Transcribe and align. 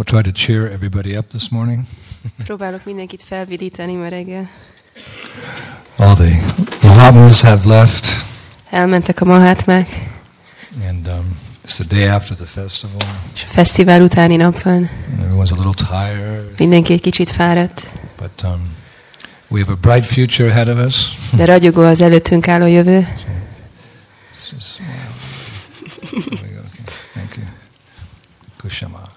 We'll 0.00 0.22
try 0.22 0.32
to 0.32 0.38
cheer 0.44 0.72
everybody 0.72 1.16
up 1.16 1.28
this 1.28 1.48
morning. 1.48 1.84
Próbálok 2.44 2.84
mindenkit 2.84 3.22
felvidítani 3.22 3.94
ma 3.94 4.08
reggel. 4.08 4.48
All 5.96 6.14
the 6.14 6.30
Mahatmas 6.82 7.42
have 7.42 7.66
left, 7.68 8.06
Elmentek 8.70 9.20
a 9.20 9.24
mahátmák, 9.24 9.88
and 10.88 11.06
um, 11.06 11.36
it's 11.64 11.76
the 11.76 11.96
day 11.96 12.08
after 12.08 12.36
the 12.36 12.44
festival. 12.44 13.00
és 13.34 13.42
a 13.42 13.46
fesztivál 13.46 14.02
utáni 14.02 14.36
nap 14.36 14.62
van. 14.62 14.88
Everyone's 15.18 15.52
a 15.52 15.56
little 15.62 15.86
tired, 15.88 16.58
Mindenki 16.58 16.92
egy 16.92 17.00
kicsit 17.00 17.30
fáradt, 17.30 17.86
but 18.16 18.42
um, 18.44 18.60
we 19.48 19.60
have 19.60 19.72
a 19.72 19.76
bright 19.80 20.06
future 20.06 20.50
ahead 20.50 20.68
of 20.68 20.84
us. 20.86 21.16
de 21.32 21.44
ragyogó 21.44 21.82
az 21.82 22.00
előttünk 22.00 22.48
álló 22.48 22.66
jövő. 22.66 23.06
Just. 24.50 24.80
Okay. 26.12 26.58
Thank 27.14 27.36
you. 27.36 27.44
Kushama. 28.56 29.09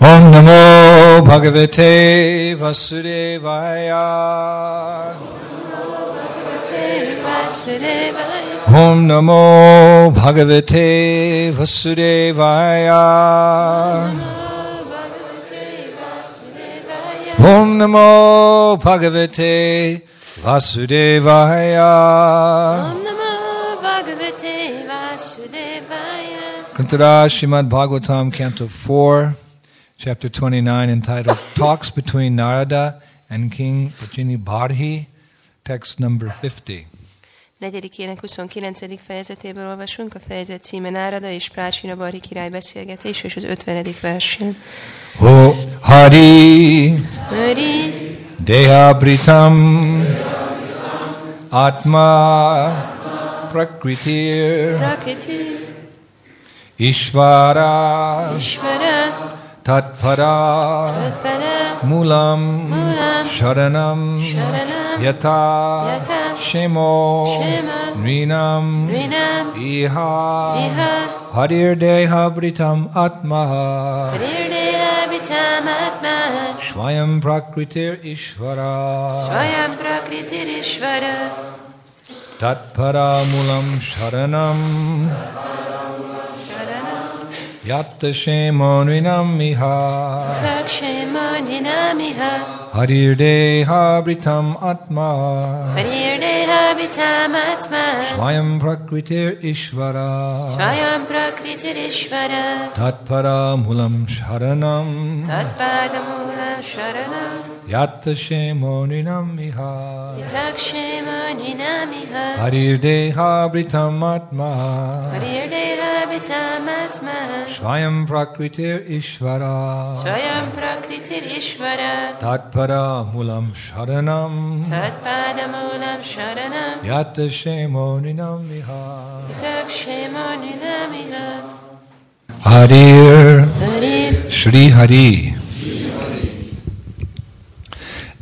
Om 0.00 0.30
Namo 0.30 1.26
Bhagavate 1.26 2.54
Vasudevaya. 2.54 4.04
Om 8.68 9.08
Namo 9.08 10.12
Bhagavate 10.14 11.52
Vasudevaya. 11.52 13.02
Om 17.38 17.78
Namo 17.78 18.76
Bhagavate 18.78 20.00
Vasudevaya. 20.44 21.90
Om 22.86 23.02
Namo 23.04 23.80
Bhagavate 23.82 24.54
Vasudevaya. 24.84 25.92
Kuntara 26.76 27.28
Srimad 27.28 27.68
Bhagavatam 27.68 28.30
Canto 28.32 28.68
4 28.68 29.47
Chapter 30.00 30.28
29, 30.30 30.88
entitled 30.88 31.38
Talks 31.54 31.90
Between 31.90 32.36
Narada 32.36 33.02
and 33.28 33.50
King 33.50 33.90
Pachini 33.90 34.38
Bharhi, 34.38 35.06
text 35.64 35.98
number 35.98 36.28
50. 36.28 36.86
Negyedik 37.58 37.98
ének 37.98 38.18
29. 38.18 38.78
fejezetéből 39.06 39.68
olvasunk, 39.68 40.14
a 40.14 40.18
fejezet 40.28 40.62
címe 40.62 40.90
Nárada 40.90 41.28
és 41.28 41.48
Prácsina 41.48 41.96
Barhi 41.96 42.20
király 42.20 42.48
beszélgetés, 42.48 43.22
és 43.22 43.36
az 43.36 43.44
50. 43.44 43.86
versén. 44.00 44.56
O 45.20 45.50
Hari 45.80 46.94
Hari, 47.28 47.92
Deha 48.44 48.98
Britam 48.98 50.04
Atma 51.48 52.68
Prakritir 53.50 54.76
Prakriti, 54.76 55.58
Ishvara 56.76 58.34
Ishvara, 58.36 59.46
Tatpara 59.68 60.88
Mulam. 61.84 62.42
Sharanam. 63.28 64.00
Yata. 65.04 65.42
Shemo. 66.40 67.28
Rinam. 68.00 68.88
Iha. 69.54 70.88
Harirdehabritam 71.36 72.78
Atmaha 72.94 74.16
Harirdehabritam 74.16 75.66
Atmaha 75.68 76.46
Svayam 76.68 77.20
Prakritir 77.20 77.92
Ishvara. 78.02 79.20
Svayam 79.20 79.72
Prakritir 79.76 80.48
Ishvara. 80.60 81.16
Tatpara 82.38 83.22
Mulam 83.32 83.66
Sharanam. 83.84 84.58
Yat 87.68 88.00
Shemon 88.00 88.86
Vinam 88.88 89.36
Miha. 89.36 90.32
Namita. 91.46 92.72
Hadir 92.72 93.16
De 93.16 93.64
Habritam 93.64 94.56
Atma. 94.62 95.74
Hadir 95.76 96.20
De 96.20 96.46
Habritam 96.46 97.34
Atma. 97.34 97.84
Svayam 98.14 98.60
Prakritir 98.60 99.42
Ishvara. 99.42 100.50
Svayam 100.50 101.06
Prakritir 101.06 101.76
Ishvara. 101.76 102.72
Tatpara 102.74 103.56
Mulam 103.56 104.06
Sharanam. 104.06 105.26
Tatpara 105.26 106.00
Mulam 106.08 106.60
Sharanam. 106.60 107.58
Yatta 107.68 108.14
Shemo 108.14 108.86
Ninam 108.88 109.36
Miha. 109.36 110.18
Yatak 110.18 110.56
Shemo 110.56 111.36
Ninam 111.36 111.92
Habritam 113.12 114.02
Atma. 114.02 114.52
Hadir 115.12 115.50
De 115.50 115.76
Habritam 115.76 116.66
Atma. 116.66 117.46
Svayam 117.54 118.06
Prakritir 118.06 118.88
Ishvara. 118.88 119.98
Svayam 120.02 120.50
Prakritir 120.56 121.27
Mulam 123.12 123.52
Sharanam 123.52 124.64
Tatpadamulam 124.66 126.00
Sharanam, 126.00 126.82
Yatta 126.82 127.28
Shemoninam 127.28 128.48
Iha 128.48 129.22
Takshemaninomiha, 129.34 131.26
Harir 132.40 133.44
Harir, 133.44 134.30
Shri 134.30 134.68
Hari 134.70 135.34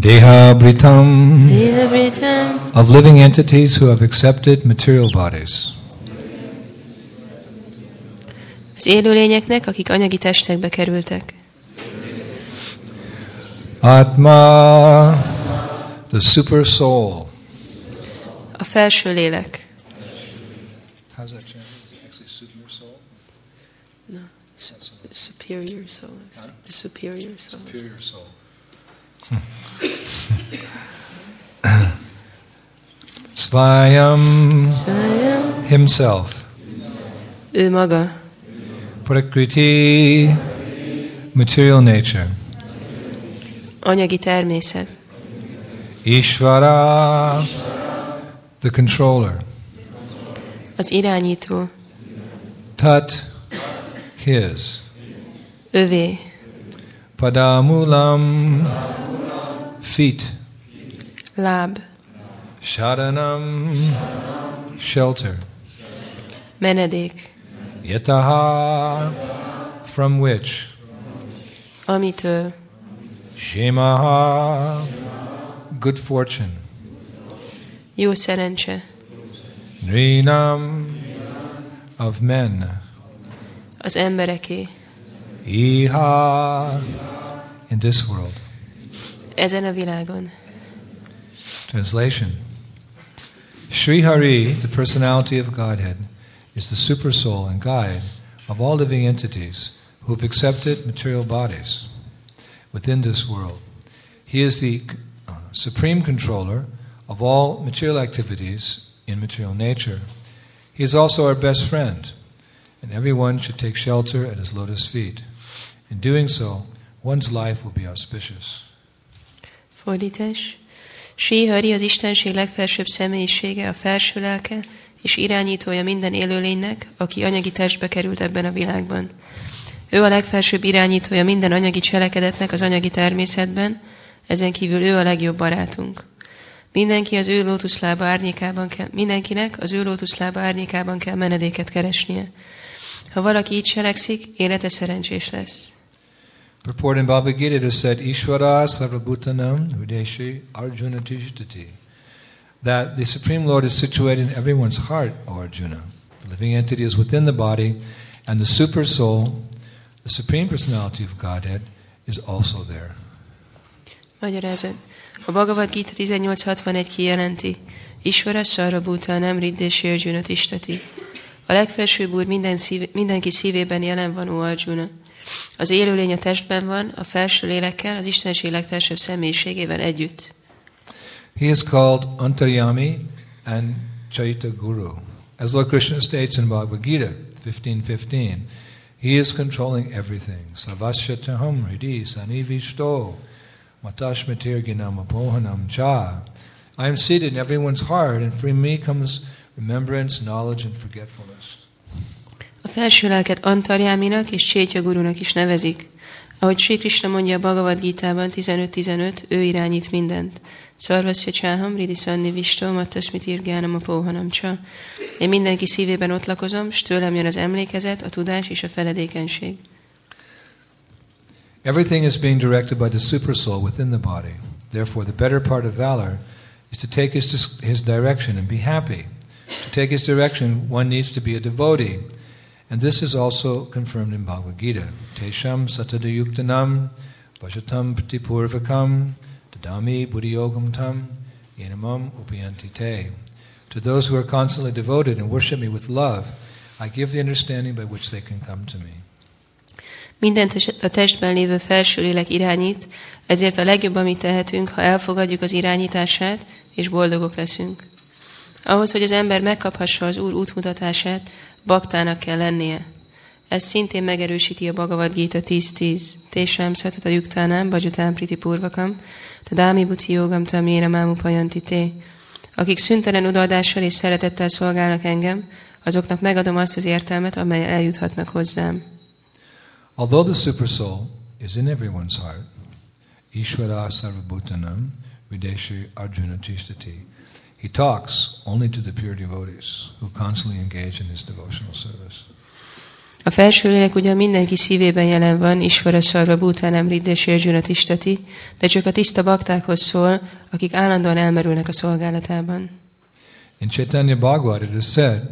Deha 0.01 0.55
Britam 0.59 1.49
Dehabritam, 1.49 2.77
of 2.77 2.91
living 2.91 3.21
entities 3.21 3.77
who 3.77 3.87
have 3.87 4.03
accepted 4.03 4.67
material 4.67 5.09
bodies. 5.13 5.73
az 8.77 8.87
élőlényeknek, 8.87 9.67
akik 9.67 9.91
anyagi 9.91 10.19
testekbe 10.19 10.69
kerültek. 10.69 11.36
Atma, 13.87 15.15
the 16.09 16.21
super 16.21 16.65
soul. 16.65 17.29
A 18.53 18.65
felső 18.65 19.13
lélek. 19.13 19.67
How's 21.17 21.31
that 21.31 21.45
translated? 21.45 21.99
Actually, 22.07 22.29
super 22.29 22.69
soul? 22.71 22.99
No. 24.07 24.19
Superior 25.13 25.85
soul. 25.89 26.11
The 26.65 26.73
superior 26.73 27.39
soul. 27.39 27.61
Superior 27.65 28.01
soul. 28.01 28.27
Svayam 33.35 34.21
Swayam, 34.73 35.65
himself. 35.69 36.45
ő 37.53 37.71
maga. 37.71 38.17
Prakriti, 39.03 40.31
material 41.33 41.81
nature. 41.81 42.29
Anyagi 43.87 44.19
természet. 44.19 44.89
Ishvara, 46.03 47.43
the 48.59 48.71
controller. 48.71 49.37
Az 50.77 50.91
irányító. 50.91 51.69
Tat, 52.75 53.33
his. 54.25 54.61
Övé. 55.71 56.19
Padamulam, 57.17 58.63
feet. 59.81 60.23
Láb. 61.35 61.79
Sharanam, 62.61 63.71
shelter. 64.79 65.35
Menedék. 66.59 67.33
Yataha, 67.83 69.13
from 69.85 70.21
which? 70.21 70.51
Amitől. 71.85 72.53
Shimaha, 73.37 74.87
good 75.79 75.99
fortune. 75.99 76.53
Jó 77.95 78.15
szerencse. 78.15 78.83
Nrinam, 79.87 80.87
of 81.97 82.21
men. 82.21 82.83
Az 83.79 83.97
embereké. 83.97 84.69
Iha, 85.45 86.83
in 87.69 87.79
this 87.79 88.09
world. 88.09 88.33
Ezen 89.35 89.65
a 89.65 89.73
világon. 89.73 90.31
Translation 91.67 92.31
Sri 93.71 94.01
Hari, 94.01 94.55
the 94.55 94.69
personality 94.69 95.39
of 95.39 95.51
Godhead, 95.51 95.97
is 96.55 96.69
the 96.69 96.75
super 96.75 97.13
soul 97.13 97.47
and 97.47 97.61
guide 97.61 98.03
of 98.49 98.61
all 98.61 98.77
living 98.77 99.07
entities 99.07 99.79
who 100.01 100.15
have 100.15 100.25
accepted 100.25 100.87
material 100.87 101.25
bodies 101.25 101.87
within 102.77 103.01
this 103.01 103.27
world. 103.27 103.59
He 104.27 104.43
is 104.43 104.61
the 104.61 104.83
uh, 105.27 105.33
supreme 105.53 106.03
controller 106.03 106.67
of 107.09 107.23
all 107.23 107.65
material 107.65 107.99
activities 107.99 108.91
in 109.07 109.19
material 109.19 109.55
nature. 109.55 110.01
He 110.75 110.83
is 110.83 110.95
also 110.95 111.27
our 111.27 111.35
best 111.35 111.63
friend, 111.69 112.13
and 112.83 112.93
everyone 112.93 113.39
should 113.39 113.59
take 113.59 113.77
shelter 113.77 114.27
at 114.27 114.37
his 114.37 114.53
lotus 114.53 114.85
feet. 114.87 115.25
In 115.91 116.01
doing 116.01 116.29
so, 116.29 116.67
one's 117.03 117.33
life 117.33 117.65
will 117.65 117.73
be 117.83 117.89
auspicious. 117.89 118.63
Fordítás. 119.85 120.59
Sri 121.15 121.47
Hari 121.47 121.73
az 121.73 121.83
Istenség 121.83 122.35
legfelsőbb 122.35 122.87
személyisége, 122.87 123.69
a 123.69 123.73
felső 123.73 124.21
lelke, 124.21 124.61
és 125.03 125.17
irányítója 125.17 125.83
minden 125.83 126.15
élőlénynek, 126.15 126.89
aki 126.97 127.23
anyagi 127.23 127.53
testbe 127.53 127.89
került 127.89 128.21
ebben 128.21 128.45
a 128.45 128.53
világban. 128.53 129.11
Ő 129.91 130.03
a 130.03 130.09
legfelsőbb 130.09 130.65
irányítója 130.65 131.25
minden 131.25 131.53
anyagi 131.53 131.79
cselekedetnek 131.79 132.53
az 132.53 132.63
anyagi 132.63 132.91
természetben, 132.91 133.81
ezen 134.27 134.53
kívül 134.53 134.81
ő 134.81 134.97
a 134.97 135.03
legjobb 135.03 135.37
barátunk. 135.37 136.05
Mindenki 136.73 137.17
az 137.17 137.27
ő 137.27 137.45
lótuszlába 137.45 138.05
árnyékában 138.05 138.69
kell, 138.69 138.89
mindenkinek 138.93 139.57
az 139.61 139.73
ő 139.73 139.83
lótuszlába 139.83 140.41
árnyékában 140.41 140.99
kell 140.99 141.15
menedéket 141.15 141.71
keresnie. 141.71 142.31
Ha 143.13 143.23
valaki 143.23 143.55
így 143.55 143.65
cselekszik, 143.65 144.27
élete 144.37 144.69
szerencsés 144.69 145.31
lesz. 145.31 145.69
Purport 146.63 146.99
in 146.99 147.07
Bhagavad 147.07 147.37
Gita 147.37 147.65
it 147.65 147.73
said, 147.73 148.01
Ishvara 148.01 148.67
Sarvabhutanam 148.67 149.69
Hrideshi 149.77 150.43
Arjuna 150.53 150.99
Tishtati. 150.99 151.69
That 152.63 152.97
the 152.97 153.05
Supreme 153.05 153.45
Lord 153.45 153.65
is 153.65 153.73
situated 153.73 154.19
in 154.19 154.35
everyone's 154.35 154.79
heart, 154.89 155.13
Arjuna. 155.25 155.85
The 156.23 156.29
living 156.31 156.55
entity 156.55 156.83
is 156.83 156.97
within 156.97 157.25
the 157.25 157.33
body, 157.33 157.77
and 158.27 158.41
the 158.41 158.47
super 158.47 158.85
soul, 158.85 159.45
the 160.07 160.15
Supreme 160.15 160.47
Personality 160.49 161.05
of 161.05 161.19
Godhead, 161.19 161.61
is 162.05 162.19
also 162.27 162.63
there. 162.63 162.97
Magyarázat. 164.21 164.75
A 165.27 165.33
Bhagavad 165.33 165.71
Gita 165.71 165.91
1861 165.97 166.89
kijelenti, 166.89 167.57
Isvara 168.03 168.45
Sarvabhuta 168.45 169.19
nem 169.19 169.39
riddési 169.39 169.89
Arjuna 169.89 170.21
Tistati. 170.21 170.81
A 171.47 171.53
legfelsőbb 171.53 172.13
úr 172.13 172.27
minden 172.27 172.57
szív, 172.57 172.89
mindenki 172.93 173.31
szívében 173.31 173.83
jelen 173.83 174.15
van, 174.15 174.29
ó 174.29 174.41
Arjuna. 174.41 174.89
Az 175.57 175.71
élőlény 175.71 176.13
a 176.13 176.19
testben 176.19 176.67
van, 176.67 176.89
a 176.89 177.05
felső 177.05 177.47
lélekkel, 177.47 177.97
az 177.97 178.07
Istenség 178.07 178.51
legfelsőbb 178.51 178.99
személyiségével 178.99 179.81
együtt. 179.81 180.35
He 181.39 181.47
is 181.47 181.63
called 181.63 182.09
Antaryami 182.17 182.99
and 183.45 183.75
Chaita 184.11 184.49
Guru. 184.49 184.95
As 185.39 185.53
Lord 185.53 185.69
Krishna 185.69 186.01
states 186.01 186.37
in 186.37 186.49
Bhagavad 186.49 186.81
Gita 186.81 187.11
15.15, 187.45 188.37
He 188.99 189.17
is 189.17 189.33
controlling 189.33 189.93
everything. 189.93 190.47
Savasya 190.55 191.17
taham 191.17 191.67
hridi 191.69 192.05
sanivishto 192.05 193.15
matashmatirginam 193.85 195.07
apohanam 195.07 195.69
cha. 195.69 196.23
I 196.79 196.89
am 196.89 196.97
seated 196.97 197.33
in 197.33 197.39
everyone's 197.39 197.81
heart, 197.81 198.23
and 198.23 198.33
from 198.33 198.61
me 198.61 198.79
comes 198.79 199.29
remembrance, 199.57 200.23
knowledge, 200.23 200.65
and 200.65 200.75
forgetfulness. 200.75 201.57
A 202.63 202.69
felső 202.69 203.09
lelket 203.09 203.45
Antarjáminak 203.45 204.31
és 204.31 204.45
Csétya 204.45 204.83
Gurunak 204.83 205.21
is 205.21 205.33
nevezik. 205.33 205.89
Ahogy 206.39 206.59
Sri 206.59 206.79
Krishna 206.79 207.09
mondja 207.09 207.37
a 207.37 207.39
Bhagavad 207.39 207.81
Gita-ban 207.81 208.31
15-15, 208.35 209.23
ő 209.29 209.43
irányít 209.43 209.91
mindent. 209.91 210.41
Csáham, 210.79 211.77
ridi 211.77 211.95
szanni 211.95 212.31
vistó, 212.31 212.73
mattasmit 212.73 213.27
a 213.45 214.27
csa. 214.31 214.59
Én 215.19 215.29
mindenki 215.29 215.67
szívében 215.67 216.11
ott 216.11 216.25
lakozom, 216.25 216.71
s 216.71 216.83
tőlem 216.83 217.15
jön 217.15 217.27
az 217.27 217.37
emlékezet, 217.37 218.03
a 218.03 218.09
tudás 218.09 218.49
és 218.49 218.63
a 218.63 218.69
feledékenység. 218.69 219.57
Everything 221.63 222.05
is 222.05 222.19
being 222.19 222.39
directed 222.39 222.79
by 222.79 222.89
the 222.89 222.99
supersoul 222.99 223.63
within 223.63 223.89
the 223.89 223.99
body. 223.99 224.35
Therefore, 224.71 225.05
the 225.05 225.13
better 225.13 225.41
part 225.41 225.65
of 225.65 225.75
valor 225.75 226.19
is 226.71 226.79
to 226.79 226.87
take 226.89 227.13
his, 227.13 227.59
his 227.61 227.83
direction 227.83 228.37
and 228.37 228.47
be 228.47 228.59
happy. 228.59 229.07
To 229.47 229.71
take 229.71 229.89
his 229.91 230.03
direction, 230.03 230.69
one 230.69 230.89
needs 230.89 231.11
to 231.13 231.21
be 231.21 231.35
a 231.35 231.41
devotee. 231.41 231.99
And 232.71 232.81
this 232.81 233.03
is 233.03 233.15
also 233.15 233.65
confirmed 233.65 234.13
in 234.13 234.25
Bhagavad 234.25 234.59
Gita. 234.59 234.89
Tesham 235.15 235.69
satadayuktanam 235.69 236.91
vajatam 237.41 237.95
pratipurvakam 237.95 239.15
tadami 239.67 240.07
buddhiyogam 240.13 240.73
tam 240.73 241.09
yenamam 241.59 242.11
upayanti 242.21 242.69
te. 242.73 243.11
To 243.69 243.81
those 243.81 244.09
who 244.09 244.17
are 244.17 244.27
constantly 244.27 244.73
devoted 244.73 245.19
and 245.19 245.31
worship 245.31 245.59
me 245.61 245.69
with 245.69 245.89
love, 245.89 246.25
I 246.81 246.89
give 246.95 247.11
the 247.11 247.21
understanding 247.21 247.75
by 247.75 247.83
which 247.83 248.11
they 248.11 248.21
can 248.21 248.41
come 248.47 248.65
to 248.73 248.79
me. 248.79 248.93
Mindent 250.19 250.55
a 250.83 250.89
testben 250.89 251.35
lévő 251.35 251.59
felső 251.59 252.03
lélek 252.03 252.31
irányít, 252.31 252.87
ezért 253.27 253.59
a 253.59 253.65
legjobb, 253.65 253.95
amit 253.95 254.19
tehetünk, 254.19 254.69
ha 254.69 254.83
elfogadjuk 254.83 255.43
az 255.43 255.53
irányítását, 255.53 256.47
és 256.75 256.89
boldogok 256.89 257.35
leszünk. 257.35 257.83
Ahhoz, 258.65 258.93
hogy 258.93 259.03
az 259.03 259.13
ember 259.13 259.41
megkaphassa 259.41 260.07
az 260.07 260.17
Úr 260.17 260.33
útmutatását, 260.33 261.31
baktának 261.65 262.19
kell 262.19 262.37
lennie. 262.37 262.85
Ez 263.49 263.63
szintén 263.63 264.03
megerősíti 264.03 264.69
a 264.69 264.73
Bhagavad 264.73 265.13
Gita 265.13 265.39
10.10. 265.39 266.13
Tésem 266.31 266.75
szatata 266.75 267.09
juktánám, 267.09 267.71
bajutám 267.71 268.15
priti 268.15 268.37
purvakam, 268.37 269.01
tadámi 269.45 269.85
buti 269.85 270.13
jogam 270.13 270.45
tamjéna 270.45 270.89
mámupajanti 270.89 271.61
té. 271.61 271.93
Akik 272.55 272.79
szüntelen 272.79 273.27
odaadással 273.27 273.83
és 273.83 273.93
szeretettel 273.93 274.49
szolgálnak 274.49 275.05
engem, 275.05 275.49
azoknak 275.85 276.21
megadom 276.21 276.57
azt 276.57 276.77
az 276.77 276.85
értelmet, 276.85 277.37
amelyel 277.37 277.69
eljuthatnak 277.69 278.29
hozzám. 278.29 278.83
Although 279.95 280.31
the 280.31 280.41
super 280.41 280.69
soul 280.69 281.11
is 281.39 281.57
in 281.57 281.67
everyone's 281.67 282.17
heart, 282.21 282.45
Ishvara 283.33 283.91
Sarvabhutanam 283.91 284.93
Videshi 285.31 285.89
Arjuna 285.95 286.39
Tishtati, 286.39 287.05
he 287.57 287.69
talks 287.69 288.41
only 288.45 288.69
to 288.69 288.81
the 288.81 288.93
pure 288.93 289.15
devotees 289.15 289.91
who 290.01 290.11
constantly 290.13 290.61
engage 290.61 291.01
in 291.01 291.09
his 291.09 291.25
devotional 291.25 291.75
service. 291.75 292.36
A 293.27 293.31
felső 293.31 293.69
lélek 293.69 293.95
ugyan 293.95 294.17
mindenki 294.17 294.57
szívében 294.57 295.05
jelen 295.05 295.39
van, 295.39 295.61
Isvara 295.61 296.01
Sarva 296.01 296.37
Bhutánám 296.37 296.89
Riddesi 296.89 297.61
Tistati, 297.61 298.19
de 298.59 298.67
csak 298.67 298.87
a 298.87 298.91
tiszta 298.91 299.23
baktákhoz 299.23 299.81
szól, 299.81 300.21
akik 300.51 300.75
állandóan 300.75 301.17
elmerülnek 301.17 301.69
a 301.69 301.73
szolgálatában. 301.73 302.71
In 303.59 303.69
Chaitanya 303.69 304.17
Bhagavad 304.17 304.63
it 304.63 304.75
is 304.77 304.85
said, 304.85 305.23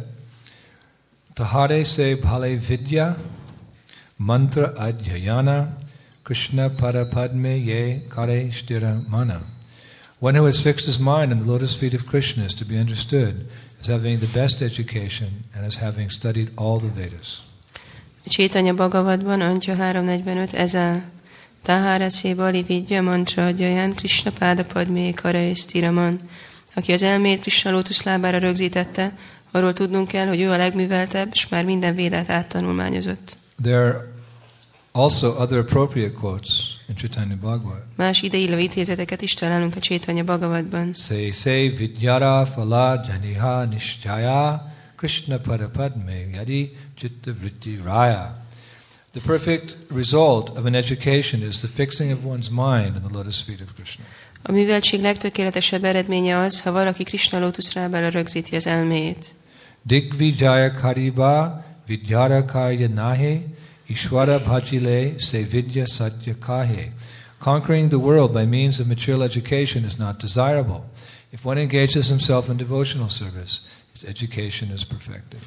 Tahare 1.33 1.83
se 1.83 2.15
bhale 2.15 2.57
vidya 2.67 3.17
mantra 4.15 4.73
adhyayana 4.77 5.77
Krishna 6.23 6.69
parapadme 6.69 7.55
ye 7.55 8.07
kare 8.07 8.51
stira 8.51 9.03
mana. 9.07 9.41
One 10.19 10.37
who 10.37 10.45
has 10.45 10.61
fixed 10.61 10.85
his 10.85 10.97
mind 10.97 11.31
on 11.31 11.37
the 11.37 11.47
lotus 11.51 11.75
feet 11.75 11.93
of 11.93 12.05
Krishna 12.05 12.43
is 12.43 12.53
to 12.55 12.65
be 12.65 12.77
understood 12.79 13.33
as 13.79 13.87
having 13.87 14.19
the 14.19 14.39
best 14.39 14.61
education 14.61 15.27
and 15.53 15.65
as 15.65 15.75
having 15.75 16.09
studied 16.09 16.49
all 16.55 16.79
the 16.79 17.01
Vedas. 17.01 17.54
Csétanya 18.27 18.73
Bhagavadban, 18.73 19.41
Antya 19.41 19.75
345, 19.75 20.53
ez 20.53 20.75
áll. 20.75 21.01
Tahara 21.63 22.09
Szébali 22.09 22.61
Vidya 22.61 23.01
Mantra 23.01 23.45
Adjaján, 23.45 23.93
Krishna 23.93 24.31
Páda 24.31 24.65
Padmé 24.65 25.11
Kara 25.11 25.39
és 25.39 25.65
Tiraman. 25.65 26.19
Aki 26.75 26.91
az 26.91 27.03
elmét 27.03 27.41
Krishna 27.41 27.71
lótuszlábára 27.71 28.37
rögzítette, 28.37 29.17
arról 29.51 29.73
tudnunk 29.73 30.07
kell, 30.07 30.27
hogy 30.27 30.41
ő 30.41 30.51
a 30.51 30.57
legműveltebb, 30.57 31.29
és 31.33 31.47
már 31.47 31.65
minden 31.65 31.95
védát 31.95 32.29
áttanulmányozott. 32.29 33.37
There 33.61 33.77
are 33.77 34.13
also 34.91 35.27
other 35.27 35.57
appropriate 35.57 36.13
quotes 36.13 36.49
in 36.87 36.95
Chaitanya 36.95 37.35
Bhagavad. 37.35 37.83
Más 37.95 38.21
ideillő 38.21 38.59
idézeteket 38.59 39.21
is 39.21 39.33
találunk 39.33 39.75
a 39.75 39.79
Csétanya 39.79 40.23
Bhagavadban. 40.23 40.93
Say, 40.93 41.31
say, 41.31 41.69
vidyara 41.69 42.43
phala 42.53 43.03
janiha 43.07 43.63
nishchaya 43.65 44.73
Krishna 44.95 45.37
parapadme 45.37 46.27
yadi 46.33 46.77
chitta 46.95 47.33
vritti 47.33 47.79
raya. 47.83 48.35
The 49.11 49.21
perfect 49.21 49.77
result 49.89 50.49
of 50.57 50.65
an 50.65 50.75
education 50.75 51.41
is 51.41 51.59
the 51.59 51.67
fixing 51.67 52.11
of 52.11 52.25
one's 52.25 52.49
mind 52.49 52.95
on 52.95 53.01
the 53.01 53.13
lotus 53.13 53.41
feet 53.41 53.61
of 53.61 53.73
Krishna. 53.75 54.05
A 54.41 54.51
műveltség 54.51 55.01
legtökéletesebb 55.01 55.83
eredménye 55.83 56.37
az, 56.37 56.61
ha 56.61 56.71
valaki 56.71 57.03
Krishna 57.03 57.39
lótuszlábára 57.39 58.09
rögzíti 58.09 58.55
az 58.55 58.67
elméjét. 58.67 59.25
Digvijaya 59.83 60.73
kariba 60.73 61.65
vidyara 61.85 62.45
karya 62.45 62.87
nahe 62.87 63.41
Ishwara 63.87 64.39
bhajile 64.39 65.19
se 65.19 65.43
vidya 65.43 65.85
satya 65.85 66.35
kahe. 66.39 66.91
Conquering 67.39 67.89
the 67.89 67.99
world 67.99 68.33
by 68.33 68.45
means 68.45 68.79
of 68.79 68.87
material 68.87 69.23
education 69.23 69.85
is 69.85 69.97
not 69.97 70.19
desirable. 70.19 70.83
If 71.31 71.45
one 71.45 71.61
engages 71.61 72.09
himself 72.09 72.49
in 72.49 72.57
devotional 72.57 73.09
service, 73.09 73.67
his 73.91 74.03
education 74.03 74.71
is 74.71 74.83
perfected. 74.83 75.39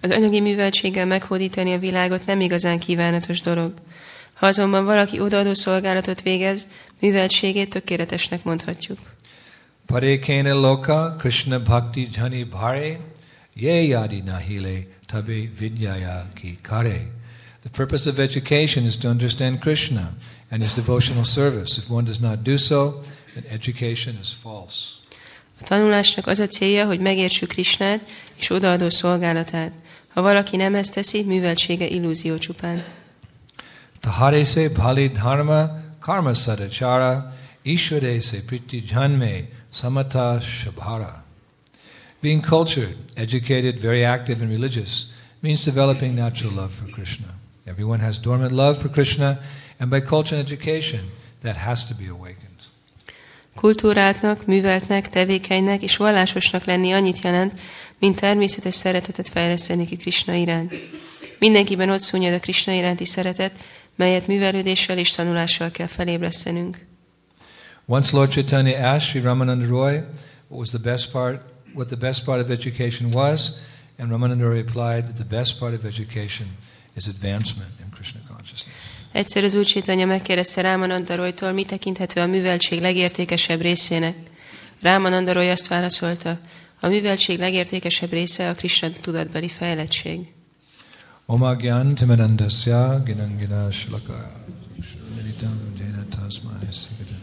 Az 0.00 0.10
anyagi 0.10 0.40
műveltséggel 0.40 1.06
meghódítani 1.06 1.72
a 1.72 1.78
világot 1.78 2.26
nem 2.26 2.40
igazán 2.40 2.78
kívánatos 2.78 3.40
dolog. 3.40 3.72
Ha 4.32 4.46
azonban 4.46 4.84
valaki 4.84 5.20
odaadó 5.20 5.54
szolgálatot 5.54 6.22
végez, 6.22 6.66
műveltségét 7.00 7.70
tökéletesnek 7.70 8.44
mondhatjuk. 8.44 8.98
Pare 9.86 10.18
kena 10.18 10.54
loka 10.54 11.16
Krishna 11.18 11.58
bhakti 11.62 12.08
jhani 12.12 12.44
bhare 12.44 13.00
ye 13.54 13.82
yadi 13.82 14.20
nahile 14.20 14.86
tabe 15.06 15.50
vidyaya 15.58 16.28
ki 16.34 16.58
kare. 16.62 17.10
The 17.60 17.70
purpose 17.70 18.10
of 18.10 18.18
education 18.18 18.86
is 18.86 18.96
to 18.96 19.08
understand 19.08 19.58
Krishna 19.58 20.12
and 20.50 20.62
his 20.62 20.74
devotional 20.74 21.24
service. 21.24 21.78
If 21.78 21.90
one 21.90 22.04
does 22.04 22.18
not 22.18 22.42
do 22.42 22.56
so, 22.56 23.02
then 23.34 23.44
education 23.50 24.18
is 24.22 24.32
false. 24.42 24.98
A 25.60 25.64
tanulásnak 25.64 26.26
az 26.26 26.38
a 26.38 26.46
célja, 26.46 26.86
hogy 26.86 27.00
megértsük 27.00 27.48
Krisnát 27.48 28.00
és 28.36 28.50
odaadó 28.50 28.88
szolgálatát. 28.88 29.72
Ha 30.12 30.22
valaki 30.22 30.56
nem 30.56 30.74
ezt 30.74 30.94
teszi, 30.94 31.24
műveltsége 31.24 31.86
illúzió 31.86 32.38
csupán. 32.38 32.84
Tahare 34.00 34.44
se 34.44 34.68
bhali 34.68 35.08
dharma 35.08 35.80
karma 35.98 36.34
sadachara 36.34 37.34
ishvare 37.62 38.20
se 38.20 38.38
priti 38.46 38.84
janme 38.86 39.48
samata 39.70 40.40
shabhara. 40.40 41.24
Being 42.20 42.44
cultured, 42.44 42.96
educated, 43.14 43.80
very 43.80 44.04
active, 44.04 44.42
and 44.42 44.50
religious 44.50 45.06
means 45.40 45.64
developing 45.64 46.14
natural 46.14 46.54
love 46.54 46.70
for 46.80 46.88
Krishna. 46.90 47.26
Everyone 47.64 48.02
has 48.02 48.18
dormant 48.18 48.52
love 48.52 48.78
for 48.78 48.90
Krishna, 48.90 49.38
and 49.78 49.90
by 49.90 50.00
culture 50.00 50.36
and 50.36 50.46
education, 50.46 51.00
that 51.42 51.56
has 51.56 51.84
to 51.84 51.94
be 51.94 52.08
awakened. 52.08 52.48
Kultúráltnak, 53.54 54.46
műveltnek, 54.46 55.08
tevékenynek 55.08 55.82
és 55.82 55.96
vallásosnak 55.96 56.64
lenni 56.64 56.92
annyit 56.92 57.20
jelent, 57.20 57.60
mint 58.00 58.20
természetes 58.20 58.74
szeretetet 58.74 59.28
fejleszteni 59.28 59.86
ki 59.86 59.96
Krishna 59.96 60.34
iránt. 60.34 60.74
Mindenkiben 61.38 61.90
ott 61.90 62.00
szúnyad 62.00 62.34
a 62.34 62.38
Krishna 62.38 62.72
iránti 62.72 63.04
szeretet, 63.04 63.52
melyet 63.96 64.26
művelődéssel 64.26 64.98
és 64.98 65.10
tanulással 65.10 65.70
kell 65.70 65.86
felébresztenünk. 65.86 66.86
Once 67.86 68.16
Lord 68.16 68.30
Chaitanya 68.30 68.94
asked 68.94 69.08
Sri 69.08 69.20
Ramananda 69.20 69.66
Roy 69.66 69.92
what 69.92 70.06
was 70.48 70.68
the 70.68 70.78
best 70.78 71.10
part, 71.10 71.42
what 71.74 71.86
the 71.86 71.96
best 71.96 72.24
part 72.24 72.42
of 72.42 72.50
education 72.50 73.10
was, 73.12 73.50
and 73.98 74.10
Ramananda 74.10 74.44
Roy 74.44 74.62
replied 74.62 75.04
that 75.04 75.14
the 75.14 75.36
best 75.36 75.58
part 75.58 75.74
of 75.74 75.84
education 75.84 76.46
is 76.96 77.06
advancement 77.06 77.70
in 77.80 77.90
Krishna 77.94 78.20
consciousness. 78.28 78.74
Egyszer 79.12 79.44
az 79.44 79.54
Úr 79.54 79.64
Chaitanya 79.64 80.06
megkérdezte 80.06 80.60
Rámananda 80.60 81.16
Roytól, 81.16 81.52
mi 81.52 81.64
tekinthető 81.64 82.20
a 82.20 82.26
műveltség 82.26 82.80
legértékesebb 82.80 83.60
részének. 83.60 84.16
Rámananda 84.80 85.32
Roy 85.32 85.48
azt 85.48 85.68
válaszolta, 85.68 86.38
a 86.80 86.88
műveltség 86.88 87.38
legértékesebb 87.38 88.10
része 88.10 88.48
a 88.48 88.54
Krishna 88.54 88.88
tudatbeli 89.00 89.48
fejlettség. 89.48 90.34
Omagyan 91.26 91.94
timanandasya 91.94 93.02
ginangina 93.04 93.70
shlaka 93.70 94.32
meditam 95.16 95.58
jena 95.78 96.04
tasmai 96.08 96.68
sikada. 96.70 97.18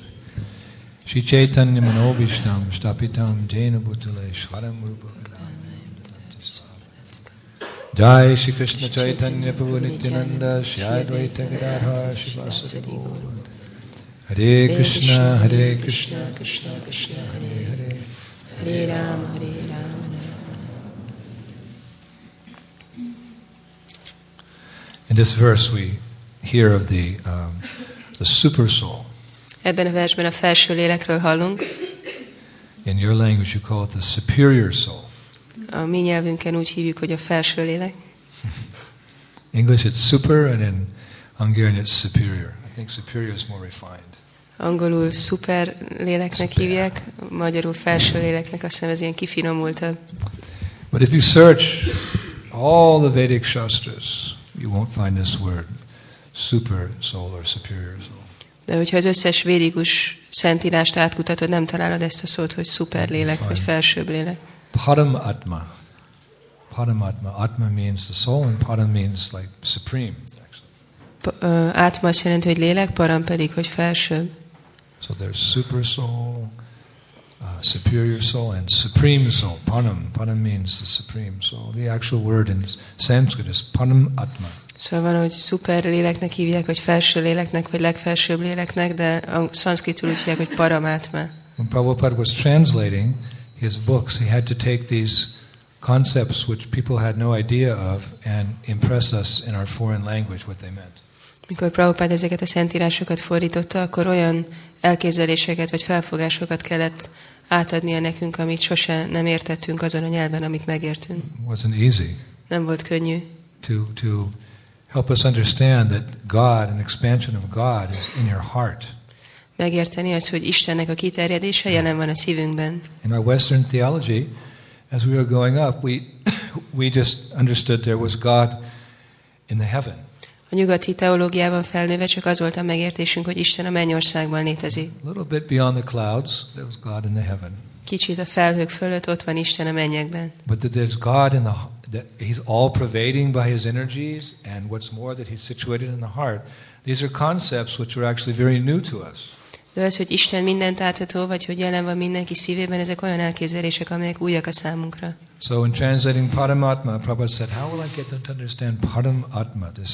Shri 1.06 1.22
Chaitanya 1.24 1.82
manobishtam 1.82 2.72
stapitam 2.72 3.48
jena 3.48 3.80
bhutale 3.80 4.34
shvaram 4.34 4.78
rupa 4.86 5.08
Jai 7.98 8.36
Shri 8.36 8.54
Krishna 8.54 8.88
Chaitanya 8.90 9.54
Prabhu 9.54 9.80
Nityananda 9.80 10.64
Shri 10.64 10.84
Advaita 10.84 11.50
Gadadhar 11.50 12.14
Shivasari 12.16 12.82
Gaur 12.86 13.18
Hare 14.28 14.68
Krishna 14.76 15.38
Hare 15.42 15.76
Krishna 15.82 16.32
Krishna 16.36 16.72
Krishna 16.84 17.22
Hare 17.34 17.66
Hare 17.70 17.98
Hare 18.60 18.88
Rama, 18.88 19.28
Hare 19.28 19.54
Rama, 19.70 19.98
In 25.10 25.16
this 25.16 25.34
verse 25.36 25.72
we 25.74 26.00
hear 26.42 26.74
of 26.74 26.90
the, 26.90 27.18
um, 27.26 27.52
the 28.18 28.26
super 28.26 28.68
soul. 28.70 29.06
Ebben 29.64 29.88
a 29.88 29.92
versben 29.92 30.26
a 30.26 30.32
felső 30.32 30.74
lélekről 30.74 31.20
hallunk. 31.20 31.64
In 32.84 32.98
your 32.98 33.14
language 33.14 33.54
you 33.54 33.62
call 33.62 33.84
it 33.84 33.90
the 33.90 34.02
superior 34.02 34.74
soul. 34.74 35.04
A 35.70 35.86
mi 35.86 36.00
nyelvünkön 36.00 36.56
úgy 36.56 36.68
hívjuk, 36.68 36.98
hogy 36.98 37.12
a 37.12 37.18
felső 37.18 37.64
lélek. 37.64 37.94
English 39.52 39.86
it's 39.86 40.00
super 40.08 40.46
and 40.46 40.62
in 40.62 40.88
Hungarian 41.38 41.76
it's 41.76 41.92
superior. 41.92 42.54
I 42.66 42.74
think 42.76 42.90
superior 42.90 43.34
is 43.34 43.48
more 43.48 43.64
refined. 43.64 44.18
Angolul 44.58 45.12
szuper 45.12 45.76
léleknek 45.98 46.50
Szuper. 46.50 46.66
hívják, 46.66 47.02
magyarul 47.30 47.74
felső 47.74 48.20
léleknek, 48.20 48.64
azt 48.64 48.74
hiszem 48.74 48.90
ez 48.90 49.02
ilyen 49.02 49.14
kifinomultabb. 49.14 49.98
But 50.90 51.02
if 51.02 51.12
you 51.12 51.20
search 51.22 51.64
all 52.52 53.00
the 53.00 53.10
Vedic 53.20 53.46
Shastras, 53.46 54.36
you 54.60 54.72
won't 54.72 55.04
find 55.04 55.16
this 55.18 55.40
word 55.40 55.66
super 56.36 56.90
soul 57.02 57.32
or 57.34 57.46
superior 57.46 57.92
soul. 58.08 58.16
De 58.66 58.76
hogyha 58.76 58.98
az 58.98 59.06
összes 59.06 59.44
védikus 59.44 60.22
szentírást 60.30 60.98
átkutatod, 60.98 61.50
nem 61.50 61.66
találod 61.66 62.02
ezt 62.02 62.24
a 62.24 62.28
szót, 62.28 62.54
hogy 62.54 62.64
szuper 62.66 63.10
lélek, 63.10 63.40
vagy 63.48 63.60
felsőbb 63.60 64.10
lélek. 64.10 64.38
Paramatma. 64.86 65.66
Paramatma. 66.76 67.36
Atma 67.36 67.70
means 67.76 68.06
the 68.06 68.14
soul 68.14 68.44
and 68.44 68.58
param 68.66 68.90
means 68.90 69.32
like 69.32 69.50
supreme. 69.64 70.14
Actually. 70.32 71.40
Pa- 71.40 71.78
Átma 71.80 72.08
azt 72.10 72.24
jelenti, 72.24 72.48
hogy 72.48 72.58
lélek, 72.58 72.92
param 72.92 73.24
pedig, 73.24 73.52
hogy 73.54 73.68
felsőbb. 73.68 74.30
So 75.00 75.14
there's 75.14 75.40
super 75.40 75.84
soul, 75.84 76.50
uh, 77.42 77.62
superior 77.62 78.22
soul, 78.22 78.52
and 78.52 78.70
supreme 78.70 79.30
soul. 79.32 79.58
Panam. 79.66 80.12
Panam 80.12 80.42
means 80.42 80.80
the 80.80 80.86
supreme 80.86 81.42
soul. 81.42 81.72
The 81.72 81.90
actual 81.90 82.22
word 82.22 82.50
in 82.50 82.66
Sanskrit 82.96 83.48
is 83.48 83.62
panam 83.62 84.12
atma. 84.16 84.48
Szóval 84.78 85.12
van, 85.12 85.20
hogy 85.20 85.30
szuper 85.30 85.84
léleknek 85.84 86.32
hívják, 86.32 86.66
vagy 86.66 86.80
felső 86.80 87.22
léleknek, 87.22 87.70
vagy 87.70 87.80
legfelsőbb 87.80 88.40
léleknek, 88.40 88.94
de 88.94 89.16
a 89.16 89.48
szanszkritul 89.52 90.10
úgy 90.10 90.18
hívják, 90.18 90.38
hogy 90.38 90.56
paramátma. 90.56 91.20
When 91.56 91.70
Prabhupada 91.70 92.16
was 92.16 92.34
translating 92.34 93.14
his 93.60 93.78
books, 93.78 94.20
he 94.20 94.30
had 94.30 94.44
to 94.44 94.56
take 94.56 94.86
these 94.86 95.28
concepts 95.80 96.48
which 96.48 96.70
people 96.70 96.98
had 96.98 97.18
no 97.18 97.38
idea 97.38 97.94
of 97.94 98.04
and 98.24 98.48
impress 98.66 99.14
us 99.14 99.48
in 99.48 99.56
our 99.56 99.68
foreign 99.68 100.04
language 100.04 100.44
what 100.46 100.58
they 100.58 100.70
meant. 100.70 101.02
Mikor 101.48 101.72
Prabhupád 101.72 102.12
ezeket 102.12 102.42
a 102.42 102.46
szentírásokat 102.46 103.20
fordította, 103.20 103.82
akkor 103.82 104.08
olyan 104.08 104.46
elképzeléseket 104.82 105.72
vagy 105.72 105.84
felfogásokat 105.84 106.62
kellett 106.62 107.10
átadnia 107.48 108.00
nekünk, 108.00 108.38
amit 108.38 108.60
sose 108.60 109.06
nem 109.06 109.26
értettünk 109.26 109.82
azon 109.82 110.04
a 110.04 110.08
nyelven, 110.08 110.44
amit 110.44 110.66
megértünk. 110.66 111.24
Wasn't 111.50 111.82
easy 111.82 112.16
Nem 112.48 112.66
volt 112.66 112.82
könnyű. 112.82 113.18
to, 113.62 113.74
to 113.94 114.30
help 114.88 115.10
us 115.10 115.24
understand 115.24 115.90
that 115.90 116.04
God, 116.28 116.70
an 116.70 116.80
expansion 116.80 117.36
of 117.36 117.50
God, 117.50 117.90
is 117.92 118.20
in 118.20 118.28
your 118.28 118.44
heart. 118.54 118.86
Megérteni 119.56 120.14
az, 120.14 120.30
hogy 120.30 120.48
Istennek 120.48 120.90
a 120.90 120.94
kiterjedése 120.94 121.70
jelen 121.70 121.98
van 121.98 122.10
a 122.10 122.16
szívünkben. 122.16 122.82
In 123.04 123.12
our 123.12 123.26
Western 123.26 123.66
theology, 123.66 124.28
as 124.90 125.06
we 125.06 125.14
were 125.14 125.26
growing 125.26 125.58
up, 125.58 125.84
we, 125.84 126.02
we 126.80 126.90
just 126.90 127.18
understood 127.38 127.80
there 127.80 127.98
was 127.98 128.18
God 128.18 128.56
in 129.48 129.58
the 129.58 129.68
heaven. 129.68 130.07
A 130.50 130.56
nyugati 130.56 130.96
teológiában 130.96 131.64
felnőve 131.64 132.06
csak 132.06 132.26
az 132.26 132.40
volt 132.40 132.56
a 132.56 132.62
megértésünk, 132.62 133.26
hogy 133.26 133.38
Isten 133.38 133.66
a 133.66 133.70
mennyországban 133.70 134.44
létezik. 134.44 134.92
A 135.04 135.08
little 135.08 135.24
bit 135.24 135.48
beyond 135.48 135.76
the 135.76 135.84
clouds, 135.84 136.46
there 136.54 136.66
was 136.66 136.80
God 136.80 137.06
in 137.06 137.14
the 137.14 137.24
heaven. 137.24 137.52
Kicsit 137.84 138.20
a 138.20 138.26
felhők 138.26 138.70
fölött 138.70 139.08
ott 139.10 139.24
van 139.24 139.38
Isten 139.38 139.68
a 139.68 139.72
mennyekben. 139.72 140.32
But 140.46 140.60
that 140.60 140.72
there's 140.72 140.98
God 141.00 141.34
in 141.34 141.44
the 141.44 141.56
that 141.92 142.06
He's 142.20 142.40
all 142.46 142.70
pervading 142.70 143.32
by 143.32 143.52
His 143.52 143.66
energies, 143.66 144.36
and 144.44 144.70
what's 144.70 144.92
more, 144.92 145.14
that 145.14 145.28
He's 145.28 145.42
situated 145.42 145.88
in 145.88 145.98
the 145.98 146.12
heart. 146.16 146.48
These 146.84 147.04
are 147.04 147.12
concepts 147.12 147.80
which 147.80 147.98
are 147.98 148.06
actually 148.06 148.38
very 148.38 148.60
new 148.60 148.80
to 148.80 148.98
us. 148.98 149.20
De 149.74 149.84
az, 149.84 149.98
hogy 149.98 150.12
Isten 150.12 150.44
mindent 150.44 150.82
átható, 150.82 151.26
vagy 151.26 151.46
hogy 151.46 151.60
jelen 151.60 151.84
van 151.84 151.98
mindenki 151.98 152.36
szívében, 152.36 152.80
ezek 152.80 153.02
olyan 153.02 153.20
elképzelések, 153.20 153.92
amelyek 153.92 154.22
újak 154.22 154.46
a 154.46 154.52
számunkra. 154.52 155.16
So, 155.40 155.66
in 155.66 155.72
translating 155.72 156.30
Paramatma, 156.30 156.98
Prabhupada 156.98 157.32
said, 157.32 157.50
"How 157.50 157.70
will 157.72 157.86
I 157.86 157.96
get 157.96 158.06
them 158.06 158.22
to 158.22 158.32
understand 158.32 158.78
Paramatma, 158.94 159.72
this 159.72 159.90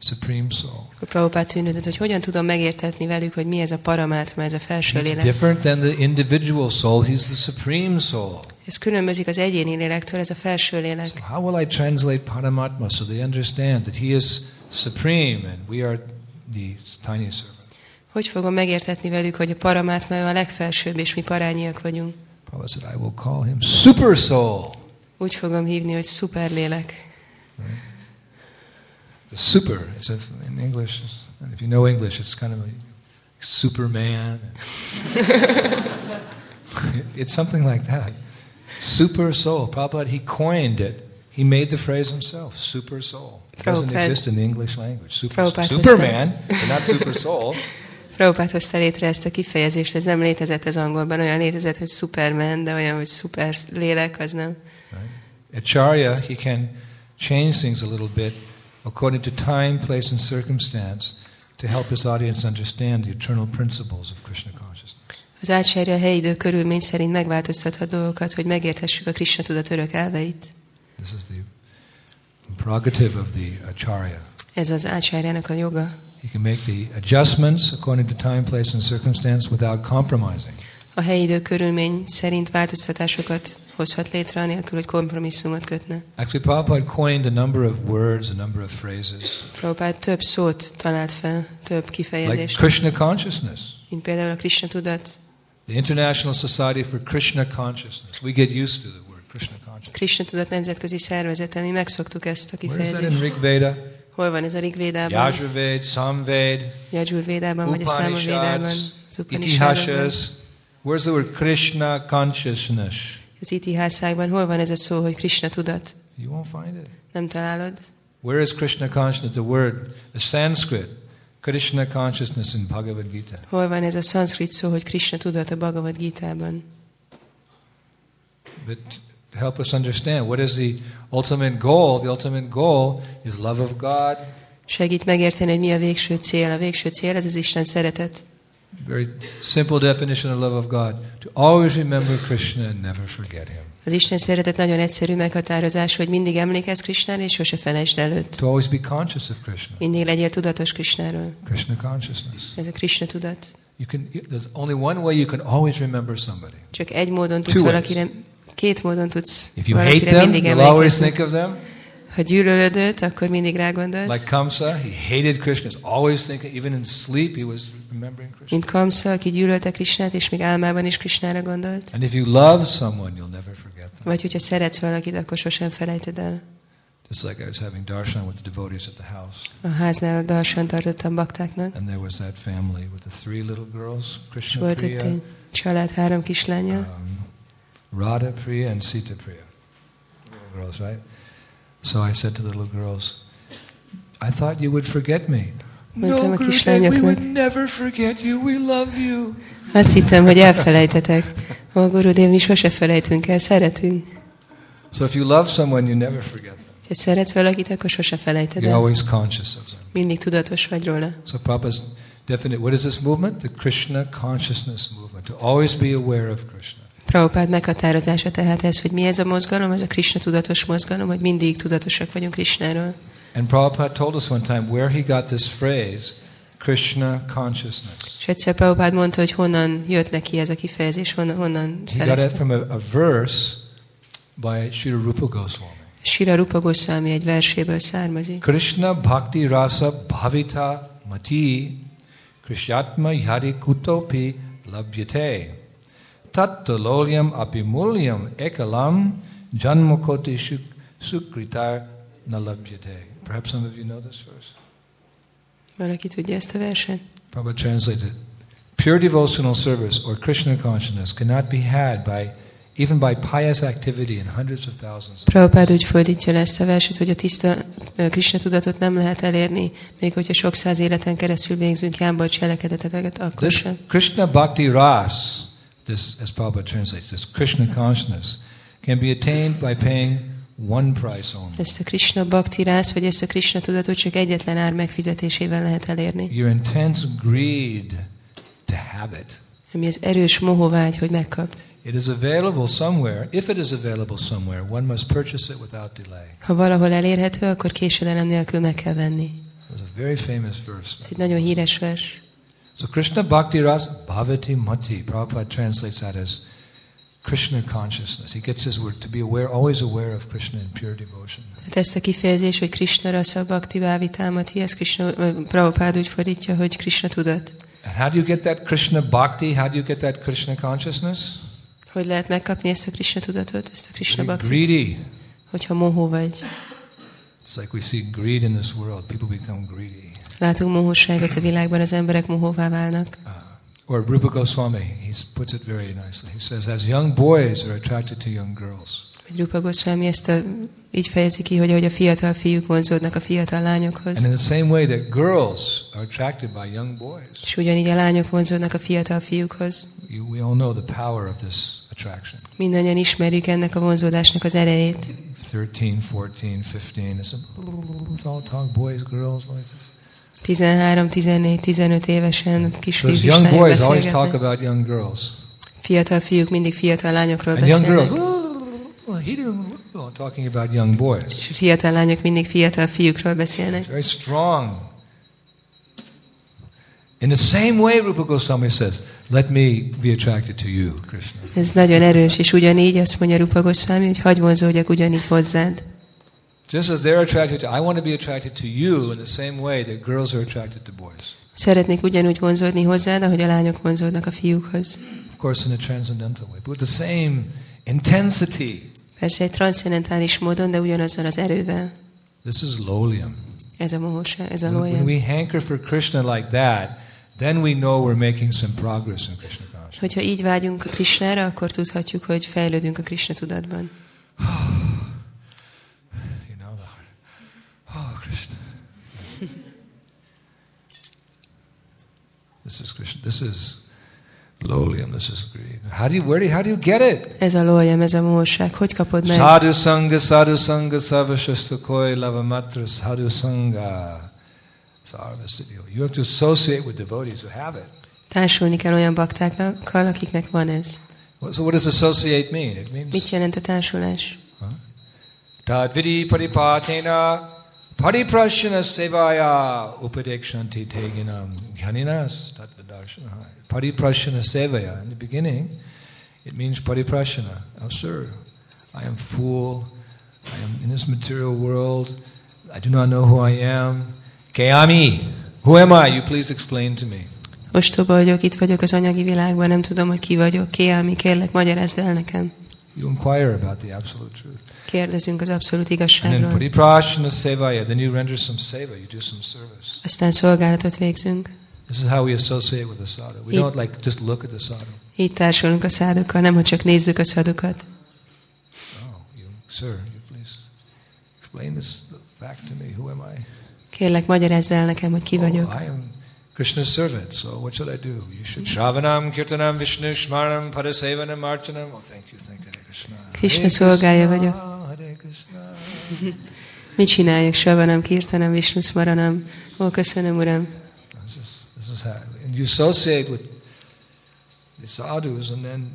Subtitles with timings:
[0.00, 0.86] supreme soul?
[0.94, 4.58] Akkor Prabhupád tűnődött, hogy hogyn tudom megértetni velük, hogy mi ez a paramátma, ez a
[4.58, 5.24] felső lélek.
[5.24, 7.04] different than the individual soul.
[7.04, 8.40] He's the supreme soul.
[8.66, 11.06] Ez különbözik az egyéni lélektől, ez a felső lélek.
[11.06, 14.24] So, how will I translate Paramatma so they understand that He is
[14.72, 16.04] supreme and we are
[16.52, 16.74] the
[17.12, 17.56] tiny servant?"
[18.12, 22.14] Hogy fogom megértetni velük, hogy a paramátma a legfelsőbb, és mi parányiak vagyunk?
[22.44, 24.70] Prabhupada said, I will call him super soul.
[25.18, 27.06] Úgy fogom hívni, hogy szuper lélek.
[29.30, 29.88] The super.
[29.96, 31.02] It's a, in English.
[31.40, 32.74] And if you know English, it's kind of like
[33.40, 34.40] Superman.
[37.16, 38.12] it's something like that.
[38.80, 39.68] Super soul.
[39.68, 41.08] Prabhupada, he coined it.
[41.30, 42.56] He made the phrase himself.
[42.56, 43.42] Super soul.
[43.56, 45.12] It doesn't exist in the English language.
[45.12, 47.54] Super, Superman, but not super soul.
[48.16, 52.64] Prabhupád hozta létre ezt a kifejezést, ez nem létezett az angolban, olyan létezett, hogy Superman,
[52.64, 54.56] de olyan, hogy szuper lélek, az nem.
[54.90, 55.64] Right?
[55.64, 56.70] Acharya, he can
[57.18, 58.34] change things a little bit
[58.88, 61.04] according to time, place, and circumstance
[61.56, 64.96] to help his audience understand the eternal principles of Krishna consciousness.
[65.42, 69.92] Az átsárja a helyi idő körülmény szerint megváltoztathat dolgokat, hogy megérthessük a Krishna tudat örök
[69.92, 70.46] elveit.
[70.96, 71.42] This is the
[72.56, 74.20] prerogative of the Acharya.
[74.54, 75.94] Ez az átsárjának a joga.
[76.20, 80.54] He can make the adjustments according to time, place, and circumstance without compromising.
[80.94, 86.02] A helyi idő körülmény szerint változtatásokat hozhat létre, anélkül, hogy kompromisszumot kötne.
[86.16, 91.12] Actually, Prabhupada coined a number of words, a number of phrases, Prabhupád több szót talált
[91.12, 93.60] fel, több like kifejezést, Krishna consciousness.
[93.88, 95.10] mint például a Krishna tudat,
[95.66, 98.22] The International Society for Krishna Consciousness.
[98.22, 99.92] We get used to the word Krishna consciousness.
[99.92, 103.40] Krishna tudat nemzetközi szervezete, mi megszoktuk ezt a Where is that in kifejezést.
[103.40, 103.76] Rig Veda?
[104.14, 110.14] Hol van ez a Rigvédában, Yajurveda, Samved, Yajurvédában, vagy a Számavédában, az Itihashas.
[110.84, 113.17] Where's the word Krishna consciousness?
[113.40, 115.94] Az Itihászákban, hol van ez a szó, hogy Krishna tudat?
[116.16, 116.90] You won't find it.
[117.12, 117.78] Nem találod?
[118.20, 119.32] Where is Krishna consciousness?
[119.32, 119.74] The word,
[120.10, 120.88] the Sanskrit,
[121.40, 123.36] Krishna consciousness in Bhagavad Gita.
[123.48, 126.64] Hol van ez a szanszkrit szó, hogy Krishna tudat a Bhagavad Gita-ban?
[128.66, 129.00] But
[129.34, 130.74] help us understand what is the
[131.10, 131.98] ultimate goal?
[131.98, 134.16] The ultimate goal is love of God.
[134.66, 136.50] Segít megérteni, hogy mi a végső cél.
[136.50, 138.22] A végső cél ez az Isten szeretet.
[138.86, 139.08] Very
[139.40, 140.94] simple definition of love of God.
[141.18, 143.60] To always remember Krishna and never forget him.
[143.84, 148.30] Az Isten szeretet nagyon egyszerű meghatározás, hogy mindig emlékezz Krisnára, és sose felejtsd előtt.
[148.36, 149.76] To always be conscious of Krishna.
[149.78, 151.32] Mindig legyél tudatos Krisnáról.
[151.44, 152.42] Krishna consciousness.
[152.56, 153.46] Ez a Krishna tudat.
[153.76, 154.08] You can.
[154.30, 156.54] There's only one way you can always remember somebody.
[156.70, 157.72] Csak egy módon tudsz Two ways.
[157.74, 158.10] valakire,
[158.54, 161.10] két módon tudsz If you hate valakire them, mindig you'll always emlékezni.
[161.10, 161.56] think of them.
[162.18, 164.12] Ha gyűlölöd őt, akkor mindig rá gondolsz.
[164.12, 165.70] Like Kamsa, he hated Krishna.
[165.80, 168.56] Always thinking, even in sleep, he was remembering Krishna.
[168.56, 171.90] Mint Kamsa, aki gyűlölte Krisnát, és még álmában is Krisnára gondolt.
[171.92, 174.02] And if you love someone, you'll never forget them.
[174.04, 176.38] Vagy hogyha szeretsz valakit, akkor sosem felejted el.
[177.10, 180.66] Just like I was having darshan with the devotees at the house, A háznál darsan
[180.66, 185.04] tartottam baktáknak, and there was that family with the three little girls, Krishna volt Priya,
[185.04, 187.26] egy család három kislánya, um,
[187.98, 189.44] Radha Priya, and Sita Priya.
[190.30, 191.07] Little girls, right?
[191.88, 193.24] So I said to the little girls,
[194.20, 195.52] I thought you would forget me.
[195.94, 198.44] Mondtam a we would never forget you.
[198.44, 199.34] We love you.
[199.72, 201.32] Azt hittem, hogy elfelejtetek.
[201.74, 204.06] Ó, Gurudev, mi sose felejtünk el, szeretünk.
[204.92, 206.64] So if you love someone, you never forget them.
[206.88, 208.74] Ha szeretsz valakit, akkor sose felejted You're el.
[208.74, 209.78] always conscious of them.
[209.92, 211.08] Mindig tudatos vagy róla.
[211.24, 211.80] So Prabhupada's
[212.26, 213.38] definite, what is this movement?
[213.38, 215.24] The Krishna consciousness movement.
[215.26, 216.87] To always be aware of Krishna.
[217.08, 221.20] Prabhupád meghatározása tehát ez, hogy mi ez a mozgalom, ez a Krishna tudatos mozgalom, hogy
[221.20, 222.94] mindig tudatosak vagyunk Krishnáról.
[223.34, 226.12] And Prabhupada told us one time where he got this phrase,
[226.58, 228.16] Krishna consciousness.
[228.18, 232.18] És egyszer Prabhupád mondta, hogy honnan jött neki ez a kifejezés, honnan, honnan He got
[232.18, 233.56] it from a, a verse
[234.34, 235.72] by Srila Rupa Goswami.
[236.02, 238.40] Sira Rupa Goswami egy verséből származik.
[238.40, 241.78] Krishna bhakti rasa bhavita mati
[242.44, 244.38] krishyatma yadi kutopi
[244.70, 245.57] labhyate
[246.38, 249.14] tattalolyam apimulyam ekalam
[249.62, 250.74] janmukoti suk-
[251.08, 251.74] sukritar
[252.30, 252.96] na labhyate.
[253.24, 254.50] Perhaps some of you know this verse.
[255.76, 257.00] Valaki tudja ezt a verset?
[257.30, 258.12] Prabhupada translates it.
[258.74, 262.30] Pure devotional service or Krishna consciousness cannot be had by
[262.76, 265.22] even by pious activity in hundreds of thousands.
[265.22, 267.56] Prabhupád úgy fordítja le ezt a verset, hogy a tiszta
[268.10, 273.48] Krishna tudatot nem lehet elérni, még hogyha sok száz életen keresztül végzünk jámbal cselekedeteket, akkor
[273.48, 273.76] This sem.
[273.88, 275.12] Krishna Bhakti Ras,
[275.88, 278.38] this as Prabhupada translates, this Krishna consciousness
[278.80, 280.18] can be attained by paying
[280.68, 281.52] one price only.
[281.58, 285.88] Ezt a Krishna Bhakti rász, vagy ezt a Krishna tudatot csak egyetlen ár megfizetésével lehet
[285.88, 286.28] elérni.
[286.32, 288.06] Your intense greed
[288.64, 289.40] to have it.
[289.72, 291.66] Ami az erős mohovágy, hogy megkapt.
[291.82, 293.28] It is available somewhere.
[293.30, 296.26] If it is available somewhere, one must purchase it without delay.
[296.40, 299.30] Ha valahol elérhető, akkor késedelem nélkül meg kell venni.
[299.74, 300.96] It's a very famous verse.
[301.00, 302.20] Ez egy nagyon híres vers.
[302.78, 305.02] So Krishna Bhakti Ras Bhavati Mati.
[305.02, 306.46] Prabhupada translates that as
[307.24, 308.32] Krishna consciousness.
[308.32, 311.44] He gets his word to be aware, always aware of Krishna in pure devotion.
[311.64, 316.56] Hát ezt a kifejezés, hogy Krishna rasa bhakti bávitámati, ez Krishna, ö, Prabhupád úgy fordítja,
[316.56, 317.54] hogy Krishna tudat.
[317.84, 319.54] And how do you get that Krishna Bhakti?
[319.54, 321.18] How do you get that Krishna consciousness?
[321.92, 324.46] Hogy lehet megkapni ezt a Krishna tudatot, ezt a Krishna bhakti?
[324.46, 324.98] greedy.
[325.50, 326.44] Hogyha mohó vagy.
[327.46, 329.04] It's like we see greed in this world.
[329.04, 330.07] People become greedy.
[330.38, 333.18] Látunk mohóságot a világban, az emberek mohóvá válnak.
[333.24, 336.30] Uh, or Rupa Goswami, he puts it very nicely.
[336.32, 340.40] He says, as young boys are attracted to young girls, Vagy Rupa Goswami ezt a,
[340.90, 344.56] így fejezi ki, hogy ahogy a fiatal fiúk vonzódnak a fiatal and lányokhoz, in the
[344.56, 345.60] same way that girls
[345.92, 349.94] are attracted by young boys, és ugyanígy a lányok vonzódnak a fiatal fiúkhoz.
[350.08, 351.56] you, we all know the power of this
[351.90, 352.40] attraction.
[352.56, 355.06] Mindannyian ismerjük ennek a vonzódásnak az erejét.
[355.50, 355.98] 13,
[356.32, 357.36] 14, 15, it's, a,
[358.14, 359.80] it's all talk, boys, girls, voices.
[360.42, 364.40] 13, 14, 15 évesen kisfiúk is beszélgetnek.
[365.80, 368.12] Fiatal fiúk mindig fiatal lányokról And beszélnek.
[368.12, 371.46] "Oh, he didn't, oh," talking about young boys.
[371.52, 373.86] Fiatal lányok mindig fiatal fiúkról beszélnek.
[373.86, 374.70] Very strong.
[377.20, 381.40] In the same way, Rupa Goswami says, let me be attracted to you, Krishna.
[381.54, 385.82] Ez nagyon erős, és ugyanígy azt mondja Rupa Goswami, hogy hagy vonzódjak ugyanígy hozzád.
[386.70, 389.60] Just as they're attracted to, I want to be attracted to you in the same
[389.60, 391.36] way that girls are attracted to boys.
[391.52, 394.98] Szeretnék ugyanúgy vonzódni hozzád, ahogy a lányok vonzódnak a fiúkhoz.
[395.30, 397.42] Of course, in a transcendental way, but with the same
[397.84, 398.90] intensity.
[399.18, 401.92] Persze egy transzcendentális módon, de ugyanazzal az erővel.
[402.42, 403.36] This is lolium.
[403.76, 406.98] Ez a mohóság, ez a When, when we hanker for Krishna like that,
[407.36, 409.98] then we know we're making some progress in Krishna consciousness.
[409.98, 413.90] Hogyha így vágyunk Krishnára, akkor tudhatjuk, hogy fejlődünk a Krishna tudatban.
[416.48, 418.12] You know the heart.
[418.12, 418.56] Oh, Krishna.
[422.68, 423.20] This is Krishna.
[423.22, 423.88] This is
[424.60, 425.12] lolium.
[425.12, 425.80] This is greed.
[425.90, 427.36] How do you where do you, how do you get it?
[427.38, 428.74] Ez a lója, ez a mohóság.
[428.74, 429.36] Hogy kapod meg?
[429.36, 433.28] Sadhu sanga, sadhu sanga, savashasta koi lavamatra, sadhu
[435.02, 435.74] sarvasiddhi.
[435.94, 437.86] You have to associate with devotees who have it.
[438.28, 440.98] Társulni kell olyan baktákkal, akiknek van ez.
[441.52, 442.76] So what does associate mean?
[442.76, 444.38] It means Mit jelent a társulás?
[445.64, 447.56] Tadvidi paripatena
[447.98, 453.26] pariprashana sevaya upadekshanti teginam ghaninas tatvadarshana.
[453.26, 455.02] Uh, pariprashana sevaya.
[455.02, 455.68] In the beginning,
[456.44, 457.62] it means pariprashana.
[457.82, 458.28] Oh, sir,
[458.94, 459.84] I am fool.
[460.46, 462.14] I am in this material world.
[462.72, 464.14] I do not know who I am.
[464.54, 465.24] Keami,
[465.64, 466.06] who am I?
[466.06, 467.26] You please explain to me.
[467.72, 470.70] Ostoba vagyok, itt vagyok az anyagi világban, nem tudom, hogy ki vagyok.
[470.70, 472.52] Ki ami kérlek, magyarázd el nekem.
[472.94, 474.67] You inquire about the absolute truth.
[474.90, 476.08] Kérdezünk az abszolút And then
[476.60, 477.30] igazságról.
[477.30, 477.84] sevaya.
[477.84, 478.94] Then you render some seva.
[478.94, 479.90] You do some service.
[480.04, 481.50] Aztán szolgálatot végzünk.
[481.88, 483.50] This is how we associate with the sadhu.
[483.50, 484.92] We don't like just look at the sadhu.
[485.16, 487.84] Így társulunk a szádokkal, nem hogy csak nézzük a szadokat.
[489.02, 490.52] Oh, you, sir, you please
[491.40, 491.88] explain this
[492.40, 492.92] back to me.
[492.96, 493.44] Who am I?
[493.90, 495.74] Kérlek, magyarázd el nekem, hogy ki vagyok.
[495.74, 496.10] Oh, I am
[496.56, 497.32] Krishna's servant.
[497.32, 498.14] So what should I do?
[498.14, 501.92] You should shravanam, kirtanam, vishnu, shmaranam, padasevanam, archanam.
[501.92, 503.16] Oh, thank you, thank you, Krishna.
[503.32, 504.67] Krishna szolgája Krishna, vagyok.
[506.96, 507.54] Mit csináljak?
[507.54, 509.44] Savanam, kirtanam, visnuszmaranam.
[509.78, 510.66] Ó, köszönöm, Uram.
[511.24, 512.12] This is, this is how.
[512.46, 513.42] And you associate with
[514.80, 515.92] the sadhus, and then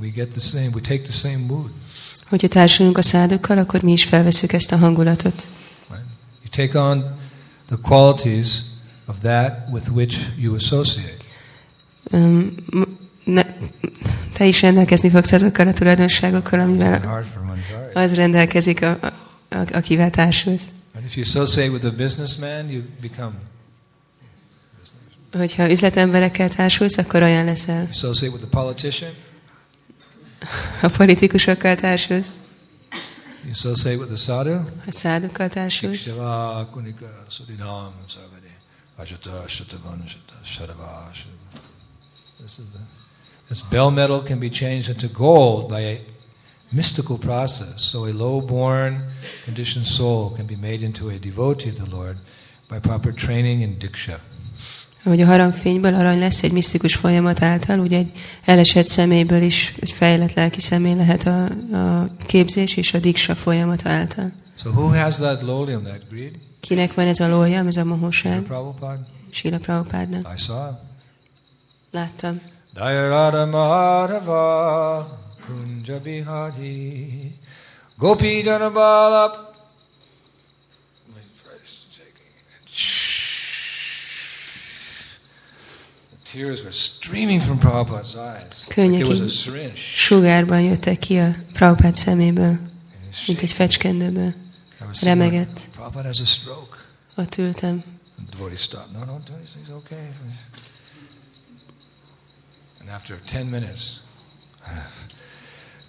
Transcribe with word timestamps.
we 0.00 0.08
get 0.08 0.30
the 0.30 0.40
same. 0.40 0.70
We 0.74 0.80
take 0.80 1.02
the 1.02 1.12
same 1.12 1.36
mood. 1.46 1.70
Hogyha 2.28 2.48
társulunk 2.48 2.98
a 2.98 3.02
szádokkal, 3.02 3.58
akkor 3.58 3.82
mi 3.82 3.92
is 3.92 4.04
felveszünk 4.04 4.52
ezt 4.52 4.72
a 4.72 4.76
hangulatot. 4.76 5.46
Right? 5.88 6.04
You 6.42 6.66
take 6.66 6.78
on 6.78 7.16
the 7.66 7.76
qualities 7.82 8.60
of 9.06 9.16
that 9.22 9.68
with 9.72 9.88
which 9.90 10.18
you 10.38 10.54
associate. 10.54 11.16
Öm, 12.10 12.54
m- 12.70 12.98
ne, 13.24 13.42
te 14.32 14.44
is 14.44 14.62
rendelkezni 14.62 15.10
fogsz 15.10 15.32
azokkal 15.32 15.68
a 15.68 15.72
tulajdonságokkal, 15.72 16.60
amivel 16.60 17.24
az 17.94 18.14
rendelkezik, 18.14 18.82
a, 18.82 18.98
a, 19.00 19.06
a, 19.54 19.66
akivel 19.72 20.10
társulsz. 20.10 20.66
A. 23.18 23.32
Hogyha 25.32 25.70
üzletemberekkel 25.70 26.48
társulsz, 26.48 26.98
akkor 26.98 27.22
olyan 27.22 27.44
leszel. 27.44 27.88
A 30.82 30.88
politikusokkal 30.88 31.74
társulsz, 31.74 32.28
you 33.44 33.50
associate 33.50 33.98
with 33.98 34.12
a 34.12 34.16
sadhu. 34.16 34.64
ha 34.84 34.92
szádokkal 34.92 35.48
társulsz, 35.48 36.02
Shiva, 36.02 36.68
Kunika, 36.70 37.24
Sudinam, 37.28 37.92
Savade, 38.06 38.50
Ajata, 38.96 39.44
Shatavan, 39.48 40.04
Shadava. 40.44 41.10
This 42.38 42.58
is 42.58 42.64
the, 42.72 42.78
this 43.52 43.60
bell 43.70 43.90
metal 43.90 44.22
can 44.22 44.38
be 44.38 44.48
changed 44.48 44.88
into 44.88 45.08
gold 45.08 45.68
by 45.68 45.80
a 45.80 45.98
mystical 46.70 47.18
process. 47.18 47.82
So 47.90 48.06
a 48.06 48.12
low-born, 48.12 49.04
conditioned 49.44 49.86
soul 49.86 50.30
can 50.36 50.46
be 50.46 50.56
made 50.56 50.82
into 50.82 51.10
a 51.10 51.18
devotee 51.18 51.68
of 51.68 51.76
the 51.76 51.96
Lord 51.96 52.16
by 52.68 52.78
proper 52.78 53.12
training 53.12 53.60
in 53.60 53.78
diksha. 53.78 54.18
hogy 55.04 55.20
a 55.20 55.26
harangfényből 55.26 55.94
arany 55.94 56.18
lesz 56.18 56.42
egy 56.42 56.52
misztikus 56.52 56.94
folyamat 56.94 57.42
által, 57.42 57.80
úgy 57.80 57.92
egy 57.92 58.10
elesett 58.44 58.86
személyből 58.86 59.42
is 59.42 59.74
egy 59.80 59.90
fejlett 59.90 60.32
lelki 60.32 60.60
személy 60.60 60.94
lehet 60.94 61.26
a, 61.26 61.44
a 61.76 62.08
képzés 62.26 62.76
és 62.76 62.94
a 62.94 62.98
diksa 62.98 63.34
folyamata 63.34 63.88
által. 63.88 64.32
So 64.58 64.70
who 64.70 64.86
has 64.86 65.16
that 65.16 65.42
lolium, 65.42 65.82
that 65.82 66.08
greed? 66.10 66.32
Kinek 66.60 66.94
van 66.94 67.06
ez 67.06 67.20
a 67.20 67.28
lója, 67.28 67.66
ez 67.66 67.76
a 67.76 67.84
mohóság? 67.84 68.46
Sila 69.30 69.58
Prabhupádnak. 69.58 70.32
I 70.34 70.38
saw 70.38 70.70
him. 72.20 72.51
Láttam. 72.74 72.92
Dayarada 72.92 73.46
Madhava 73.46 75.06
Kunja 75.46 75.98
Bihari 76.02 77.32
Gopi 77.98 78.42
Dhanabala 78.42 79.50
The 86.10 86.38
tears 86.38 86.62
were 86.64 86.72
streaming 86.72 87.40
from 87.40 87.58
Prabhupada's 87.58 88.16
eyes. 88.16 88.64
Könnyek 88.68 89.06
sugárban 89.96 90.60
jöttek 90.60 90.98
ki 90.98 91.18
a 91.18 91.34
Prabhupád 91.52 91.94
szeméből, 91.94 92.50
mint 92.50 92.60
egy 93.06 93.14
shaking. 93.14 93.48
fecskendőből. 93.48 94.32
Remegett. 95.02 95.60
Prabhupada 95.74 96.06
has 96.06 96.20
a 96.20 96.24
stroke. 96.24 96.76
Ott 97.16 97.36
ültem. 97.38 97.82
And 98.18 98.28
the 98.28 98.36
devotee 98.36 98.56
stopped. 98.56 98.92
No, 98.92 99.04
don't 99.04 99.24
do 99.24 99.34
it. 99.42 99.48
He's 99.60 99.70
okay. 99.74 100.08
And 102.80 102.81
after 102.92 103.16
10 103.26 103.50
minutes, 103.50 104.00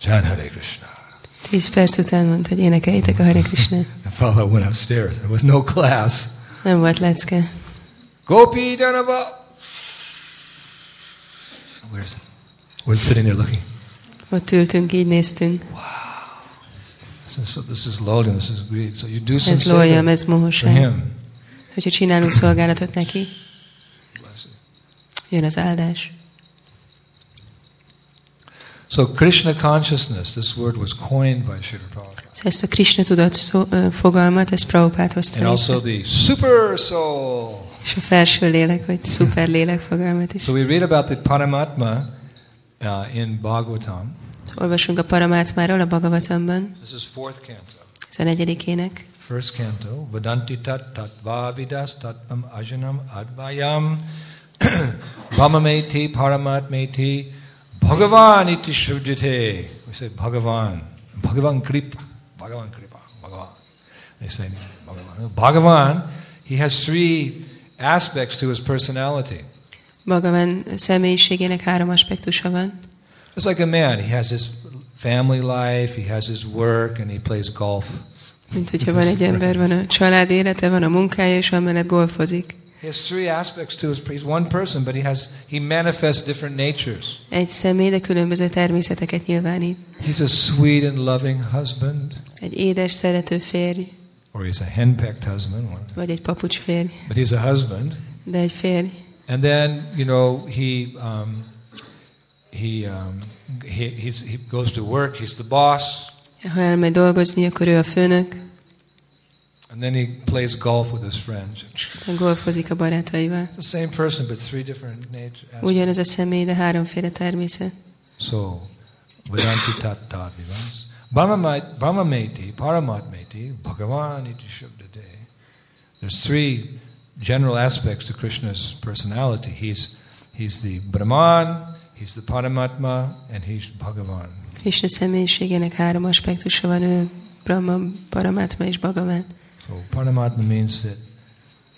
Jan 0.02 0.24
Hare 0.24 0.50
Krishna. 0.50 0.88
Tíz 1.50 1.70
perc 1.70 1.98
után 1.98 2.26
mondta, 2.26 2.50
hogy 2.50 2.60
énekeljétek 2.60 3.20
a 3.20 3.24
Hare 3.24 3.42
Krishna. 3.42 3.78
And 4.06 4.16
Prabhupada 4.16 4.46
went 4.46 4.66
upstairs. 4.66 5.16
There 5.16 5.30
was 5.30 5.42
no 5.42 5.64
class. 5.64 6.28
Nem 6.64 6.80
volt 6.80 7.00
lecke. 7.00 7.52
Gopi 8.26 8.76
Dhanaba. 8.76 9.46
Where's 11.92 12.12
it? 12.12 12.18
We're 12.86 13.02
sitting 13.02 13.26
there 13.26 13.38
looking. 13.38 13.62
Ott 14.30 14.52
ültünk, 14.52 14.94
így 14.94 15.08
néztünk. 15.08 15.66
This 17.26 17.38
is, 17.38 17.50
so 17.50 17.62
this 17.62 17.86
is 17.86 18.00
lowliness, 18.00 18.46
this 18.46 18.58
is 18.58 18.64
greed. 18.70 18.96
So 18.96 19.08
you 19.08 19.20
do 19.20 19.40
some 19.40 19.56
Ez 19.56 19.62
seva 19.62 20.10
ez 20.10 20.26
him. 20.60 21.12
Hogyha 21.74 21.90
csinálunk 21.90 22.32
szolgálatot 22.32 22.94
neki, 22.94 23.28
jön 25.30 25.44
az 25.44 25.58
áldás. 25.58 26.12
So 28.94 29.08
Krishna 29.08 29.56
consciousness, 29.56 30.36
this 30.36 30.56
word 30.56 30.78
was 30.78 30.94
coined 30.94 31.46
by 31.46 31.58
Srila 31.62 31.88
Prabhupada. 31.90 32.30
Ezt 32.44 32.64
a 32.64 32.68
Krishna 32.68 33.04
tudat 33.04 33.34
szó, 33.34 33.64
fogalmat, 33.92 34.52
ezt 34.52 34.68
Prabhupád 34.68 35.14
hozta 35.14 35.40
And 35.40 35.48
also 35.48 35.80
the 35.80 36.04
super 36.04 36.78
soul. 36.78 37.66
És 37.84 37.96
a 37.96 38.00
felső 38.00 38.50
lélek, 38.50 38.86
vagy 38.86 39.04
szuper 39.04 39.48
lélek 39.48 39.80
fogalmat 39.80 40.34
is. 40.34 40.44
So 40.44 40.52
we 40.52 40.66
read 40.66 40.82
about 40.82 41.06
the 41.06 41.16
Paramatma 41.16 42.06
uh, 42.82 43.16
in 43.16 43.40
Bhagavatam. 43.42 44.16
Olvasunk 44.56 45.00
a 45.00 45.04
Paramátmáról 45.04 45.80
a 45.80 45.86
Bhagavatamban. 45.86 46.76
This 46.82 46.94
is 46.94 47.08
fourth 47.14 47.40
canto. 47.46 47.78
Ez 48.10 48.20
a 48.20 48.24
negyedik 48.24 48.68
ének. 48.68 49.06
First 49.18 49.56
canto. 49.56 50.08
Vadanti 50.12 50.60
tat 50.60 50.94
tatva 50.94 51.54
vidas 51.56 51.98
tatvam 51.98 52.46
ajanam 52.52 53.02
advayam 53.14 54.00
Brahmameti 55.36 56.10
paramatmeti 56.10 57.34
Bhagavan 57.84 58.50
iti 58.50 58.72
shrujite. 58.72 59.70
We 59.88 59.94
say 59.94 60.10
Bhagavan. 60.10 60.82
Bhagavan 61.22 61.62
kripa. 61.62 61.98
Bhagavan 62.40 62.70
kripa. 62.72 63.00
Bhagavan. 63.22 63.50
They 64.20 64.30
say 64.30 64.48
Bhagavan. 64.88 65.30
Bhagavan, 65.36 66.08
he 66.44 66.56
has 66.58 66.84
three 66.86 67.46
aspects 67.78 68.38
to 68.40 68.50
his 68.50 68.60
personality. 68.60 69.40
Bhagavan 70.06 70.64
személyiségének 70.76 71.62
három 71.62 71.90
aspektusa 71.90 72.50
van. 72.50 72.80
It's 73.36 73.46
like 73.46 73.64
a 73.64 73.66
man. 73.66 74.00
He 74.00 74.16
has 74.16 74.30
his 74.30 74.50
family 74.98 75.40
life, 75.40 76.02
he 76.02 76.14
has 76.14 76.28
his 76.28 76.46
work, 76.46 77.00
and 77.00 77.12
he 77.12 77.20
plays 77.20 77.52
golf. 77.54 77.86
Mint 78.54 78.70
hogyha 78.70 78.94
van 78.94 79.08
egy 79.08 79.24
ember, 79.24 79.58
van 79.58 79.72
a 79.72 79.86
család 79.86 80.30
élete, 80.30 80.70
van 80.70 80.84
a 80.84 80.88
munkája, 80.88 81.38
és 81.38 81.52
amellett 81.52 81.88
golfozik. 81.88 82.56
He 82.84 82.90
has 82.90 83.06
three 83.08 83.30
aspects 83.30 83.76
to 83.78 83.88
his. 83.88 84.02
He's 84.08 84.26
one 84.26 84.48
person, 84.48 84.84
but 84.84 84.94
he 84.94 85.02
has 85.02 85.30
he 85.50 85.60
manifests 85.60 86.26
different 86.26 86.56
natures. 86.56 87.20
Egy 87.30 87.48
személy, 87.48 87.90
de 87.90 88.00
különböző 88.00 88.50
természeteket 88.50 89.26
nyilvánít. 89.26 89.78
He's 90.08 90.22
a 90.24 90.28
sweet 90.28 90.84
and 90.84 90.98
loving 90.98 91.42
husband, 91.52 92.14
Egy 92.40 92.54
édes, 92.54 92.92
szerető 92.92 93.38
férj, 93.38 93.82
or 94.32 94.46
he's 94.46 94.62
a 94.62 94.70
henpecked 94.70 95.24
husband, 95.32 95.64
one. 95.66 95.86
vagy 95.96 96.10
egy 96.10 96.22
papucs 96.22 96.58
férj, 96.58 96.88
but 97.08 97.18
he's 97.18 97.32
a 97.32 97.40
husband. 97.50 97.96
de 98.24 98.38
egy 98.38 98.52
férj. 98.52 98.88
And 99.28 99.42
then 99.42 99.88
you 99.96 100.06
know 100.06 100.46
he 100.46 100.88
um, 101.02 101.44
he, 102.52 102.88
um, 102.88 103.20
he 103.66 103.90
he's, 104.04 104.26
he 104.28 104.38
goes 104.50 104.72
to 104.72 104.84
work. 104.84 105.16
He's 105.18 105.34
the 105.34 105.46
boss, 105.48 105.84
Ha 106.54 106.60
elmegy 106.62 106.92
dolgozni, 106.92 107.46
akkor 107.46 107.68
ő 107.68 107.78
a 107.78 107.84
főnök, 107.84 108.42
and 109.74 109.82
then 109.82 109.94
he 109.94 110.06
plays 110.26 110.56
golf 110.56 110.92
with 110.92 111.04
his 111.04 111.18
friends. 111.18 111.66
aztán 111.90 112.16
golfozik 112.16 112.70
a 112.70 112.76
barátaival. 112.76 113.50
The 113.56 113.62
same 113.62 113.88
person, 113.88 114.28
but 114.28 114.38
three 114.38 114.64
different 114.64 115.12
natures. 115.12 115.62
Ugyanez 115.62 115.98
a 115.98 116.04
személy, 116.04 116.46
de 116.46 116.54
háromféle 116.54 117.10
természet. 117.10 117.72
So, 118.20 118.62
Vedanti 119.32 119.72
tat 119.80 119.98
tat 120.08 120.34
vivas. 120.38 120.86
Brahmameti, 121.80 122.54
Paramatmeti, 122.56 123.54
Bhagavan 123.62 124.26
iti 124.26 124.46
Shabdade. 124.48 125.28
There's 126.00 126.22
three 126.22 126.70
general 127.20 127.58
aspects 127.58 128.06
to 128.08 128.14
Krishna's 128.14 128.74
personality. 128.82 129.52
He's, 129.52 129.98
he's 130.36 130.62
the 130.62 130.80
Brahman, 130.92 131.76
he's 131.94 132.14
the 132.14 132.22
Paramatma, 132.22 133.16
and 133.32 133.44
he's 133.44 133.72
Bhagavan. 133.78 134.30
Krishna 134.60 134.90
személyiségének 134.90 135.74
három 135.74 136.04
aspektusa 136.04 136.68
van, 136.68 136.82
ő 136.82 137.10
Brahma, 137.44 137.80
Paramatma 138.10 138.66
és 138.66 138.78
Bhagavan. 138.78 139.26
So 139.68 139.74
Paramatma 139.90 140.44
means 140.44 140.82
that 140.82 140.98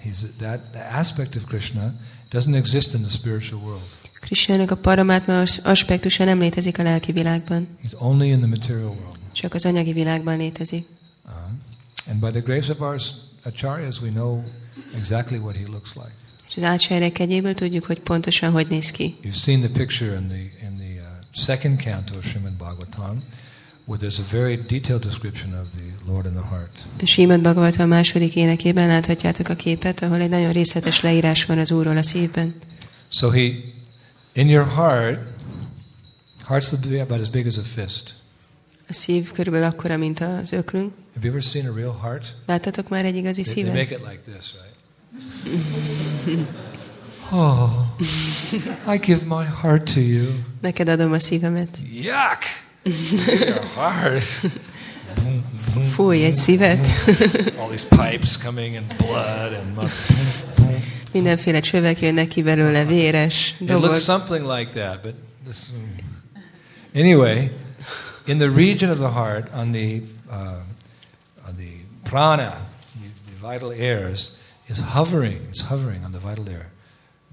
he's 0.04 0.36
that 0.38 0.60
the 0.72 0.82
aspect 0.92 1.36
of 1.36 1.44
Krishna 1.46 1.94
doesn't 2.30 2.56
exist 2.56 2.94
in 2.94 3.02
the 3.02 3.10
spiritual 3.10 3.62
world. 3.62 3.84
Krishnának 4.20 4.72
a 4.72 4.76
Paramatma 4.76 5.40
as- 5.40 5.58
aspektusa 5.64 6.24
nem 6.24 6.40
létezik 6.40 6.80
a 6.80 6.84
lelki 6.84 7.12
világban, 7.12 7.68
He's 7.84 7.94
only 8.00 8.28
in 8.30 8.38
the 8.38 8.48
material 8.48 8.86
world. 8.88 9.18
csak 9.32 9.54
az 9.54 9.66
anyagi 9.66 9.94
világban 9.94 10.38
létezik. 10.38 10.86
Uh, 11.26 11.32
and 12.10 12.20
by 12.20 12.30
the 12.30 12.40
grace 12.42 12.72
of 12.72 12.80
our 12.80 13.00
acharyas, 13.44 14.02
we 14.02 14.10
know 14.10 14.44
exactly 14.96 15.38
what 15.38 15.56
he 15.56 15.64
looks 15.68 15.94
like. 15.94 16.12
És 16.50 16.56
az 16.56 16.64
átsejrek 16.64 17.20
egyéből 17.20 17.54
tudjuk, 17.54 17.86
hogy 17.86 18.00
pontosan 18.00 18.52
hogy 18.52 18.68
néz 18.68 18.92
ki. 18.92 19.16
You've 19.24 19.34
seen 19.44 19.60
the 19.60 19.70
picture 19.70 20.16
in 20.20 20.28
the 20.28 20.66
in 20.68 20.78
the 20.78 21.02
uh, 21.02 21.08
second 21.32 21.80
canto 21.82 22.18
of 22.18 22.26
Srimad 22.26 22.52
Bhagavatam, 22.54 23.24
where 23.86 24.00
there's 24.00 24.20
a 24.20 24.38
very 24.38 24.56
detailed 24.56 25.02
description 25.02 25.54
of 25.54 25.68
the 25.78 26.12
Lord 26.12 26.26
in 26.26 26.34
the 26.34 26.44
heart. 26.44 26.86
Símad 27.04 27.42
Bhagavatam 27.42 27.88
második 27.88 28.36
énekében 28.36 28.88
láthatjátok 28.88 29.50
a 29.50 29.56
képet, 29.56 30.02
ahol 30.02 30.20
egy 30.22 30.30
nagyon 30.30 30.52
részletes 30.52 31.02
leírás 31.02 31.46
van 31.46 31.58
az 31.58 31.72
Úrról 31.72 31.98
a 31.98 32.04
szívben. 32.04 32.56
So 33.10 33.30
he, 33.30 33.52
in 34.34 34.48
your 34.48 34.68
heart, 34.68 35.20
heart's 36.48 37.02
about 37.02 37.20
as 37.20 37.30
big 37.30 37.46
as 37.46 37.58
a 37.58 37.62
fist. 37.62 38.14
A 38.88 38.94
szív 38.94 39.32
körülbelül 39.32 39.68
akkora, 39.68 39.98
mint 39.98 40.20
az 40.20 40.52
öklünk. 40.52 40.94
Have 41.14 41.28
you 41.28 41.30
ever 41.30 41.42
seen 41.42 41.66
a 41.66 41.76
real 41.76 42.00
heart? 42.02 42.34
Láttatok 42.46 42.90
már 42.90 43.06
egy 43.06 43.16
igazi 43.16 43.42
They, 43.42 43.54
they 43.54 43.64
szívet? 43.64 43.90
make 43.90 43.96
it 43.96 44.02
like 44.12 44.32
this, 44.32 44.54
right? 44.54 44.74
oh, 47.32 47.72
I 48.94 48.98
give 48.98 49.26
my 49.26 49.46
heart 49.62 49.94
to 49.94 50.00
you. 50.00 50.26
Neked 50.62 50.88
adom 50.88 51.12
a 51.12 51.20
szívemet. 51.20 51.78
Yuck! 51.92 52.65
Fúj, 55.94 56.24
egy 56.24 56.36
szívet. 56.36 56.88
all 57.58 57.68
these 57.68 57.86
pipes 57.88 58.38
coming 58.38 58.76
and 58.76 58.86
blood 58.98 59.54
and 59.54 59.74
muscle. 59.76 60.16
Mindenféle 61.12 61.60
csövek 61.60 62.00
jönnek 62.02 62.28
ki 62.28 62.44
belőle, 62.44 62.86
véres 62.86 63.56
It 63.60 63.68
dolgok. 63.68 63.86
looks 63.90 64.04
something 64.04 64.46
like 64.58 64.72
that, 64.72 65.02
but 65.02 65.14
this. 65.48 65.58
Anyway, 66.96 67.50
in 68.26 68.38
the 68.38 68.50
region 68.50 68.92
of 68.92 68.98
the 68.98 69.10
heart, 69.10 69.48
on 69.54 69.72
the 69.72 70.02
uh, 70.30 70.38
on 71.48 71.56
the 71.58 71.72
prana, 72.04 72.58
the, 73.02 73.08
the 73.32 73.48
vital 73.52 73.72
airs, 73.72 74.30
is 74.70 74.80
hovering. 74.80 75.40
It's 75.50 75.62
hovering 75.68 76.04
on 76.06 76.12
the 76.12 76.20
vital 76.28 76.48
air, 76.50 76.66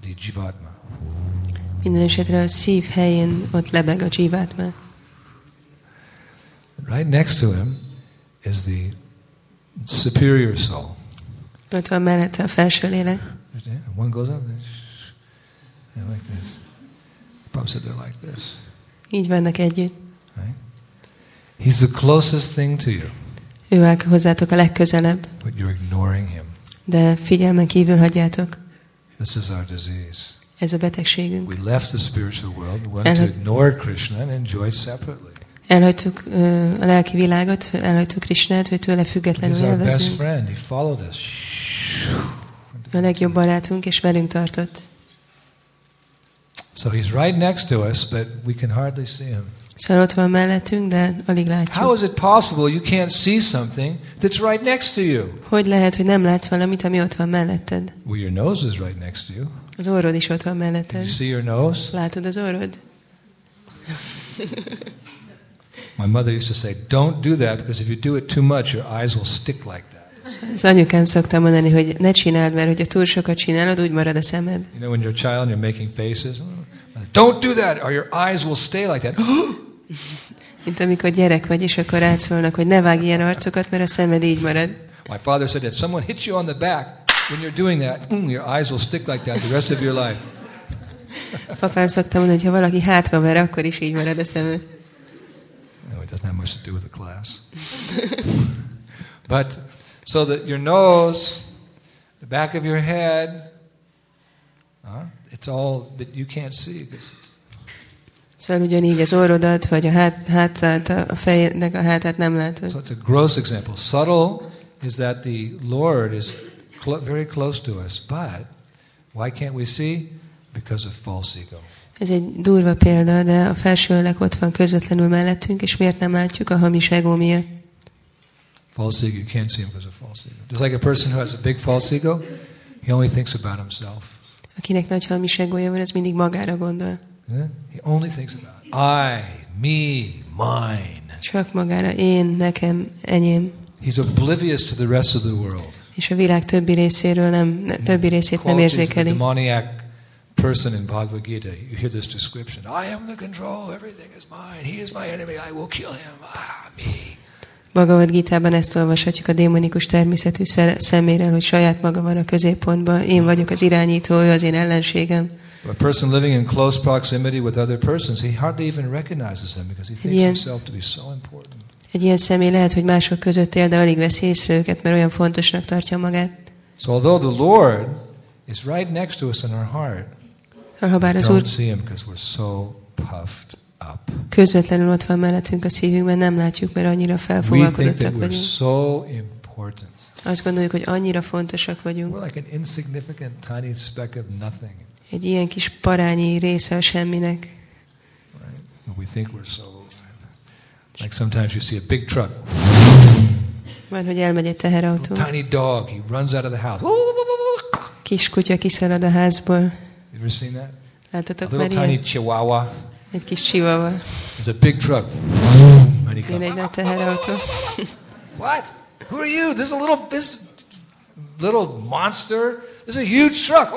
the 0.01 0.13
jivatma. 0.25 0.69
Minden 1.83 2.01
esetre 2.01 2.41
a 2.41 2.47
szív 2.47 2.85
helyén 2.89 3.47
ott 3.51 3.69
lebeg 3.69 4.01
a 4.01 4.07
dzsívátma. 4.07 4.73
Right 6.85 7.07
next 7.09 7.39
to 7.39 7.51
him 7.51 7.77
is 8.43 8.63
the 8.63 8.93
superior 9.85 10.57
soul. 10.57 10.95
Ott 11.71 11.87
van 11.87 12.01
mellette 12.01 12.43
a 12.43 12.47
felső 12.47 12.89
lélek. 12.89 13.21
One 13.95 14.09
goes 14.09 14.27
up, 14.27 14.41
and 15.95 16.09
like 16.09 16.21
this. 16.23 16.61
Said 17.65 17.83
they're 17.83 18.05
like 18.05 18.17
this. 18.31 18.43
Így 19.09 19.27
vannak 19.27 19.57
együtt. 19.57 19.93
Right? 20.35 20.55
He's 21.59 21.77
the 21.77 21.99
closest 21.99 22.53
thing 22.53 22.79
to 22.79 22.89
you, 22.89 23.09
Ő 23.69 23.83
áll 23.83 23.97
hozzátok 24.07 24.51
a 24.51 24.55
legközelebb, 24.55 25.27
but 25.43 25.53
you're 25.57 25.75
ignoring 25.83 26.27
him. 26.27 26.43
de 26.85 27.15
figyelmen 27.15 27.67
kívül 27.67 27.97
hagyjátok. 27.97 28.57
This 29.17 29.35
is 29.35 29.49
our 29.49 29.65
disease. 29.65 30.19
Ez 30.57 30.73
a 30.73 30.77
betegségünk. 30.77 31.49
We 31.49 31.71
left 31.71 31.89
the 31.89 31.97
spiritual 31.97 32.53
world, 32.57 32.85
we 32.85 33.01
went 33.01 33.17
to 33.17 33.23
ignore 33.23 33.75
Krishna 33.75 34.21
and 34.21 34.31
enjoy 34.31 34.69
separately. 34.71 35.32
Elhagytuk 35.67 36.23
a 36.79 36.85
lelki 36.85 37.15
világot, 37.15 37.69
elhagytuk 37.73 38.21
Krisnát, 38.21 38.67
hogy 38.67 38.79
tőle 38.79 39.03
függetlenül 39.03 39.65
élvezünk. 39.65 40.21
A 42.93 42.99
legjobb 42.99 43.33
barátunk, 43.33 43.85
és 43.85 43.99
velünk 43.99 44.31
tartott. 44.31 44.79
So 46.75 46.89
he's 46.89 47.11
right 47.13 47.37
next 47.37 47.67
to 47.67 47.89
us, 47.89 48.07
but 48.09 48.27
we 48.45 48.53
can 48.53 48.69
hardly 48.71 49.05
see 49.05 49.25
him. 49.25 49.43
Szóval 49.75 50.03
ott 50.03 50.13
van 50.13 50.29
mellettünk, 50.29 50.89
de 50.89 51.15
alig 51.25 51.47
How 51.47 51.55
látjuk. 51.55 51.93
is 51.95 52.01
it 52.01 52.13
possible 52.13 52.69
you 52.69 52.81
can't 52.81 53.11
see 53.11 53.39
something 53.39 53.95
that's 54.21 54.49
right 54.49 54.63
next 54.63 54.93
to 54.93 55.01
you? 55.01 55.23
Hogy 55.43 55.67
lehet, 55.67 55.95
hogy 55.95 56.05
nem 56.05 56.23
látsz 56.23 56.47
valamit, 56.47 56.83
ami 56.83 57.01
ott 57.01 57.13
van 57.13 57.29
melletted? 57.29 57.93
Well, 58.05 58.19
your 58.19 58.31
nose 58.31 58.67
is 58.67 58.77
right 58.77 58.99
next 58.99 59.27
to 59.27 59.33
you. 59.33 59.45
Az 59.77 59.87
orrod 59.87 60.15
is 60.15 60.29
ott 60.29 60.41
van 60.41 60.53
Can 60.53 60.61
you 60.63 60.71
melletted. 60.71 61.07
see 61.07 61.27
your 61.27 61.43
nose? 61.43 61.79
Látod 61.91 62.25
az 62.25 62.37
orrod? 62.37 62.69
My 65.95 66.05
mother 66.05 66.33
used 66.33 66.47
to 66.47 66.53
say, 66.53 66.75
"Don't 66.89 67.21
do 67.21 67.35
that 67.35 67.57
because 67.57 67.81
if 67.81 67.87
you 67.87 67.97
do 67.99 68.15
it 68.15 68.33
too 68.33 68.43
much, 68.43 68.73
your 68.73 68.85
eyes 69.01 69.15
will 69.15 69.25
stick 69.25 69.65
like 69.65 69.83
that." 69.91 69.93
Az 70.55 70.65
anyukám 70.65 71.05
szokta 71.05 71.39
mondani, 71.39 71.71
hogy 71.71 71.95
ne 71.99 72.11
csináld, 72.11 72.53
mert 72.53 72.67
hogyha 72.67 72.85
túl 72.85 73.05
sokat 73.05 73.37
csinálod, 73.37 73.81
úgy 73.81 73.91
marad 73.91 74.15
a 74.15 74.21
szemed. 74.21 74.65
You 74.71 74.79
know, 74.79 74.89
when 74.89 75.01
you're 75.01 75.19
a 75.19 75.21
child 75.21 75.37
and 75.37 75.49
you're 75.49 75.71
making 75.71 75.89
faces, 75.95 76.37
don't 77.13 77.39
do 77.39 77.53
that, 77.53 77.83
or 77.83 77.91
your 77.91 78.07
eyes 78.27 78.43
will 78.43 78.55
stay 78.55 78.85
like 78.91 79.11
that. 79.11 79.25
Mint 80.65 80.79
amikor 80.79 81.09
gyerek 81.09 81.47
vagy, 81.47 81.61
és 81.61 81.77
akkor 81.77 81.99
rátszólnak, 81.99 82.55
hogy 82.55 82.67
ne 82.67 82.81
vágj 82.81 83.03
ilyen 83.03 83.21
arcokat, 83.21 83.71
mert 83.71 83.83
a 83.83 83.87
szemed 83.87 84.23
így 84.23 84.41
marad. 84.41 84.69
My 85.09 85.17
father 85.21 85.47
said, 85.47 85.63
if 85.63 85.75
someone 85.75 86.05
hits 86.05 86.25
you 86.25 86.37
on 86.37 86.45
the 86.45 86.55
back 86.55 86.87
when 87.29 87.41
you're 87.41 87.55
doing 87.55 87.81
that, 87.81 88.13
mm, 88.13 88.29
your 88.29 88.45
eyes 88.57 88.69
will 88.69 88.79
stick 88.79 89.07
like 89.07 89.23
that 89.23 89.41
the 89.41 89.53
rest 89.53 89.71
of 89.71 89.81
your 89.81 89.93
life. 89.93 90.17
Papám 91.59 91.87
szokta 91.87 92.17
mondani, 92.17 92.39
hogy 92.41 92.47
ha 92.47 92.59
valaki 92.59 92.81
hátba 92.81 93.19
ver, 93.19 93.37
akkor 93.37 93.65
is 93.65 93.79
így 93.79 93.93
marad 93.93 94.17
a 94.17 94.23
szemed. 94.23 94.72
Doesn't 96.13 96.27
have 96.27 96.37
much 96.37 96.53
to 96.57 96.63
do 96.63 96.73
with 96.73 96.83
the 96.83 96.89
class. 96.89 97.41
but 99.27 99.59
so 100.05 100.25
that 100.25 100.45
your 100.45 100.59
nose, 100.59 101.41
the 102.19 102.27
back 102.27 102.53
of 102.53 102.63
your 102.63 102.77
head, 102.77 103.49
huh, 104.85 105.05
it's 105.31 105.47
all 105.47 105.91
that 105.97 106.13
you 106.13 106.25
can't 106.25 106.53
see. 106.53 106.87
Szóval 108.37 108.63
ugyanígy 108.63 109.01
az 109.01 109.13
orrodat, 109.13 109.67
vagy 109.67 109.85
a 109.85 109.91
hát, 109.91 110.27
hátát, 110.27 110.89
a 110.89 111.15
fejednek 111.15 111.73
a 111.73 111.81
hátát 111.81 112.17
nem 112.17 112.35
látod. 112.35 112.71
So 112.71 112.79
it's 112.79 112.91
a 112.91 113.03
gross 113.03 113.37
example. 113.37 113.75
Subtle 113.75 114.51
is 114.83 114.93
that 114.93 115.21
the 115.21 115.51
Lord 115.61 116.13
is 116.13 116.33
clo- 116.79 117.03
very 117.03 117.25
close 117.25 117.61
to 117.61 117.71
us, 117.85 117.99
but 117.99 118.45
why 119.13 119.31
can't 119.31 119.53
we 119.53 119.65
see? 119.65 120.11
Because 120.51 120.87
of 120.87 120.93
false 120.93 121.39
ego. 121.39 121.59
Ez 121.99 122.09
egy 122.09 122.41
durva 122.41 122.75
példa, 122.75 123.23
de 123.23 123.45
a 123.45 123.53
felső 123.53 123.93
lélek 123.93 124.19
ott 124.19 124.35
van 124.35 124.51
közvetlenül 124.51 125.07
mellettünk, 125.07 125.61
és 125.61 125.77
miért 125.77 125.99
nem 125.99 126.11
látjuk 126.11 126.49
a 126.49 126.57
hamis 126.57 126.91
ego 126.91 127.15
miatt? 127.15 127.45
False 128.73 129.05
ego, 129.05 129.15
you 129.15 129.25
can't 129.25 129.49
see 129.49 129.63
him 129.63 129.67
because 129.67 129.87
of 129.87 129.93
false 130.07 130.23
ego. 130.25 130.41
Just 130.49 130.61
like 130.61 130.75
a 130.75 130.79
person 130.79 131.11
who 131.11 131.19
has 131.19 131.33
a 131.33 131.39
big 131.41 131.59
false 131.59 131.95
ego, 131.95 132.21
he 132.85 132.93
only 132.93 133.09
thinks 133.09 133.33
about 133.33 133.57
himself. 133.57 134.03
Akinek 134.57 134.89
nagy 134.89 135.05
hamis 135.05 135.39
egója 135.39 135.71
van, 135.71 135.79
az 135.79 135.91
mindig 135.91 136.13
magára 136.13 136.57
gondol. 136.57 136.99
Yeah? 137.31 137.45
He 137.73 137.79
only 137.83 138.09
thinks 138.09 138.33
about 138.33 138.53
I, 138.73 139.23
me, 139.61 140.03
mine. 140.37 141.17
Csak 141.19 141.53
magára, 141.53 141.91
én, 141.91 142.25
nekem, 142.25 142.87
enyém. 143.01 143.51
He's 143.85 143.97
oblivious 143.97 144.63
to 144.63 144.75
the 144.75 144.87
rest 144.87 145.15
of 145.15 145.21
the 145.21 145.31
world. 145.31 145.71
És 145.95 146.11
a 146.11 146.15
világ 146.15 146.45
többi 146.45 146.73
részéről 146.73 147.29
nem, 147.29 147.47
ne, 147.65 147.75
többi 147.75 148.07
részét 148.07 148.43
nem 148.43 148.53
of 148.53 148.59
the 148.59 148.63
érzékeli. 148.63 149.09
demoniac 149.09 149.82
person 150.47 150.73
in 150.79 150.85
Bhagavad 150.85 151.23
Gita. 151.23 151.47
You 151.69 151.77
hear 151.81 151.89
this 151.89 152.07
description. 152.07 152.61
I 152.83 152.85
am 152.95 153.01
the 153.07 153.15
control, 153.25 153.71
everything 153.77 154.09
is 154.17 154.25
mine. 154.29 154.63
He 154.71 154.81
is 154.83 154.89
my 154.91 155.05
enemy, 155.15 155.35
I 155.49 155.51
will 155.57 155.67
kill 155.67 155.93
him. 156.05 156.15
Ah, 156.21 156.71
me. 156.77 156.91
Bhagavad 157.73 158.09
Gitában 158.11 158.53
ezt 158.53 158.75
olvashatjuk 158.75 159.27
a 159.27 159.33
démonikus 159.33 159.85
természetű 159.85 160.43
sze- 160.43 160.81
szeméről, 160.81 161.31
hogy 161.31 161.41
saját 161.41 161.81
maga 161.81 162.01
van 162.01 162.17
a 162.17 162.25
középpontban, 162.25 163.01
én 163.01 163.23
vagyok 163.23 163.49
az 163.49 163.61
irányító, 163.61 164.15
ő 164.19 164.31
az 164.31 164.43
én 164.43 164.53
ellenségem. 164.53 165.31
A 165.69 165.73
person 165.77 166.11
living 166.13 166.33
in 166.33 166.45
close 166.45 166.79
proximity 166.79 167.39
with 167.39 167.57
other 167.57 167.77
persons, 167.77 168.21
he 168.21 168.31
hardly 168.39 168.67
even 168.67 168.89
recognizes 168.91 169.53
them 169.53 169.67
because 169.67 169.89
he 169.93 169.95
thinks 169.99 170.17
Yeah. 170.19 170.25
himself 170.33 170.63
to 170.63 170.71
be 170.71 170.81
so 170.81 171.01
important. 171.13 171.55
Egy 171.91 172.03
ilyen 172.03 172.17
személy 172.17 172.51
lehet, 172.51 172.73
hogy 172.73 172.83
mások 172.83 173.19
között 173.19 173.55
él, 173.55 173.67
de 173.67 173.77
alig 173.77 173.97
veszi 173.97 174.25
észre 174.25 174.57
őket, 174.57 174.83
mert 174.83 174.95
olyan 174.95 175.09
fontosnak 175.09 175.65
tartja 175.65 175.97
magát. 175.97 176.31
So 176.79 176.91
although 176.93 177.19
the 177.21 177.43
Lord 177.43 177.87
is 178.47 178.65
right 178.65 178.91
next 178.91 179.19
to 179.19 179.27
us 179.27 179.43
in 179.43 179.49
our 179.49 179.67
heart, 179.71 180.05
Habár 180.89 181.15
az 181.15 181.29
Úr 181.29 181.43
közvetlenül 184.29 184.89
ott 184.91 185.03
van 185.03 185.19
mellettünk 185.19 185.65
a 185.65 185.69
szívünkben, 185.69 186.17
nem 186.17 186.37
látjuk, 186.37 186.73
mert 186.73 186.87
annyira 186.87 187.17
felfogalkodottak 187.17 188.17
vagyunk. 188.17 188.43
Azt 190.23 190.43
gondoljuk, 190.43 190.71
hogy 190.71 190.83
annyira 190.85 191.21
fontosak 191.21 191.81
vagyunk. 191.81 192.31
Egy 195.11 195.25
ilyen 195.25 195.47
kis 195.47 195.69
parányi 195.69 196.37
része 196.37 196.75
a 196.75 196.81
semminek. 196.81 197.55
Like 200.99 201.15
sometimes 201.15 201.53
you 201.53 201.61
see 201.61 201.77
a 201.77 201.81
big 201.87 202.05
truck, 202.05 202.29
Van, 203.89 204.05
hogy 204.05 204.19
elmegy 204.19 204.45
egy 204.45 204.55
teherautó, 204.55 205.15
tiny 205.15 205.47
dog, 205.49 205.89
he 205.89 206.01
runs 206.09 206.33
out 206.33 206.45
of 206.45 206.51
the 206.51 206.61
house. 206.61 206.85
kis 208.01 208.29
kutya 208.29 208.57
kiszalad 208.57 209.03
a 209.03 209.09
házból. 209.09 209.71
Ever 210.23 210.35
seen 210.35 210.53
that? 210.53 210.69
A 210.69 211.07
Láttatok 211.11 211.51
little 211.51 211.77
már 211.77 211.87
tiny 211.87 212.01
chihuahua. 212.01 212.73
Egy 213.11 213.23
kis 213.23 213.41
csivava. 213.41 213.91
There's 214.37 214.47
a 214.47 214.57
big 214.59 214.77
truck. 214.77 215.05
And 216.07 216.17
he 216.17 216.25
Jön 216.29 216.39
comes. 216.39 216.63
egy 216.63 216.69
teherautó. 216.69 217.31
What? 218.37 218.73
Who 219.09 219.17
are 219.17 219.27
you? 219.29 219.53
This 219.53 219.65
is 219.65 219.71
a 219.71 219.77
little 219.77 220.07
this 220.09 220.31
little 221.39 221.67
monster. 221.89 222.39
This 222.85 222.95
is 222.95 223.01
a 223.01 223.05
huge 223.05 223.35
truck. 223.45 223.71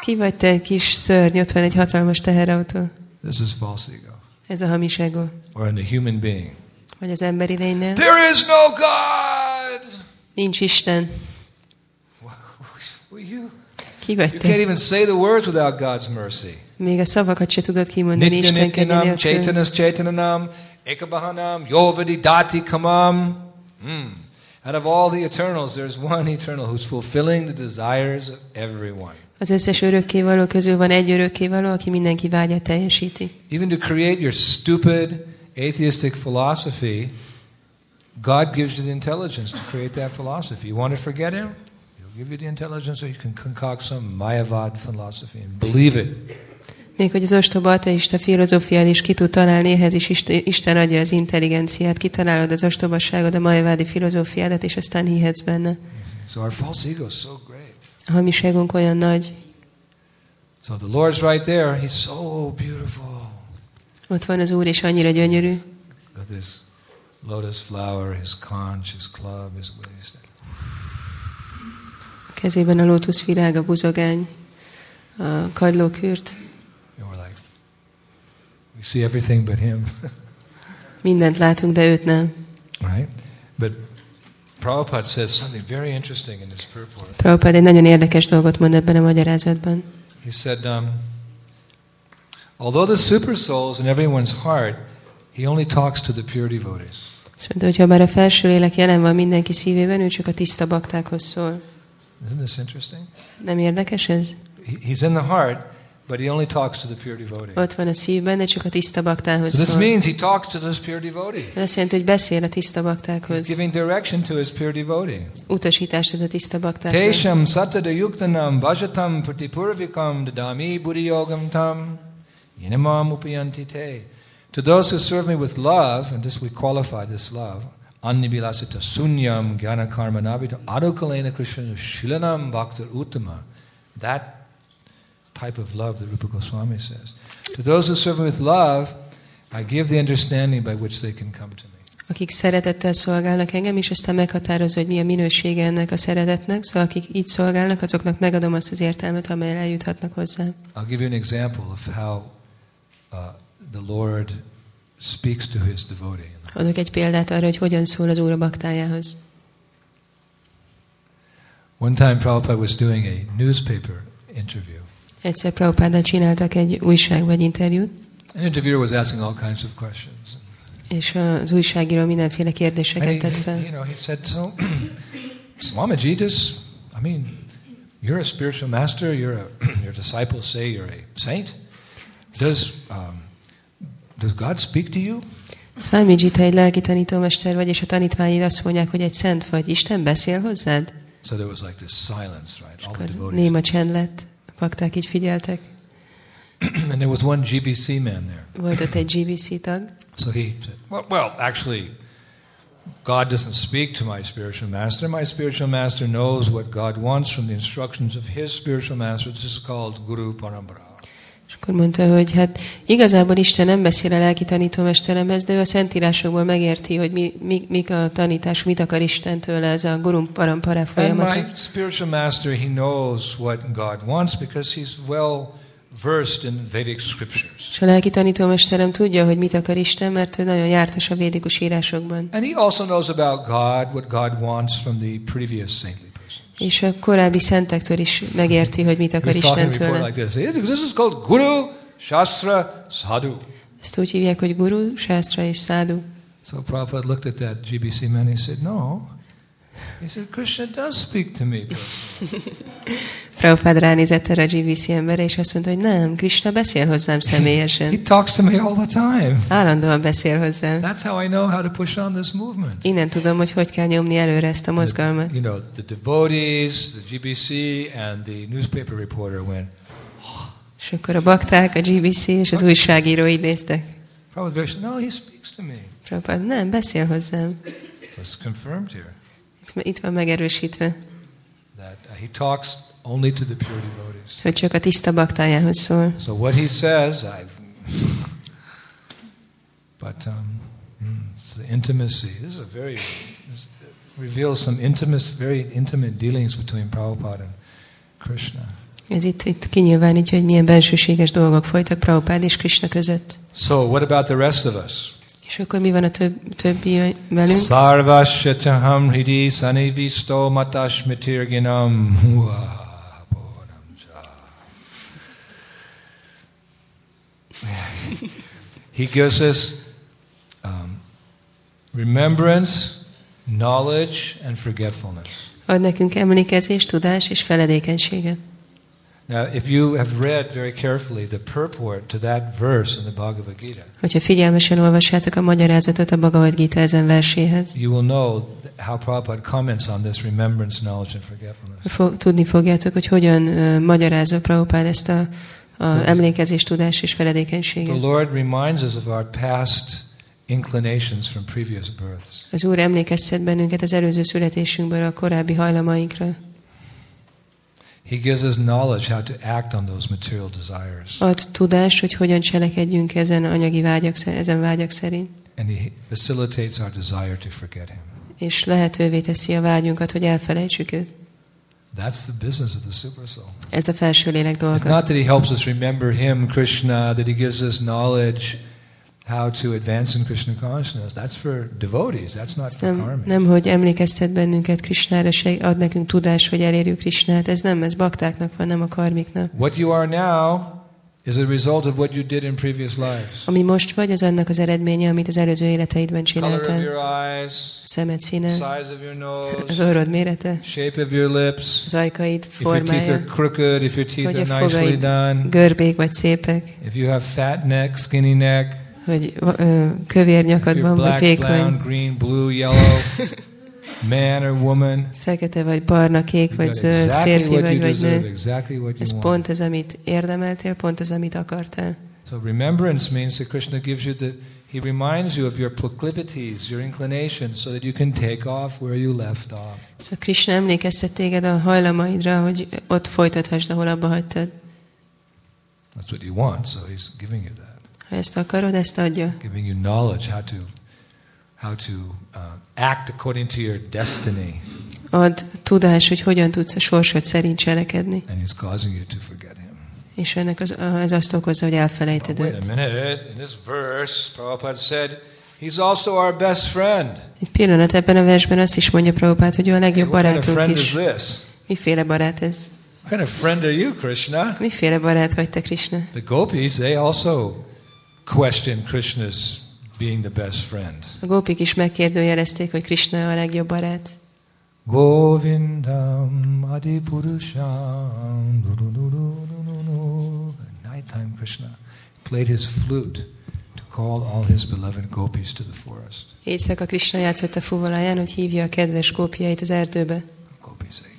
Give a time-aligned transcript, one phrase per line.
[0.00, 1.38] Ki vagy te, kis szörny?
[1.40, 2.90] Ott van egy hatalmas teherautó.
[3.22, 4.12] This is false ego.
[4.46, 5.24] Ez a hamis ego.
[5.52, 6.50] Or in the human being.
[6.98, 7.94] Vagy az emberi lénynél.
[7.94, 10.02] There is no God.
[10.34, 11.10] Nincs Isten.
[14.06, 14.28] Who you?
[14.28, 16.58] Ki vagy You can't even say the words without God's mercy.
[16.76, 19.16] Még a szavakat se tudod kimondani Nitya Isten kegye nélkül.
[19.16, 20.50] Chaitanas Chaitananam,
[20.82, 23.36] Ekabahanam, Yovadi Dati Kamam.
[23.82, 24.12] Hmm.
[24.66, 29.14] Out of all the eternals, there's one eternal who's fulfilling the desires of everyone.
[29.38, 33.30] Az összes örökkévaló közül van egy örökkévaló, aki mindenki vágyat teljesíti.
[33.50, 35.24] Even to create your stupid
[35.56, 37.08] atheistic philosophy,
[38.22, 40.68] God gives you the intelligence to create that philosophy.
[40.68, 41.54] You want to forget Him?
[42.16, 46.32] Give you the intelligence so you can concoct some Mayavad philosophy and believe it.
[46.96, 50.08] Még hogy az ostoba ateista filozófiád is ki tud találni, ehhez is
[50.44, 55.78] Isten- adja az intelligenciát, kitalálod az ostobasságod, a majavádi filozófiádat, és aztán hihetsz benne.
[56.28, 57.74] So our false ego is so great.
[58.06, 59.32] A hamiságunk olyan nagy.
[60.62, 61.80] So the Lord's right there.
[61.82, 63.30] He's so beautiful.
[64.08, 65.52] Ott van az Úr, és annyira gyönyörű.
[66.16, 66.46] With his
[67.26, 70.23] lotus flower, his conch, his club, his waist.
[72.44, 74.28] Kezében a lótuszvirág, a buzogány,
[75.18, 76.30] a kagylókürt.
[76.96, 77.40] Like,
[78.76, 79.84] we see everything but him.
[81.02, 82.32] Mindent látunk, de őt nem.
[82.80, 83.08] right?
[83.58, 83.72] But
[84.58, 87.16] Prabhupada says something very interesting in his purport.
[87.16, 89.82] Prabhupád egy nagyon érdekes dolgot mond ebben a magyarázatban.
[90.24, 90.88] He said, um,
[92.56, 94.76] although the super soul is in everyone's heart,
[95.36, 96.96] he only talks to the pure devotees.
[97.36, 100.32] Azt mondta, hogy ha bár a felső lélek jelen van mindenki szívében, ő csak a
[100.32, 101.60] tiszta baktákhoz szól.
[102.28, 103.02] Isn't this interesting?
[103.44, 104.28] Nem érdekes ez?
[104.88, 105.66] He's in the heart,
[106.06, 107.62] but he only talks to the pure devotee.
[107.62, 110.58] Ott van a szívben, de csak a tiszta baktához So this means he talks to
[110.58, 111.44] this pure devotee.
[111.54, 115.30] Ez azt jelenti, hogy beszél a tiszta He's giving direction to his pure devotee.
[115.46, 117.00] Utasítást ad a tiszta baktákhoz.
[117.00, 121.98] Tesham satada yuktanam vajatam pratipurvikam dadami buddhiyogam tam
[122.60, 124.00] yinamam upayanti te.
[124.50, 127.62] To those who serve me with love, and this we qualify this love,
[128.10, 133.38] annibilasita sunyam jnana karma nabita adukalena krishna shilanam bhakta uttama.
[134.00, 134.22] That
[135.34, 137.14] type of love that Rupa Goswami says.
[137.54, 138.92] To those who serve me with love,
[139.52, 141.70] I give the understanding by which they can come to me.
[142.08, 146.64] Akik szeretettel szolgálnak engem, és aztán meghatározza, hogy mi a minősége ennek a szeretetnek.
[146.64, 150.54] Szóval akik így szolgálnak, azoknak megadom azt az értelmet, amelyel eljuthatnak hozzám.
[150.74, 152.22] I'll give you an example of how
[153.12, 153.18] uh,
[153.72, 154.30] the Lord
[155.00, 156.34] speaks to his devotee.
[156.54, 159.16] Adok egy példát arra, hogy hogyan szól az Úr baktájához.
[161.78, 164.02] One time Prabhupada was doing a newspaper
[164.36, 164.80] interview.
[165.22, 167.90] Egyszer Prabhupáddal csináltak egy újság vagy interjút,
[168.34, 170.30] An interviewer was asking all kinds of questions.
[170.88, 173.58] és az újságíró mindenféle kérdéseket tett fel.
[173.58, 174.50] you know, he said, so,
[175.58, 176.54] Swamiji, does,
[176.98, 177.38] I mean,
[178.02, 179.46] you're a spiritual master, you're a,
[179.84, 181.54] your disciples say you're a saint.
[182.38, 183.22] Does, um,
[184.18, 185.20] does God speak to you?
[185.76, 189.68] Swamiji, te egy lelki tanítómester vagy, és a tanítványid azt mondják, hogy egy szent vagy.
[189.68, 190.92] Isten beszél hozzád?
[191.22, 192.84] So there was like this silence, right?
[192.86, 193.40] All the devotees.
[193.40, 194.22] néma csend lett.
[194.46, 195.60] A bakták így figyeltek.
[196.90, 198.46] and there was one GBC man there.
[198.56, 201.90] Volt ott egy GBC tag, So he said, well, well, actually,
[203.02, 205.08] God doesn't speak to my spiritual master.
[205.08, 209.30] My spiritual master knows what God wants from the instructions of his spiritual master.
[209.30, 210.83] This is called Guru Parampara.
[211.54, 215.64] És akkor mondta, hogy hát igazából Isten nem beszél a lelki tanítómesteremhez, de ő a
[215.64, 220.26] szentírásokból megérti, hogy mi, mi, mik a tanítás, mit akar Isten tőle ez a Guru
[220.26, 221.34] Parampara And folyamata.
[221.34, 225.54] my spiritual master, he knows what God wants because he's well
[226.02, 227.68] versed in Vedic scriptures.
[227.70, 231.60] És a lelki tanítómesterem tudja, hogy mit akar Isten, mert ő nagyon jártas a védikus
[231.60, 232.28] írásokban.
[232.32, 236.06] And he also knows about God, what God wants from the previous saintly.
[236.64, 240.10] És a korábbi szentektől is megérti, hogy mit akar Isten tőle.
[240.10, 240.34] this.
[240.84, 243.36] Is called Guru Shastra Sadhu.
[243.82, 246.02] Ezt úgy hívják, hogy guru, sászra és szádu.
[246.44, 249.00] So Prabhupada looked at that GBC man and he said, No.
[250.00, 251.58] He said, Krishna does speak to me.
[253.38, 258.02] Prabhupád ránézett a GVC emberre, és azt mondta, hogy nem, Krishna beszél hozzám he személyesen.
[258.02, 259.38] talks to me all the time.
[259.48, 260.80] Állandóan beszél hozzám.
[260.82, 262.84] That's how I know how to push on this movement.
[262.84, 265.28] Innen tudom, hogy hogy kell nyomni előre ezt a mozgalmat.
[265.32, 267.48] You know, the devotees, the GBC,
[267.96, 269.68] and the newspaper reporter went,
[270.80, 273.84] És akkor a bakták, a GBC és az újságíró így néztek.
[274.32, 275.76] Prabhupada very no, he speaks to me.
[276.04, 277.60] Prabhupád, nem, beszél hozzám.
[278.22, 279.13] It's confirmed here
[279.82, 280.96] Itt, van megerősítve,
[281.76, 282.68] that uh, he talks
[283.02, 284.42] only to the pure devotees.
[284.42, 286.14] hogy csak a tiszta baktájához szól.
[286.18, 287.46] So what he says, I.
[289.98, 290.60] But um,
[291.34, 292.28] it's the intimacy.
[292.28, 292.98] This is a very.
[293.48, 293.68] This
[294.18, 297.52] reveals some intimate, very intimate dealings between Prabhupada and
[298.18, 298.60] Krishna.
[299.08, 303.38] Ez itt, itt kinyilvánítja, hogy milyen bensőséges dolgok folytak Prabhupád és Krishna között.
[303.54, 305.12] So what about the rest of us?
[305.46, 307.60] És akkor mi van a több, többi velünk?
[307.60, 312.18] Sarvashataham hridi sanivisto matashmitirginam
[318.96, 319.74] He gives us
[320.64, 321.00] um,
[321.92, 323.06] remembrance,
[323.44, 325.50] knowledge, and forgetfulness.
[325.66, 328.38] Ad nekünk emlékezést, tudás és feledékenységet.
[329.26, 333.58] Now, if you have read very carefully the purport to that verse in the Bhagavad
[333.58, 338.98] Gita, Hogyha figyelmesen olvassátok a magyarázatot a Bhagavad Gita ezen verséhez, you will know how
[338.98, 341.80] Prabhupada comments on this remembrance, knowledge, and forgetfulness.
[341.84, 345.28] fog, tudni fogjátok, hogy hogyan uh, magyarázza Prabhupád ezt a,
[345.78, 348.00] a emlékezés, tudás és The feledékenységet.
[348.00, 350.02] Lord reminds us of our past
[350.46, 352.46] inclinations from previous births.
[352.50, 356.26] Az Úr emlékeztet bennünket az előző születésünkből a korábbi hajlamainkra.
[358.06, 361.16] He gives us knowledge how to act on those material desires.
[361.18, 365.28] Ad tudás, hogy hogyan cselekedjünk ezen anyagi vágyak, ezen vágyak szerint.
[365.56, 367.98] And He facilitates our desire to forget Him.
[368.38, 371.08] És lehetővé teszi a vágyunkat, hogy elfelejtsük őt.
[371.96, 373.46] That's the business of the super soul.
[373.70, 374.88] Ez a felső lélek It's dolga.
[374.88, 378.42] not that He helps us remember Him, Krishna, that He gives us knowledge
[379.26, 381.12] how to advance in Krishna consciousness.
[381.12, 382.34] That's for devotees.
[382.34, 386.98] That's not for nem, nem, hogy emlékeztet bennünket Krisnára, se ad nekünk tudás, hogy elérjük
[386.98, 387.48] Krisnát.
[387.48, 389.50] Ez nem, ez baktáknak van, nem a karmiknak.
[389.56, 390.60] What you are now
[391.26, 393.42] is a result of what you did in previous lives.
[393.44, 396.80] Ami most vagy, az annak az eredménye, amit az előző életeidben Color of csináltál.
[396.80, 397.52] your eyes,
[397.84, 399.22] szemed színe, size of your
[399.68, 403.24] az nose, orrod mérete, shape of your lips, az ajkaid if your teeth are formája,
[403.24, 407.08] crooked, if your teeth hogy a are nicely fogaid done, görbék vagy szépek, if you
[407.08, 411.80] have fat neck, skinny neck, hogy ö, kövér if nyakad you're van, vagy vékony, brown,
[411.84, 412.98] green, blue, yellow,
[414.08, 418.34] man or woman, fekete vagy barna, kék vagy zöld, férfi vagy vagy nő.
[418.98, 421.96] Ez pont az, amit érdemeltél, pont az, amit akartál.
[422.30, 424.32] So remembrance means that Krishna gives you the
[424.74, 428.96] He reminds you of your proclivities, your inclinations, so that you can take off where
[428.96, 429.78] you left off.
[429.96, 434.50] Szóval Krishna emlékeztet téged a hajlamaidra, hogy ott folytathasd, ahol abba hagytad.
[435.96, 437.73] That's what you want, so He's giving you that.
[438.14, 439.34] Ha ezt akarod, ezt adja.
[439.42, 440.54] giving you knowledge how to
[441.60, 441.92] how to
[442.34, 444.60] uh, act according to your destiny,
[445.10, 448.24] Ad tudás, hogy hogyan tudsz a sorsod szerint cselekedni.
[448.28, 449.76] and He's causing you to forget Him.
[450.14, 452.70] És ennek az, ez azt okozza, hogy elfelejted But wait őt.
[452.70, 453.26] a minute!
[453.28, 455.18] In this verse, Prabhupada said,
[455.60, 459.68] "He's also our best friend." Egy pillanat ebben a versben azt is mondja Prabhupád, hogy
[459.68, 461.22] ő a legjobb what kind of barátunk is is.
[461.66, 462.66] Miféle barát ez?
[463.04, 464.56] What kind of friend are you, Krishna?
[464.60, 465.98] Miféle barát vagy te, Krishna?
[466.12, 467.54] The gopis, they also
[468.24, 469.58] question Krishna's
[469.98, 471.04] being the best friend.
[471.20, 474.10] A gópik is megkérdőjelezték, hogy Krishna a legjobb barát.
[474.84, 480.52] Govindam Adipurusham du-du-du-du-du-du-du.
[480.92, 481.78] Nighttime Krishna
[482.22, 483.20] played his flute
[483.74, 486.26] to call all his beloved gopis to the forest.
[486.42, 490.24] Éjszaka Krishna játszott a fuvoláján, hogy hívja a kedves gópjait az erdőbe.
[490.60, 491.12] Gopis they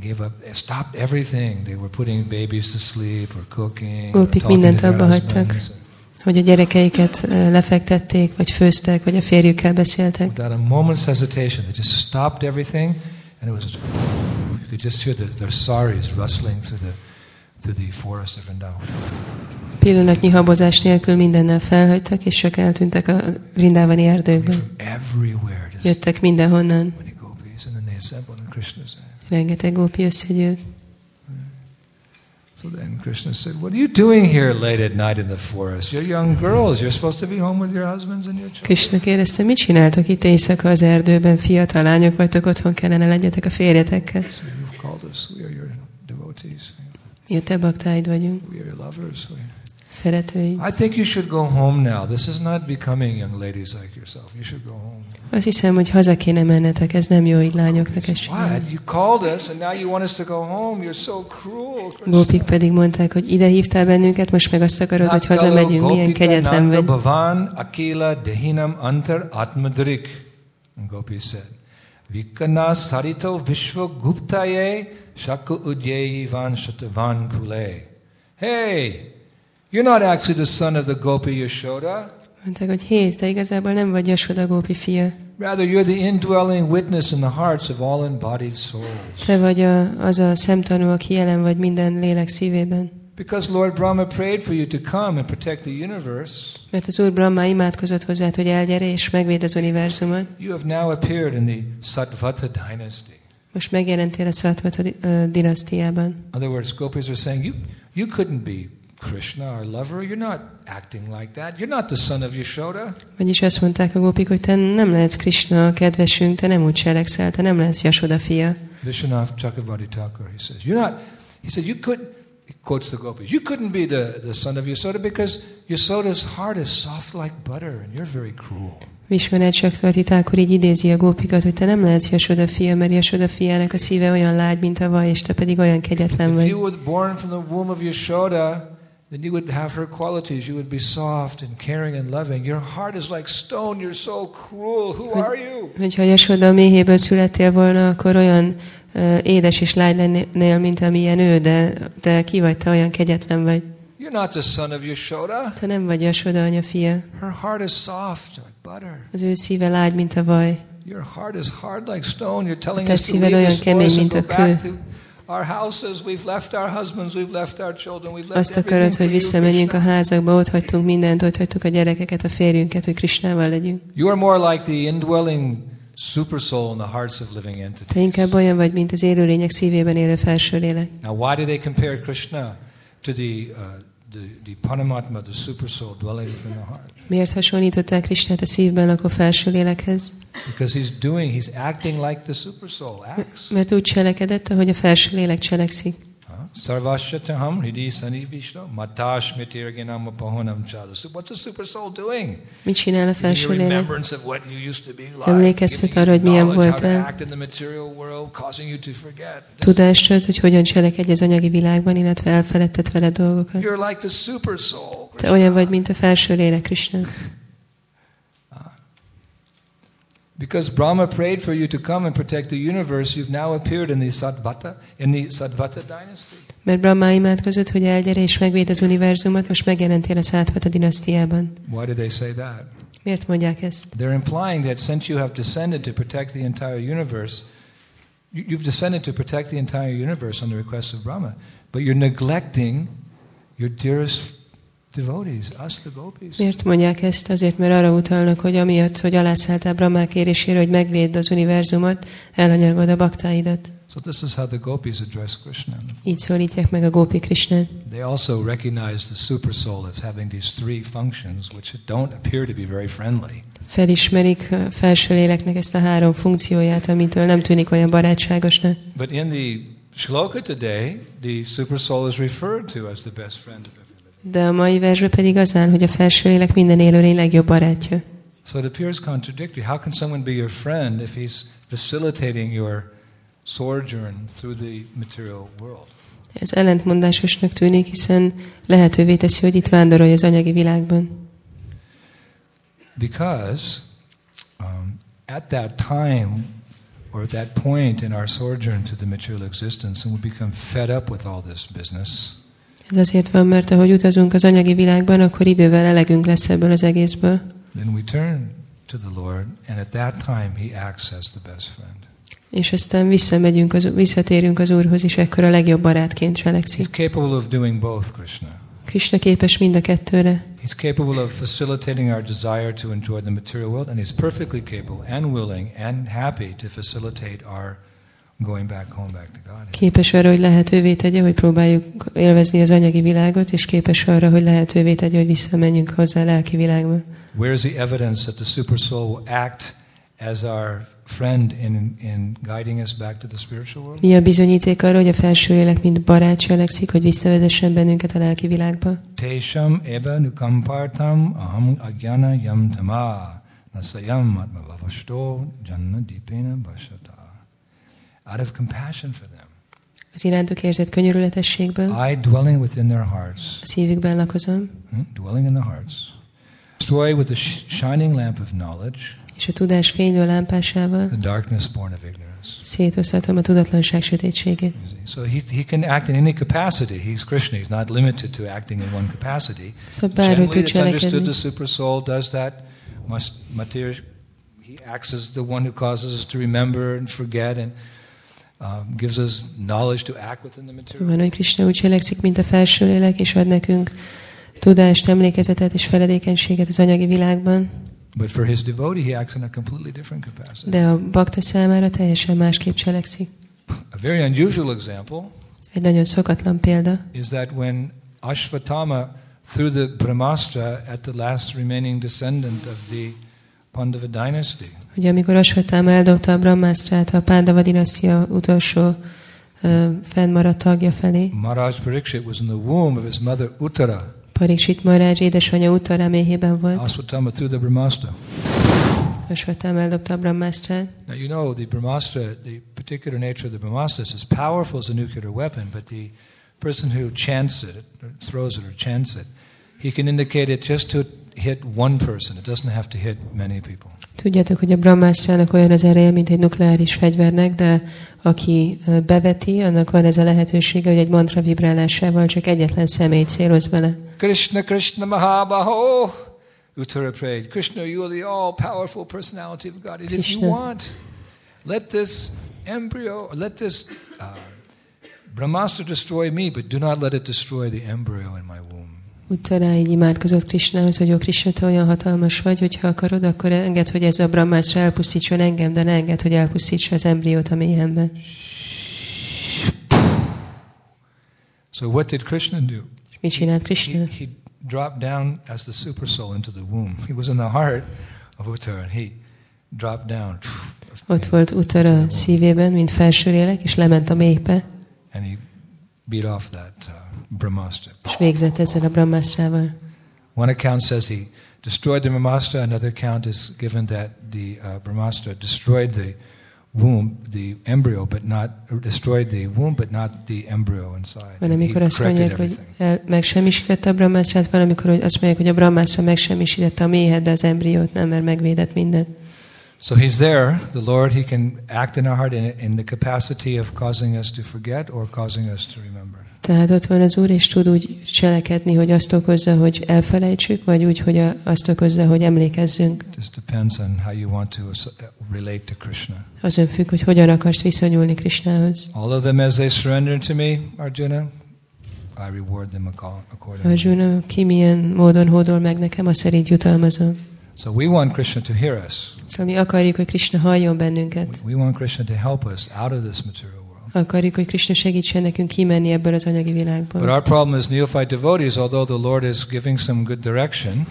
[0.00, 1.64] gave up, stopped everything.
[1.64, 4.12] They were putting babies to sleep or cooking.
[4.12, 5.56] Gópik mindent abba hagytak.
[6.24, 10.28] hogy a gyerekeiket lefektették, vagy főztek, vagy a férjükkel beszéltek.
[10.28, 12.94] Without a moment's hesitation, they just stopped everything,
[13.40, 16.92] and it was you could just hear the, their saris rustling through the
[17.60, 18.80] through the forest of Vrindavan.
[19.78, 23.22] Pillanatnyi habozás nélkül mindennel felhagytak, és csak eltűntek a
[23.54, 24.62] Vrindávani erdőkben.
[25.82, 26.94] Jöttek mindenhonnan.
[26.98, 29.14] many gopis, and then they assembled in Krishna's name.
[29.34, 30.58] Rengeteg gópi összegyűlt.
[32.62, 35.92] So then Krishna said, "What are you doing here late at night in the forest?
[35.92, 36.80] You're young girls.
[36.80, 40.08] You're supposed to be home with your husbands and your children." Krishna kérdezte, mit csináltok
[40.08, 41.36] itt éjszaka az erdőben?
[41.36, 44.22] Fiatal lányok vagytok, otthon kellene legyetek a férjetekkel.
[44.22, 45.30] So you've called us.
[45.36, 45.70] We are your
[46.06, 46.62] devotees.
[47.28, 49.30] Mi a te baktáid vagyunk, We are your lovers.
[49.30, 49.38] We-
[49.88, 50.52] szeretőid.
[50.68, 52.06] I think you should go home now.
[52.06, 54.30] This is not becoming young ladies like yourself.
[54.34, 54.93] You should go home.
[55.30, 58.02] Azt hiszem, hogy haza kéne mennetek, ez nem jó így lányoknak.
[58.02, 58.58] Krishna.
[62.04, 66.68] Gópik pedig mondták, hogy ide hívtál bennünket, most meg azt akarod, hogy hazamegyünk, milyen kegyetlen
[66.68, 66.84] vagy.
[66.84, 70.22] Bhavan Akela Dehinam Antar Atmadrik.
[70.90, 71.46] Gopi said,
[72.08, 77.86] Vikana Sarito Vishwa Guptaye Shaku Udyeyi Van Shatavan Kule.
[78.36, 79.12] Hey,
[79.70, 82.22] you're not actually the son of the Gopi Yashoda.
[82.44, 85.12] Mondták, hogy hé, te igazából nem vagy Jasoda Gópi fia.
[85.38, 89.24] Rather, you're the indwelling witness in the hearts of all embodied souls.
[89.26, 92.90] Te vagy a, az a szemtanú, aki jelen vagy minden lélek szívében.
[93.16, 97.12] Because Lord Brahma prayed for you to come and protect the universe, Mert az Úr
[97.12, 100.26] Brahma imádkozott hozzád, hogy elgyere és megvéd az univerzumot.
[100.38, 103.12] you have now appeared in the Satvata dynasty.
[103.52, 104.82] Most megjelentél a Szatvat
[105.30, 106.04] dinasztiában.
[106.06, 107.54] In other words, gopis are saying, you,
[107.94, 108.68] you couldn't be
[109.10, 110.02] Krishna, our lover.
[110.02, 111.58] You're not acting like that.
[111.58, 112.94] You're not the son of Yashoda.
[113.18, 117.30] Vagyis azt mondták a gópik, hogy te nem lehetsz Krishna, kedvesünk, te nem úgy cselekszel,
[117.30, 118.56] te nem lehetsz Jasoda fia.
[118.82, 120.92] Vishwanath Chakravarti Thakur, he says, you're not,
[121.42, 121.98] he said, you could,
[122.46, 126.56] he quotes the gopis, you couldn't be the, the son of Yashoda because Yashoda's heart
[126.56, 128.76] is soft like butter and you're very cruel.
[129.08, 133.28] Vishwanet Saktarti Thakur így idézi a gópikat, hogy te nem lehetsz Jasoda fia, mert Jasoda
[133.28, 136.46] fiának a szíve olyan lágy, mint a vaj, és te pedig olyan kegyetlen If vagy.
[136.46, 138.73] you were born from the womb of Yashoda,
[139.14, 140.46] then you would have her qualities.
[140.48, 142.44] You would be soft and caring and loving.
[142.44, 143.80] Your heart is like stone.
[143.80, 144.92] You're so cruel.
[144.92, 145.70] Who are you?
[145.76, 148.54] Hogyha Jasoda méhéből születtél volna, akkor olyan
[149.22, 153.62] édes és lágy lennél, mint amilyen ő, de te ki vagy, te olyan kegyetlen vagy.
[154.00, 155.52] You're not the son of Yashoda.
[155.60, 157.02] Te nem vagy Jasoda anya fia.
[157.20, 159.00] Her heart is soft like butter.
[159.12, 160.58] Az ő szíve lágy, mint a vaj.
[160.84, 162.48] Your heart is hard like stone.
[162.48, 164.68] You're telling te us to leave this forest and go back to
[168.28, 172.84] Azt akarod, hogy visszamenjünk a házakba, ott hagytunk mindent, ott hagytuk a gyerekeket, a férjünket,
[172.84, 173.82] hogy Krisnával legyünk.
[173.94, 175.56] You are more like the indwelling
[175.96, 178.04] super soul in the hearts of living Te entities.
[178.04, 180.88] inkább olyan vagy, mint az élőlények szívében élő felső lélek.
[181.02, 182.56] Now, why did they compare Krishna
[183.02, 183.64] to the, uh,
[187.06, 190.12] Miért hasonlították Krisnát a szívben lakó felső lélekhez?
[190.46, 193.50] Because he's doing, he's acting like the super soul acts.
[193.50, 195.94] Mert úgy cselekedett, ahogy a felső lélek cselekszik.
[196.44, 196.62] Huh?
[196.62, 200.94] Sarvashataham hidi sanivishno matash mitirginam apahonam chada.
[200.94, 202.38] So what's the super soul doing?
[202.62, 203.68] Mit csinál a felső lélek?
[203.68, 205.30] remembrance of what you used to be like.
[205.30, 207.04] Emlékeztet arra, hogy milyen voltál.
[207.06, 209.42] act in the material world, causing you to forget.
[209.42, 213.62] This- Tudást ad, hogy hogyan cselekedj az anyagi világban, illetve elfeledtet veled dolgokat.
[213.62, 215.10] You're like the super soul.
[215.16, 216.98] Te olyan vagy, mint a felső lélek, Krishna.
[220.44, 223.98] Because Brahma prayed for you to come and protect the universe, you've now appeared in
[223.98, 226.36] the Satvata, in the Satvata dynasty.
[226.62, 231.52] Mert Brahma imádkozott, hogy elgyere és megvéd az univerzumot, most megjelentél a Szátvata dinasztiában.
[231.70, 232.62] Why do they say that?
[233.02, 233.94] Miért mondják ezt?
[233.98, 237.42] They're implying that since you have descended to protect the entire universe,
[238.32, 241.34] you- you've descended to protect the entire universe on the request of Brahma,
[241.70, 242.88] but you're neglecting
[243.58, 244.22] your dearest
[246.38, 247.30] Miért mondják ezt?
[247.30, 252.88] Azért, mert arra utalnak, hogy amiatt, hogy alászálltál Brahmá kérésére, hogy megvédd az univerzumot, elhanyagod
[252.88, 253.68] a baktáidat.
[253.94, 255.74] So this is how the gopis address Krishna.
[256.02, 257.68] Így szólítják meg a Gópi Krishnát.
[257.90, 262.52] They also recognize the super soul as having these three functions, which don't appear to
[262.54, 263.42] be very friendly.
[263.66, 268.76] Felismerik felső léleknek ezt a három funkcióját, amitől nem tűnik olyan barátságosnak.
[268.96, 273.66] But in the shloka today, the super soul is referred to as the best friend
[273.66, 273.83] of.
[274.26, 278.02] De a mai versben pedig az áll, hogy a felső lélek minden élőlény legjobb barátja.
[278.46, 279.62] So it appears contradictory.
[279.62, 281.34] How can someone be your friend if he's
[281.68, 282.92] facilitating your
[283.42, 285.86] sojourn through the material world?
[286.32, 288.34] Ez ellentmondásosnak tűnik, hiszen
[288.66, 291.28] lehetővé teszi, hogy itt vándorolj az anyagi világban.
[292.98, 293.78] Because
[294.60, 294.96] um,
[295.26, 296.44] at that time,
[297.10, 300.90] or at that point in our sojourn through the material existence, and we become fed
[300.90, 302.43] up with all this business,
[302.90, 306.82] Ez azért van, mert ahogy utazunk az anyagi világban, akkor idővel elegünk lesz ebből az
[306.82, 307.40] egészből.
[307.76, 308.50] Then we turn
[308.86, 311.94] to the Lord, and at that time He acts as the best friend.
[312.50, 316.86] És aztán visszamegyünk, az, visszatérünk az Úrhoz, és ekkor a legjobb barátként He's cselekszik.
[316.86, 318.48] capable of doing both, Krishna.
[318.84, 320.44] Krishna képes mind a kettőre.
[320.64, 325.14] He's capable of facilitating our desire to enjoy the material world, and He's perfectly capable
[325.14, 327.78] and willing and happy to facilitate our
[328.38, 329.70] going back home, back to God.
[329.70, 334.42] Képes arra, hogy lehetővé tegye, hogy próbáljuk élvezni az anyagi világot, és képes arra, hogy
[334.42, 337.02] lehetővé tegye, hogy visszamenjünk hozzá a lelki világba.
[337.36, 339.76] Where is the evidence that the super soul will act
[340.18, 344.00] as our friend in, in guiding us back to the spiritual world?
[344.00, 348.18] Mi a bizonyíték arra, hogy a felső lélek mint barát cselekszik, hogy visszavezessen bennünket a
[348.18, 348.98] lelki világba?
[349.14, 357.23] Tesham eva nukampartam aham agyana yam tama nasayam atma vavasto janna dipena bashata.
[358.26, 359.46] Out of compassion for them,
[360.14, 365.54] Az irántuk érzett könyörületességből I dwelling within their hearts, a szívükben lakozom, hmm, dwelling in
[365.54, 365.92] the hearts,
[366.78, 367.36] destroy with the
[367.68, 368.98] shining lamp of knowledge
[369.36, 372.50] és a tudás fénylő lámpásával the darkness born of ignorance.
[372.62, 374.74] szétosztatom a tudatlanság sötétségét.
[375.06, 376.94] So he, he can act in any capacity.
[376.94, 377.58] He's Krishna.
[377.58, 379.74] He's not limited to acting in one capacity.
[379.92, 382.52] Szóval bárhogy Generally, tud it's understood the super soul does that.
[383.06, 383.94] Must material,
[384.60, 387.72] he acts as the one who causes us to remember and forget and
[388.96, 391.08] gives us knowledge to act within the material.
[391.08, 393.92] Van, hogy Krishna úgy cselekszik, mint a felső lélek, és ad nekünk
[394.58, 397.70] tudást, emlékezetet és feledékenységet az anyagi világban,
[398.16, 400.68] But for his devotee, he acts in a completely different capacity.
[400.70, 403.28] de a bakta számára teljesen másképp cselekszik.
[403.68, 405.30] A very unusual example
[405.72, 409.12] Egy nagyon szokatlan példa, is that when Ashvatthama
[409.52, 413.12] threw the Brahmastra at the last remaining descendant of the
[413.74, 414.64] Pandava dynasty,
[414.94, 418.94] hogy amikor Asvatáma eldobta a Brahmásztrát a Pándava dinasztia utolsó
[419.62, 424.14] ö, fennmaradt tagja felé, Maharaj Parikshit was in the womb of his mother Uttara.
[424.32, 428.16] Pariksit Marács édesanyja Uttara méhében volt, Ashwatthama threw the Brahmastra.
[429.28, 430.88] Asvatáma eldobta a Brahmásztrát.
[431.06, 434.92] Now you know the Brahmastra, the particular nature of the Brahmastra is powerful as a
[434.92, 436.10] nuclear weapon, but the
[436.58, 437.84] person who chants it,
[438.20, 439.26] throws it or chants it,
[439.80, 441.04] he can indicate it just to
[441.34, 442.36] hit one person.
[442.36, 443.90] It doesn't have to hit many people.
[444.16, 447.82] Tudjátok, hogy a Brahmásztrának olyan az ereje, mint egy nukleáris fegyvernek, de
[448.22, 453.68] aki beveti, annak van ez a lehetősége, hogy egy mantra vibrálásával csak egyetlen személy céloz
[453.68, 453.96] vele.
[454.16, 456.10] Krishna, Krishna Mahabaho.
[456.76, 460.00] Uttara prayed, Krishna, you are the all-powerful personality of God.
[460.00, 460.92] And if you want,
[461.64, 462.30] let this
[462.64, 463.86] embryo, let this
[464.20, 464.24] uh,
[465.34, 468.83] Brahmastra destroy me, but do not let it destroy the embryo in my womb.
[469.26, 473.52] Uttara így imádkozott Krishnához, hogy ó Krishna, te olyan hatalmas vagy, hogy ha akarod, akkor
[473.52, 477.54] enged, hogy ez a Brahmászra elpusztítson engem, de ne enged, hogy elpusztítsa az embriót a
[477.54, 478.12] méhemben.
[481.70, 482.76] So what did Krishna do?
[483.10, 484.04] És mit csinált He, Krishna?
[484.18, 484.28] he
[484.66, 487.06] dropped down as the super soul into the womb.
[487.06, 487.84] He was in the heart
[488.36, 489.10] of Uttara, and he
[489.68, 490.38] dropped down.
[491.06, 494.64] Ott volt Uttara szívében, mint felső lélek, és lement a méhbe,
[495.14, 495.38] And he
[496.04, 497.03] beat off that uh,
[497.38, 497.92] Brahmastra.
[498.04, 499.78] és végzett ezzel a Brahmászrával.
[500.34, 501.16] One account says he
[501.62, 502.60] destroyed the Brahmastra.
[502.60, 506.14] Another account is given that the uh, Brahmastra destroyed the
[506.74, 511.36] womb, the embryo, but not destroyed the womb, but not the embryo inside.
[511.38, 513.92] Van, amikor azt mondják, hogy el, megsemmisítette a
[514.50, 515.54] van, amikor hogy azt mondják, hogy a
[516.02, 519.08] megsemmisítette a méhet, de az embriót nem, mert megvédett mindent.
[519.80, 521.12] So he's there, the Lord.
[521.12, 524.90] He can act in our heart in, in the capacity of causing us to forget
[524.90, 526.23] or causing us to remember.
[526.46, 530.84] Tehát ott van az Úr, és tud úgy cselekedni, hogy azt okozza, hogy elfelejtsük, vagy
[530.84, 533.04] úgy, hogy a- azt okozza, hogy emlékezzünk.
[536.40, 538.88] Azon függ, hogy hogyan akarsz viszonyulni Krishnához.
[538.92, 541.20] All of them, as they surrender to me, Arjuna,
[542.16, 543.72] I reward them acco- accordingly.
[543.72, 547.16] Arjuna, ki milyen módon hódol meg nekem, azt szerint jutalmazom.
[547.56, 549.14] So we want Krishna to hear us.
[549.26, 551.40] Szóval mi akarjuk, hogy Krishna halljon bennünket.
[551.44, 553.63] We want Krishna to help us out of this material.
[553.96, 557.08] Akarjuk, hogy Krishna segítsen nekünk kimenni ebből az anyagi But világból.
[557.08, 560.86] our problem as neophyte devotees, although the Lord is giving some good direction,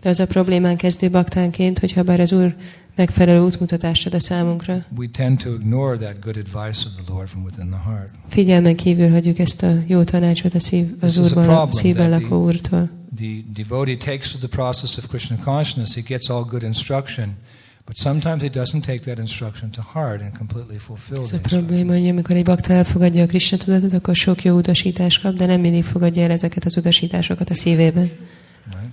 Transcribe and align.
De 0.00 0.08
az 0.08 0.20
a 0.20 0.26
problémán 0.26 0.76
kezdő 0.76 1.10
baktánként, 1.10 1.78
hogyha 1.78 2.02
bár 2.02 2.20
az 2.20 2.32
Úr 2.32 2.54
megfelelő 2.96 3.40
útmutatást 3.40 4.06
ad 4.06 4.14
a 4.14 4.20
számunkra, 4.20 4.84
we 4.96 5.06
tend 5.12 5.38
to 5.42 5.50
ignore 5.54 5.96
that 5.96 6.18
good 6.20 6.36
advice 6.36 6.86
of 6.86 7.04
the 7.04 7.14
Lord 7.14 7.28
from 7.28 7.42
within 7.44 7.66
the 7.70 7.80
heart. 7.90 8.10
figyelmen 8.28 8.76
kívül 8.76 9.10
hagyjuk 9.10 9.38
ezt 9.38 9.62
a 9.62 9.72
jó 9.86 10.02
tanácsot 10.04 10.54
a 10.54 10.60
szív, 10.60 10.86
az 11.00 11.12
This 11.12 11.26
Úrban, 11.26 11.48
a 11.48 11.72
szívben 11.72 12.10
lakó 12.10 12.44
Úrtól. 12.44 12.90
The 13.16 13.26
devotee 13.54 13.96
takes 13.96 14.32
to 14.32 14.38
the 14.38 14.48
process 14.48 14.96
of 14.98 15.06
Krishna 15.08 15.36
consciousness, 15.44 15.94
he 15.94 16.00
gets 16.06 16.28
all 16.28 16.44
good 16.50 16.62
instruction, 16.62 17.36
but 17.84 17.96
sometimes 17.96 18.42
he 18.42 18.48
doesn't 18.48 18.84
take 18.84 19.00
that 19.00 19.18
instruction 19.18 19.70
to 19.70 19.82
heart 19.82 20.20
and 20.20 20.36
completely 20.36 20.78
fulfill 20.78 21.22
Ez 21.22 21.28
the 21.28 21.36
a 21.36 21.40
probléma, 21.40 21.92
hogy 21.92 22.08
amikor 22.08 22.36
egy 22.36 22.44
bakta 22.44 22.72
elfogadja 22.72 23.22
a 23.22 23.26
Krishna 23.26 23.56
tudatot, 23.56 23.92
akkor 23.92 24.16
sok 24.16 24.42
jó 24.42 24.56
utasítást 24.56 25.22
kap, 25.22 25.34
de 25.34 25.46
nem 25.46 25.60
mindig 25.60 25.84
fogadja 25.84 26.22
el 26.22 26.30
ezeket 26.30 26.64
az 26.64 26.76
utasításokat 26.76 27.50
a 27.50 27.54
szívében. 27.54 28.10
Right? 28.64 28.92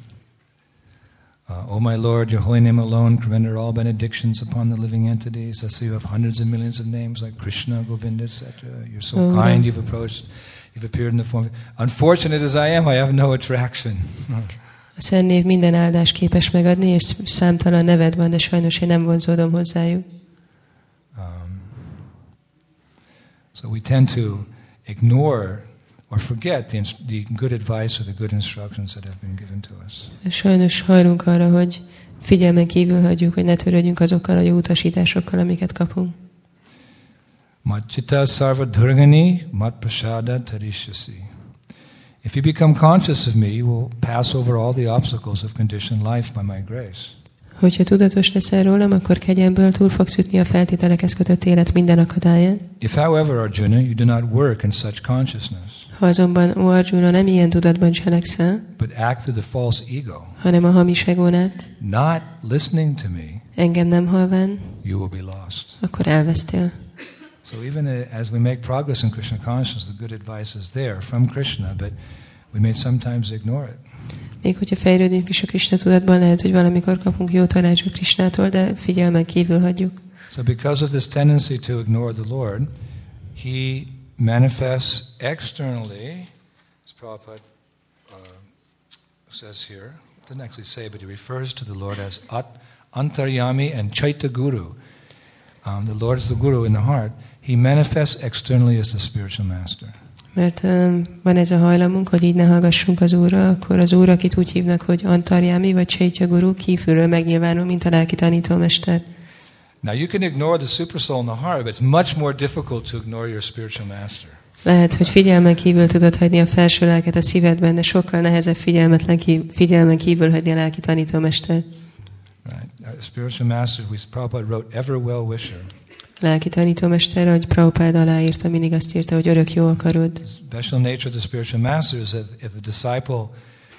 Uh, 1.50 1.74
oh 1.74 1.82
my 1.82 1.96
Lord, 1.96 2.30
your 2.30 2.44
holy 2.44 2.60
name 2.60 2.82
alone 2.82 3.18
can 3.18 3.32
render 3.32 3.56
all 3.56 3.72
benedictions 3.72 4.42
upon 4.42 4.70
the 4.70 4.82
living 4.82 5.08
entities. 5.08 5.64
I 5.64 5.68
see 5.68 5.88
you 5.88 5.94
have 5.94 6.10
hundreds 6.10 6.40
of 6.40 6.46
millions 6.46 6.80
of 6.80 6.86
names 6.86 7.22
like 7.22 7.34
Krishna, 7.40 7.84
Govinda, 7.88 8.24
etc. 8.24 8.70
You're 8.92 9.02
so 9.02 9.18
Oh, 9.18 9.34
kind, 9.34 9.66
you've 9.66 9.80
approached. 9.80 10.26
You've 10.74 10.86
appeared 10.86 11.12
in 11.12 11.18
the 11.18 11.24
form. 11.24 11.46
Of... 11.46 11.52
Unfortunate 11.78 12.44
as 12.44 12.56
I 12.56 12.68
am, 12.76 12.88
I 12.88 12.94
have 12.94 13.14
no 13.14 13.34
attraction. 13.34 13.98
A 15.00 15.02
Szent 15.02 15.28
Név 15.28 15.44
minden 15.44 15.74
áldást 15.74 16.14
képes 16.14 16.52
megadni, 16.52 16.88
és 16.88 17.04
számtalan 17.26 17.86
neved 17.86 18.16
van, 18.16 18.30
de 18.30 18.38
sajnos 18.38 18.80
én 18.80 18.88
nem 18.88 19.04
vonzódom 19.04 19.52
hozzájuk. 19.52 20.06
Um, 21.18 21.62
so 23.54 23.68
we 23.68 23.80
tend 23.80 24.14
to 24.14 24.38
ignore 24.86 25.66
or 26.10 26.20
forget 26.20 26.68
the, 26.68 26.82
the 27.08 27.24
good 27.36 27.52
advice 27.52 28.00
or 28.00 28.06
the 28.06 28.14
good 28.18 28.32
instructions 28.32 28.94
that 28.94 29.04
have 29.04 29.18
been 29.22 29.36
given 29.36 29.60
to 29.60 29.70
us. 29.86 30.34
Sajnos 30.34 30.82
hajlunk 30.82 31.28
arra, 31.28 31.50
hogy 31.50 31.82
figyelmen 32.22 32.68
kívül 32.68 33.02
hagyjuk, 33.02 33.34
hogy 33.34 33.46
ne 33.46 33.56
törődjünk 33.56 34.00
azokkal 34.00 34.38
a 34.38 34.42
jó 34.42 34.58
utasításokkal, 34.58 35.40
amiket 35.40 35.72
kapunk. 35.72 36.14
Machita 37.62 38.26
sarva 38.26 38.66
durgani 38.66 39.48
mat 39.52 39.80
prasada 39.80 40.44
tarishasi. 40.44 41.30
If 42.30 42.36
you 42.36 42.44
become 42.44 42.76
conscious 42.76 43.28
of 43.28 43.34
me, 43.34 43.48
you 43.48 43.66
will 43.66 43.90
pass 44.00 44.36
over 44.36 44.56
all 44.56 44.74
the 44.74 44.88
obstacles 44.88 45.44
of 45.44 45.54
conditioned 45.54 46.04
life 46.04 46.32
by 46.34 46.42
my 46.42 46.62
grace. 46.68 47.00
Hogyha 47.54 47.84
tudatos 47.84 48.34
leszel 48.34 48.64
rólam, 48.64 48.92
akkor 48.92 49.18
kegyemből 49.18 49.72
túl 49.72 49.90
fogsz 49.90 50.18
ütni 50.18 50.40
a 50.40 50.46
feltételekhez 50.46 51.14
kötött 51.14 51.46
élet 51.46 51.74
minden 51.74 52.00
akadályán. 52.00 52.60
If, 52.80 52.96
however, 52.96 53.36
Arjuna, 53.36 53.80
you 53.80 53.94
do 53.94 54.06
not 54.06 54.24
work 54.32 54.64
in 54.64 54.72
such 54.72 55.02
consciousness, 55.02 55.88
Ha 55.98 56.06
azonban, 56.06 56.58
ó 56.58 56.68
Arjuna, 56.68 57.10
nem 57.12 57.28
ilyen 57.28 57.50
tudatban 57.50 57.92
cselekszel, 57.92 58.62
but 58.78 58.92
act 58.96 59.22
through 59.22 59.40
the 59.40 59.50
false 59.50 59.84
ego, 59.88 60.26
hanem 60.38 60.64
a 60.64 60.84
not 61.80 62.22
listening 62.42 62.96
to 63.02 63.10
me, 63.10 63.42
engem 63.56 63.88
nem 63.88 64.08
halván, 64.08 64.60
you 64.84 65.00
will 65.00 65.24
be 65.24 65.32
lost. 65.36 65.78
akkor 65.80 66.08
elvesztél. 66.08 66.72
So 67.44 67.64
even 67.64 67.86
uh, 67.86 68.20
as 68.20 68.30
we 68.32 68.40
make 68.40 68.58
progress 68.58 69.04
in 69.04 69.10
Krishna 69.10 69.38
consciousness, 69.44 69.86
the 69.86 69.96
good 69.98 70.12
advice 70.12 70.60
is 70.60 70.70
there 70.70 71.02
from 71.02 71.26
Krishna, 71.26 71.74
but 71.78 71.92
we 72.54 72.60
may 72.60 72.74
sometimes 72.74 73.32
ignore 73.32 73.68
it. 73.68 73.90
Még 74.42 74.58
hogyha 74.58 74.76
fejlődünk 74.76 75.30
is 75.30 75.44
a 75.44 75.46
Krishna 75.46 75.78
tudatban, 75.78 76.20
lehet, 76.20 76.42
hogy 76.42 76.52
valamikor 76.52 76.98
kapunk 76.98 77.32
jó 77.32 77.46
tanácsot 77.46 77.92
Krishnától, 77.92 78.50
de 78.50 78.76
figyelmen 78.76 79.26
kívül 79.26 79.60
hagyjuk. 79.60 80.02
So 80.30 80.44
because 80.44 80.84
of 80.84 80.90
this 80.90 81.08
tendency 81.08 81.60
to 81.60 81.80
ignore 81.80 82.14
the 82.14 82.24
Lord, 82.28 82.68
he 83.36 83.84
manifests 84.16 85.16
externally, 85.18 86.28
as 86.86 86.94
Prabhupada 87.00 87.42
uh, 88.12 88.16
says 89.32 89.68
here, 89.68 90.00
doesn't 90.28 90.44
actually 90.44 90.66
say, 90.66 90.90
but 90.90 91.02
he 91.02 91.08
refers 91.08 91.54
to 91.54 91.66
the 91.66 91.74
Lord 91.74 91.98
as 92.00 92.22
At- 92.30 92.62
Antaryami 92.94 93.74
and 93.74 93.92
Chaita 93.92 94.30
Guru. 94.32 94.74
Um, 95.66 95.86
the 95.86 96.06
Lord 96.06 96.18
is 96.18 96.28
the 96.28 96.36
Guru 96.36 96.64
in 96.64 96.74
the 96.74 96.82
heart. 96.82 97.12
He 97.42 97.56
manifests 97.56 98.24
externally 98.24 98.78
as 98.78 98.92
the 98.92 99.00
spiritual 99.00 99.46
master. 99.46 99.88
Mert 100.34 100.62
van 101.24 101.38
ez 101.38 101.52
a 101.52 101.58
hajlamunk, 101.58 102.10
hogy 102.10 102.24
így 102.24 102.36
ne 102.36 102.46
hallgassunk 102.46 103.02
az 103.02 103.14
Úrra, 103.14 103.50
akkor 103.50 103.80
az 103.80 103.94
Úr, 103.94 104.10
akit 104.10 104.38
úgy 104.38 104.52
hívnak, 104.52 104.82
hogy 104.82 105.02
Antarjámi 105.06 105.74
vagy 105.74 105.86
Csaitya 105.86 106.28
Guru, 106.28 106.54
kívülről 106.54 107.08
megnyilvánul, 107.08 107.66
mint 107.66 107.84
a 107.84 107.90
lelki 107.90 108.16
tanítómester. 108.16 109.02
Now 109.82 109.94
you 109.94 110.08
can 110.08 110.22
ignore 110.22 110.58
the 110.58 110.68
supersoul 110.68 111.20
in 111.20 111.26
the 111.26 111.36
heart, 111.36 111.64
but 111.64 111.74
it's 111.74 111.82
much 111.82 112.18
more 112.18 112.34
difficult 112.34 112.92
to 112.92 112.98
ignore 112.98 113.28
your 113.28 113.42
spiritual 113.42 113.88
master. 113.88 114.30
Lehet, 114.64 114.94
hogy 114.94 115.10
figyelmen 115.10 115.56
kívül 115.56 115.88
tudod 115.88 116.16
hagyni 116.16 116.40
a 116.40 116.46
felső 116.46 116.86
lelket 116.86 117.16
a 117.16 117.22
szívedben, 117.22 117.76
de 117.76 117.82
sokkal 117.82 118.22
nehezebb 118.22 118.56
figyelmetlen 118.56 119.18
kívül, 119.18 119.52
figyelmen 119.52 119.98
kívül 119.98 120.32
hagyni 120.32 120.52
a 120.52 120.56
lelki 120.56 120.80
tanítómester. 120.80 121.64
Right? 122.44 123.04
Spiritual 123.04 123.48
master, 123.48 123.86
who 123.86 123.96
Prabhupada 124.12 124.46
wrote, 124.46 124.78
ever 124.78 124.96
well 124.96 125.22
wisher. 125.22 125.60
Lelki 126.20 126.50
tanítómester, 126.50 127.28
ahogy 127.28 127.46
Prabhupád 127.46 127.96
aláírta, 127.96 128.50
mindig 128.50 128.74
azt 128.74 128.96
írta, 128.96 129.16
hogy 129.16 129.28
örök 129.28 129.54
jó 129.54 129.68
akarod. 129.68 130.12
Special 130.26 130.82
nature 130.82 131.08
of 131.08 131.12
the 131.12 131.20
spiritual 131.20 131.62
master 131.62 132.00
is 132.00 132.10
that 132.10 132.26
if 132.42 132.52
a 132.58 132.60
disciple 132.62 133.30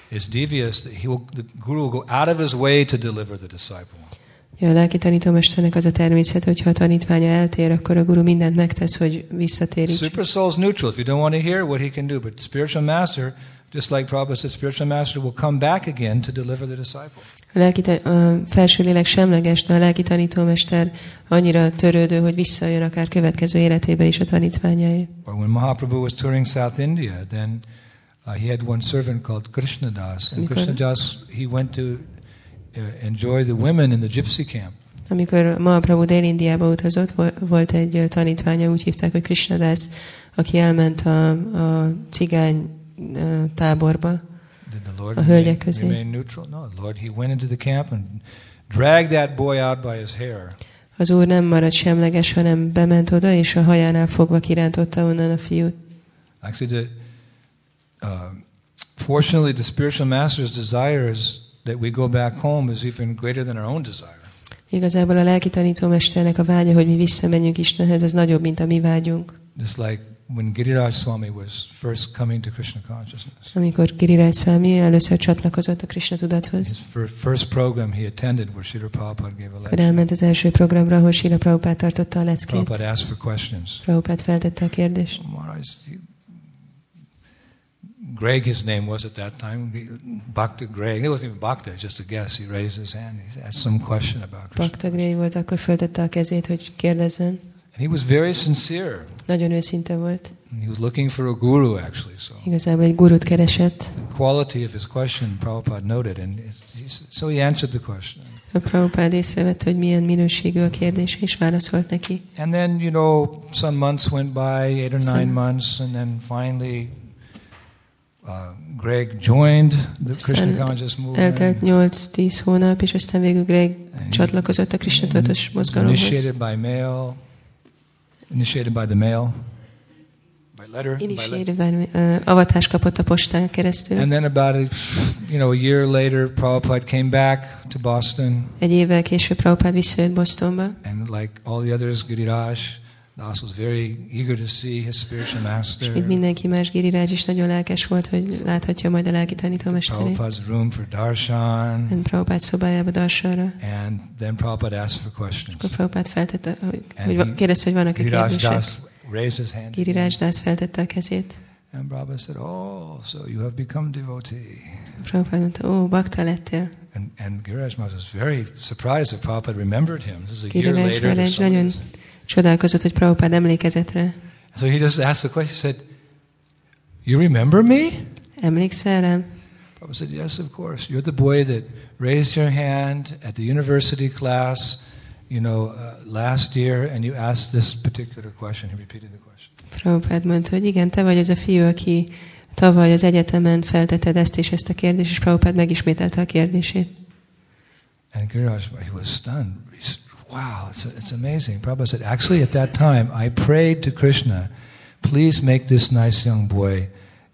is 0.09 0.27
devious, 0.27 0.83
he 0.83 1.07
will, 1.07 1.25
the 1.33 1.43
guru 1.65 1.79
will 1.79 1.89
go 1.89 2.03
out 2.09 2.27
of 2.27 2.37
his 2.37 2.53
way 2.53 2.85
to 2.85 2.97
deliver 2.97 3.37
the 3.37 3.47
disciple. 3.47 3.99
Ja, 4.59 4.69
a 4.69 4.73
lelki 4.73 4.97
tanítómesternek 4.97 5.75
az 5.75 5.85
a 5.85 5.91
természet, 5.91 6.43
hogyha 6.43 6.69
a 6.69 6.73
tanítványa 6.73 7.27
eltér, 7.27 7.71
akkor 7.71 7.97
a 7.97 8.03
guru 8.03 8.21
mindent 8.23 8.55
megtesz, 8.55 8.97
hogy 8.97 9.25
visszatéríts. 9.31 9.97
Super 9.97 10.25
soul 10.25 10.49
is 10.49 10.55
neutral. 10.55 10.91
If 10.91 10.97
you 10.97 11.05
don't 11.05 11.21
want 11.21 11.33
to 11.33 11.49
hear 11.49 11.61
what 11.63 11.79
he 11.79 11.89
can 11.89 12.07
do, 12.07 12.19
but 12.19 12.41
spiritual 12.41 12.83
master, 12.83 13.33
just 13.73 13.89
like 13.91 14.05
Prabhupada 14.05 14.35
said, 14.35 14.51
spiritual 14.51 14.87
master 14.87 15.21
will 15.21 15.33
come 15.33 15.57
back 15.57 15.87
again 15.87 16.21
to 16.21 16.31
deliver 16.31 16.67
the 16.67 16.75
disciple. 16.75 17.21
A, 17.53 17.59
lelki, 17.59 17.81
a 17.91 18.41
felső 18.49 18.83
lélek 18.83 19.05
semleges, 19.05 19.63
de 19.63 19.73
a 19.73 19.77
lelki 19.77 20.03
tanítómester 20.03 20.91
annyira 21.27 21.71
törődő, 21.71 22.19
hogy 22.19 22.35
visszajön 22.35 22.81
akár 22.81 23.07
következő 23.07 23.59
életébe 23.59 24.05
is 24.05 24.19
a 24.19 24.25
tanítványáért. 24.25 25.09
Or 25.25 25.33
when 25.33 25.49
Mahaprabhu 25.49 25.97
was 26.01 26.13
touring 26.13 26.45
South 26.45 26.79
India, 26.79 27.13
then 27.29 27.59
uh, 28.25 28.33
he 28.33 28.47
had 28.47 28.61
one 28.65 28.81
servant 28.81 29.21
called 29.21 29.45
Krishnadas, 29.51 30.31
and 30.31 30.41
Mikor- 30.41 30.53
Krishnadas 30.55 31.15
he 31.37 31.45
went 31.45 31.69
to 31.71 31.81
uh, 31.81 31.97
enjoy 33.03 33.43
the 33.43 33.53
women 33.53 33.91
in 33.91 33.99
the 33.99 34.07
gypsy 34.07 34.43
camp. 34.43 34.71
Amikor 35.09 35.57
Mahaprabhu 35.59 36.05
Dél-Indiába 36.05 36.69
utazott, 36.69 37.11
vo- 37.11 37.33
volt 37.39 37.71
egy 37.71 37.95
ö, 37.95 38.07
tanítványa, 38.07 38.71
úgy 38.71 38.83
hívták, 38.83 39.11
hogy 39.11 39.21
Krishnadász, 39.21 39.89
aki 40.35 40.57
elment 40.57 41.01
a, 41.01 41.29
a 41.31 41.93
cigány 42.09 42.69
ö, 43.13 43.43
táborba. 43.55 44.29
A 45.15 45.23
hölgyek 45.23 45.57
közé. 45.57 45.81
remain 45.81 46.07
neutral? 46.07 46.47
No, 46.49 46.65
Lord, 46.81 46.97
he 46.97 47.09
went 47.15 47.31
into 47.31 47.45
the 47.45 47.71
camp 47.71 47.91
and 47.91 48.03
dragged 48.69 49.11
that 49.11 49.35
boy 49.35 49.61
out 49.61 49.81
by 49.81 49.97
his 49.99 50.15
hair. 50.15 50.47
Az 50.97 51.09
úr 51.09 51.27
nem 51.27 51.43
maradt 51.43 51.73
semleges, 51.73 52.33
hanem 52.33 52.71
bement 52.71 53.11
oda, 53.11 53.31
és 53.31 53.55
a 53.55 53.63
hajánál 53.63 54.07
fogva 54.07 54.39
kirántotta 54.39 55.03
onnan 55.03 55.31
a 55.31 55.37
fiút. 55.37 55.73
Actually, 56.39 56.73
the, 56.73 56.89
uh, 58.07 58.31
fortunately, 58.95 59.53
the 59.53 59.63
spiritual 59.63 60.07
master's 60.07 60.51
desire 60.55 61.09
is 61.09 61.37
that 61.63 61.75
we 61.79 61.89
go 61.89 62.07
back 62.07 62.37
home 62.37 62.71
is 62.71 62.83
even 62.83 63.15
greater 63.15 63.43
than 63.43 63.57
our 63.57 63.65
own 63.65 63.81
desire. 63.81 64.19
Igazából 64.69 65.17
a 65.17 65.23
lelki 65.23 65.49
tanítómesternek 65.49 66.37
a 66.37 66.43
vágya, 66.43 66.73
hogy 66.73 66.85
mi 66.85 66.95
visszamenjünk 66.95 67.57
Istenhez, 67.57 68.03
az 68.03 68.13
nagyobb, 68.13 68.41
mint 68.41 68.59
a 68.59 68.65
mi 68.65 68.79
vágyunk. 68.79 69.39
Just 69.57 69.77
like 69.77 69.99
when 70.35 70.53
Giriraj 70.53 70.93
Swami 70.93 71.29
was 71.29 71.67
first 71.73 72.15
coming 72.17 72.43
to 72.43 72.49
Krishna 72.49 72.81
consciousness. 72.87 73.55
Amikor 73.55 73.95
Giriraj 73.97 74.33
Swami 74.33 74.77
először 74.77 75.17
csatlakozott 75.17 75.81
a 75.81 75.85
Krishna 75.87 76.15
tudathoz, 76.17 76.67
His 76.67 76.77
fir- 76.91 77.09
first 77.17 77.47
program 77.49 77.91
he 77.91 78.05
attended 78.05 78.47
where 78.47 78.63
Srila 78.63 78.87
Prabhupada 78.87 79.35
gave 79.37 79.55
a 79.55 79.59
lecture. 79.61 79.83
elment 79.83 80.11
az 80.11 80.21
első 80.23 80.51
programra, 80.51 80.95
ahol 80.95 81.11
Sila 81.11 81.37
Prabhupád 81.37 81.77
tartotta 81.77 82.19
a 82.19 82.23
leckét. 82.23 82.45
Prabhupada 82.47 82.89
asked 82.89 83.07
for 83.07 83.17
questions. 83.17 83.79
Prabhupád 83.83 84.21
feltette 84.21 84.65
a 84.65 84.69
kérdést. 84.69 85.21
Maharaj, 85.23 85.59
he- 85.85 85.99
Greg, 88.15 88.43
his 88.43 88.63
name 88.63 88.83
was 88.87 89.03
at 89.05 89.11
that 89.13 89.33
time, 89.33 89.71
Bhakta 90.33 90.65
Greg. 90.65 91.03
It 91.03 91.09
wasn't 91.09 91.23
even 91.23 91.39
Bhakta, 91.39 91.71
just 91.81 91.99
a 91.99 92.03
guess. 92.07 92.37
He 92.37 92.45
raised 92.51 92.77
his 92.79 92.93
hand. 92.93 93.19
He 93.33 93.41
asked 93.41 93.61
some 93.61 93.79
question 93.79 94.21
about 94.21 94.43
Krishna. 94.49 94.65
Baktagré 94.65 95.13
volt, 95.13 95.35
akkor 95.35 95.57
feltette 95.57 96.01
a 96.03 96.09
kezét, 96.09 96.47
hogy 96.47 96.75
kérdezzen. 96.75 97.39
He 97.81 97.87
was 97.87 98.05
very 98.05 98.33
sincere. 98.33 99.05
Nagyon 99.25 99.51
őszinte 99.51 99.95
volt. 99.95 100.33
He 100.61 100.67
was 100.67 100.77
looking 100.77 101.09
for 101.09 101.25
a 101.27 101.33
guru, 101.33 101.73
actually. 101.73 102.15
So 102.17 102.33
Igazából 102.45 102.83
egy 102.83 102.95
gurut 102.95 103.23
keresett. 103.23 103.77
the 103.77 104.15
quality 104.15 104.63
of 104.63 104.71
his 104.71 104.87
question, 104.87 105.37
Prabhupada 105.39 105.85
noted, 105.85 106.17
and 106.19 106.39
he's, 106.77 107.01
so 107.09 107.27
he 107.27 107.45
answered 107.45 107.69
the 107.69 107.79
question. 107.93 108.23
A 108.53 108.59
Prabhupád 108.59 109.13
észrevette, 109.13 109.65
hogy 109.65 109.77
milyen 109.77 110.03
minőségű 110.03 110.61
a 110.61 110.69
kérdés, 110.69 111.17
és 111.21 111.37
válaszolt 111.37 111.89
neki. 111.89 112.21
And 112.37 112.51
then, 112.51 112.79
you 112.79 112.89
know, 112.89 113.39
some 113.51 113.77
months 113.77 114.11
went 114.11 114.33
by, 114.33 114.81
eight 114.81 114.93
or 114.93 114.99
nine 114.99 115.31
months, 115.31 115.79
and 115.79 115.91
then 115.91 116.19
finally, 116.27 116.89
uh, 118.23 118.31
Greg 118.77 119.17
joined 119.19 119.71
the 120.05 120.15
Krishna 120.15 120.65
conscious 120.65 120.97
Eltelt 121.13 121.61
movement. 121.61 121.95
8-10 122.15 122.41
hónap, 122.43 122.81
és 122.81 122.93
aztán 122.93 123.21
végül 123.21 123.43
Greg 123.43 123.77
csatlakozott 124.09 124.73
a 124.73 124.77
Krishna 124.77 125.07
tudatos 125.07 125.49
mozgalomhoz. 125.49 125.99
Initiated 125.99 126.37
by 126.37 126.55
mail, 126.55 127.15
initiated 128.33 128.73
by 128.73 128.85
the 128.85 128.95
mail, 128.95 129.33
by 130.55 130.63
letter, 130.71 130.95
by 130.95 131.05
letter. 131.05 131.09
Initiated 131.09 131.55
by, 131.55 131.99
uh, 131.99 132.21
avatást 132.25 132.69
kapott 132.69 132.97
a 132.97 133.03
postán 133.03 133.49
keresztül. 133.49 133.97
And 133.97 134.09
then 134.11 134.23
about 134.23 134.55
a, 134.55 134.75
you 135.29 135.37
know 135.37 135.51
a 135.51 135.55
year 135.55 135.85
later, 135.85 136.27
Prabhupada 136.33 136.85
came 136.85 137.09
back 137.09 137.67
to 137.69 137.79
Boston, 137.79 138.47
Egy 138.59 138.71
évvel 138.71 139.01
később 139.01 139.37
Prabhupád 139.37 139.73
visszajött 139.73 140.13
Bostonba, 140.13 140.63
and 140.83 141.09
like 141.09 141.31
all 141.43 141.61
the 141.63 141.73
others, 141.73 142.05
Giriraj 142.05 142.59
Das 143.15 143.41
was 143.41 143.51
very 143.55 144.07
eager 144.11 144.37
to 144.37 144.45
see 144.47 144.81
his 144.83 144.99
spiritual 144.99 145.41
és 145.41 145.47
master. 145.49 145.93
mint 145.93 146.07
mindenki 146.07 146.47
más, 146.47 146.71
Giriraj 146.71 147.11
is 147.11 147.25
nagyon 147.25 147.47
lelkes 147.47 147.85
volt, 147.85 148.07
hogy 148.07 148.41
láthatja 148.45 148.89
majd 148.89 149.07
a 149.07 149.11
lelki 149.11 149.35
tanítómesterét. 149.35 150.15
Prabhupada's 150.15 150.47
room 150.47 150.69
for 150.69 150.87
darshan, 150.87 151.79
Ment 151.79 152.03
Prabhupád 152.03 152.39
szobájába 152.41 152.91
darsalra, 152.91 153.53
and 153.85 153.99
then 154.17 154.35
Prabhupada 154.35 154.81
asked 154.81 155.01
for 155.01 155.11
questions. 155.11 155.55
akkor 155.57 155.69
Prabhupád 155.69 156.07
feltette, 156.07 156.57
hogy, 156.59 156.83
And 156.95 157.17
hogy 157.17 157.33
kérdezte, 157.35 157.63
hogy 157.63 157.73
vannak-e 157.73 158.03
Giriraj 158.03 158.27
kérdések. 158.27 158.63
Hand. 159.53 159.73
Giriraj 159.75 160.09
Das 160.19 160.39
feltette 160.39 160.81
a 160.81 160.85
kezét. 160.85 161.33
And 161.73 161.87
Prabhupada 161.87 162.17
said, 162.17 162.37
Oh, 162.37 163.03
so 163.03 163.27
you 163.27 163.39
have 163.41 163.53
become 163.55 163.89
devotee. 163.91 164.57
Prabhupád 165.03 165.39
mondta, 165.39 165.67
ó, 165.69 165.87
bakta 165.87 166.23
lettél. 166.23 166.69
And, 166.93 167.09
and 167.17 167.41
Giriraj 167.43 167.75
Maharaj 167.77 167.93
was 167.95 168.11
very 168.11 168.47
surprised 168.59 169.11
that 169.11 169.19
Prabhupada 169.21 169.57
remembered 169.57 170.03
him. 170.03 170.15
This 170.25 170.37
is 170.37 170.43
a 170.43 170.57
year 170.57 170.73
Giriraj 170.73 171.01
later. 171.01 171.19
Of 171.19 171.37
nagyon. 171.37 171.69
Csodálkozott, 172.31 172.81
hogy 172.81 172.93
Prabhupád 172.93 173.33
emlékezett 173.33 173.91
rá. 173.91 174.13
So 174.57 174.67
he 174.67 174.77
just 174.77 174.99
asked 174.99 175.29
the 175.29 175.41
question, 175.41 175.45
he 175.47 175.53
said, 175.53 175.75
You 177.03 177.19
remember 177.19 177.61
me? 177.61 177.89
Emlékszel 178.41 179.01
rám? 179.01 179.25
Prabhupada 179.79 179.93
said, 179.93 180.11
Yes, 180.11 180.39
of 180.39 180.51
course. 180.51 180.87
You're 180.89 181.01
the 181.01 181.11
boy 181.11 181.43
that 181.43 181.63
raised 181.97 182.35
your 182.35 182.51
hand 182.51 183.17
at 183.23 183.33
the 183.33 183.43
university 183.43 184.09
class, 184.09 184.83
you 185.27 185.39
know, 185.39 185.65
uh, 185.65 185.93
last 186.05 186.55
year, 186.55 186.91
and 186.93 187.03
you 187.03 187.15
asked 187.15 187.51
this 187.51 187.75
particular 187.75 188.31
question. 188.39 188.69
He 188.69 188.75
repeated 188.77 189.09
the 189.09 189.21
question. 189.29 189.53
Prabhupád 189.69 190.25
mondta, 190.25 190.49
hogy 190.49 190.65
igen, 190.65 190.89
te 190.89 191.03
vagy 191.03 191.17
az 191.17 191.29
a 191.29 191.35
fiú, 191.35 191.65
aki 191.65 192.07
tavaly 192.53 192.93
az 192.93 193.03
egyetemen 193.03 193.61
feltetted 193.61 194.17
ezt 194.17 194.37
és 194.37 194.51
ezt 194.51 194.69
a 194.69 194.73
kérdést, 194.73 195.11
és 195.11 195.19
Prabhupád 195.19 195.55
megismételte 195.55 196.21
a 196.21 196.25
kérdését. 196.25 196.89
And 198.13 198.31
Giriraj, 198.31 198.59
he 198.79 198.91
was 198.93 199.07
stunned. 199.07 199.69
Wow, 200.31 200.69
it's, 200.69 200.85
it's 200.85 201.11
amazing. 201.11 201.59
Prabhupada 201.59 201.87
said, 201.87 202.01
actually, 202.01 202.41
at 202.41 202.51
that 202.51 202.73
time, 202.73 203.11
I 203.13 203.29
prayed 203.29 203.83
to 203.83 203.91
Krishna, 203.91 204.49
please 205.01 205.43
make 205.43 205.67
this 205.67 205.91
nice 205.91 206.25
young 206.25 206.47
boy 206.47 206.87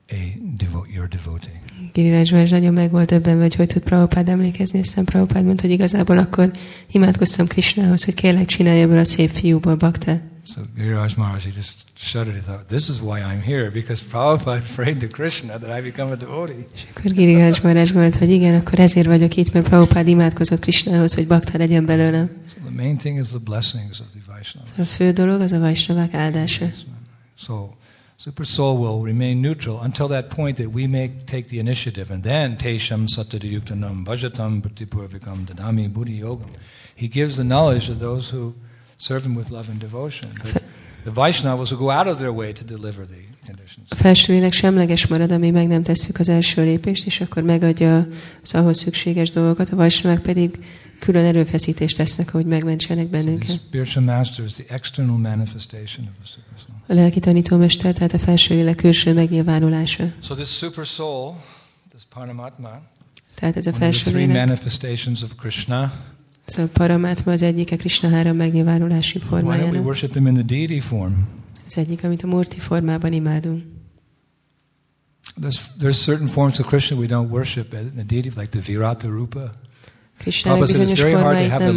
a 0.10 0.38
devo- 0.58 0.88
your 0.94 1.08
devotee. 1.08 1.62
Giriraj 1.94 2.32
Maharaj 2.32 2.50
nagyon 2.50 2.74
meg 2.74 2.92
volt 2.92 3.12
öbben, 3.12 3.42
hogy 3.42 3.56
hogy 3.56 3.68
tud 3.68 3.84
Prabhupád 3.84 4.30
emlékezni, 4.30 4.80
aztán 4.80 5.06
Prabhupád 5.06 5.46
mondta, 5.46 5.64
hogy 5.64 5.72
igazából 5.72 6.18
akkor 6.18 6.52
imádkoztam 6.92 7.48
Krishnához, 7.48 8.04
hogy 8.04 8.14
kérlek 8.14 8.46
csinálja 8.46 8.82
ebből 8.82 8.98
a 8.98 9.06
szép 9.06 9.30
fiúból 9.30 9.76
baktát. 9.76 10.22
So 10.48 10.62
Giriraj 10.78 11.18
Maharaj, 11.18 11.44
he 11.44 11.52
just 11.52 12.00
shuddered. 12.00 12.36
He 12.36 12.42
thought, 12.42 12.70
this 12.70 12.88
is 12.88 13.02
why 13.02 13.20
I'm 13.20 13.42
here, 13.42 13.70
because 13.70 14.02
Prabhupada 14.02 14.64
prayed 14.76 15.02
to 15.02 15.08
Krishna 15.10 15.60
that 15.60 15.70
I 15.70 15.82
become 15.82 16.12
a 16.12 16.16
devotee. 16.16 16.66
És 16.74 16.86
akkor 16.90 17.12
Giriraj 17.12 17.60
Maharaj 17.64 17.92
mondta, 17.92 18.18
hogy 18.20 18.30
igen, 18.30 18.56
akkor 18.56 18.80
ezért 18.80 19.08
vagyok 19.08 19.36
itt, 19.36 19.54
mert 19.54 19.68
Prabhupád 19.68 20.08
imádkozott 20.08 20.60
Krishnához, 20.60 21.14
hogy 21.14 21.28
baktá 21.28 21.58
legyen 21.58 21.86
belőlem. 21.86 22.30
So 22.54 22.60
the 22.66 22.76
main 22.84 22.98
thing 22.98 23.20
is 23.20 23.28
the 23.28 23.40
blessings 23.44 24.00
of 24.00 24.06
the 24.12 24.20
Vaishnava. 24.28 24.68
A 24.78 24.86
fő 24.86 25.12
dolog 25.12 25.42
az 25.42 25.52
a 25.52 25.60
Vaisnavák 25.60 26.14
áldása. 26.14 26.66
So 27.38 27.70
Super 28.16 28.46
Soul 28.46 28.78
will 28.78 29.06
remain 29.06 29.38
neutral 29.38 29.80
until 29.84 30.08
that 30.08 30.28
point 30.36 30.58
that 30.58 30.74
we 30.74 30.88
make 30.88 31.12
take 31.26 31.48
the 31.48 31.58
initiative, 31.58 32.14
and 32.14 32.24
then 32.24 32.58
Tesham 32.58 33.08
Satadayuktanam 33.08 34.04
Bhajatam 34.06 34.62
Pratipurvikam 34.62 35.46
Dadami 35.46 35.94
Buddhi 35.94 36.22
Yogam. 36.22 36.50
He 36.96 37.08
gives 37.08 37.36
the 37.36 37.44
knowledge 37.44 37.86
to 37.88 37.94
those 37.94 38.30
who 38.30 38.54
serve 38.98 39.26
him 39.26 39.36
with 39.36 39.50
love 39.50 39.66
and 39.70 39.80
devotion. 39.80 40.32
But 40.44 40.64
the 41.04 41.12
Vaishnavas 41.12 41.70
will 41.72 41.80
go 41.80 41.90
out 41.90 42.08
of 42.08 42.18
their 42.18 42.32
way 42.32 42.54
to 42.54 42.64
deliver 42.64 43.06
the 43.06 43.16
conditions. 43.46 43.88
A 43.90 43.96
felső 43.96 44.34
lélek 44.34 44.54
semleges 44.54 45.08
marad, 45.08 45.32
amíg 45.32 45.52
meg 45.52 45.68
nem 45.68 45.84
tesszük 45.84 46.20
az 46.20 46.30
első 46.30 46.64
lépést, 46.64 47.06
és 47.06 47.22
akkor 47.22 47.44
megadja 47.44 48.08
az 48.44 48.54
ahhoz 48.54 48.80
szükséges 48.80 49.30
dolgokat, 49.30 49.70
a 49.70 49.76
vajsnavák 49.76 50.22
pedig 50.22 50.60
külön 51.00 51.26
erőfeszítést 51.26 51.98
tesznek, 51.98 52.30
hogy 52.30 52.46
megmentsenek 52.46 53.08
bennünket. 53.08 53.50
spiritual 53.50 54.06
master 54.06 54.46
is 54.46 54.54
the 54.54 54.64
external 54.68 55.18
manifestation 55.18 56.08
of 56.08 56.14
the 56.14 56.26
Super 56.26 56.58
Soul. 56.66 56.78
A 56.88 56.94
lelki 56.94 57.20
tanítómester, 57.20 57.94
tehát 57.94 58.14
a 58.14 58.20
felső 58.20 58.56
lélek 58.56 58.76
külső 58.76 59.14
megnyilvánulása. 59.14 60.04
So 60.24 60.36
this 60.36 60.58
Super 60.58 60.86
Soul, 60.86 61.36
this 61.90 62.04
Paramatma, 62.14 62.82
Tehát 63.36 63.58
ez 63.58 63.68
a 63.68 63.74
felső 63.74 64.12
lélek, 64.12 64.60
manifestations 66.48 66.56
of 66.56 66.56
Krishna, 66.56 66.56
ez 66.56 66.58
a 66.58 66.68
paramátma 66.68 67.32
az 67.32 67.42
egyik 67.42 67.72
a 67.72 67.76
Krishna 67.76 68.10
három 68.10 68.36
megnyilvánulási 68.36 69.18
why 69.18 69.28
don't 69.28 69.32
we 69.32 69.40
formájának. 69.40 69.86
worship 69.86 70.14
him 70.14 70.28
in 70.28 70.34
the 70.34 70.44
deity 70.44 70.80
form? 70.80 71.14
Az 71.66 71.78
egyik, 71.78 72.04
amit 72.04 72.24
a 72.24 72.28
murti 72.28 72.60
formában 72.60 73.14
imádunk. 73.14 73.64
There's, 75.42 75.60
there's 75.80 76.04
certain 76.04 76.28
forms 76.28 76.60
of 76.60 76.68
Krishna 76.68 76.98
we 76.98 77.06
don't 77.06 77.30
worship 77.30 77.74
in 77.74 77.92
the 77.96 78.04
deity, 78.04 78.30
like 78.36 78.48
the 78.48 78.60
Virata 78.60 79.08
Rupa. 79.08 79.52
It's 80.26 80.60
bizonyos 80.60 81.00
formáit 81.02 81.50
nem 81.50 81.76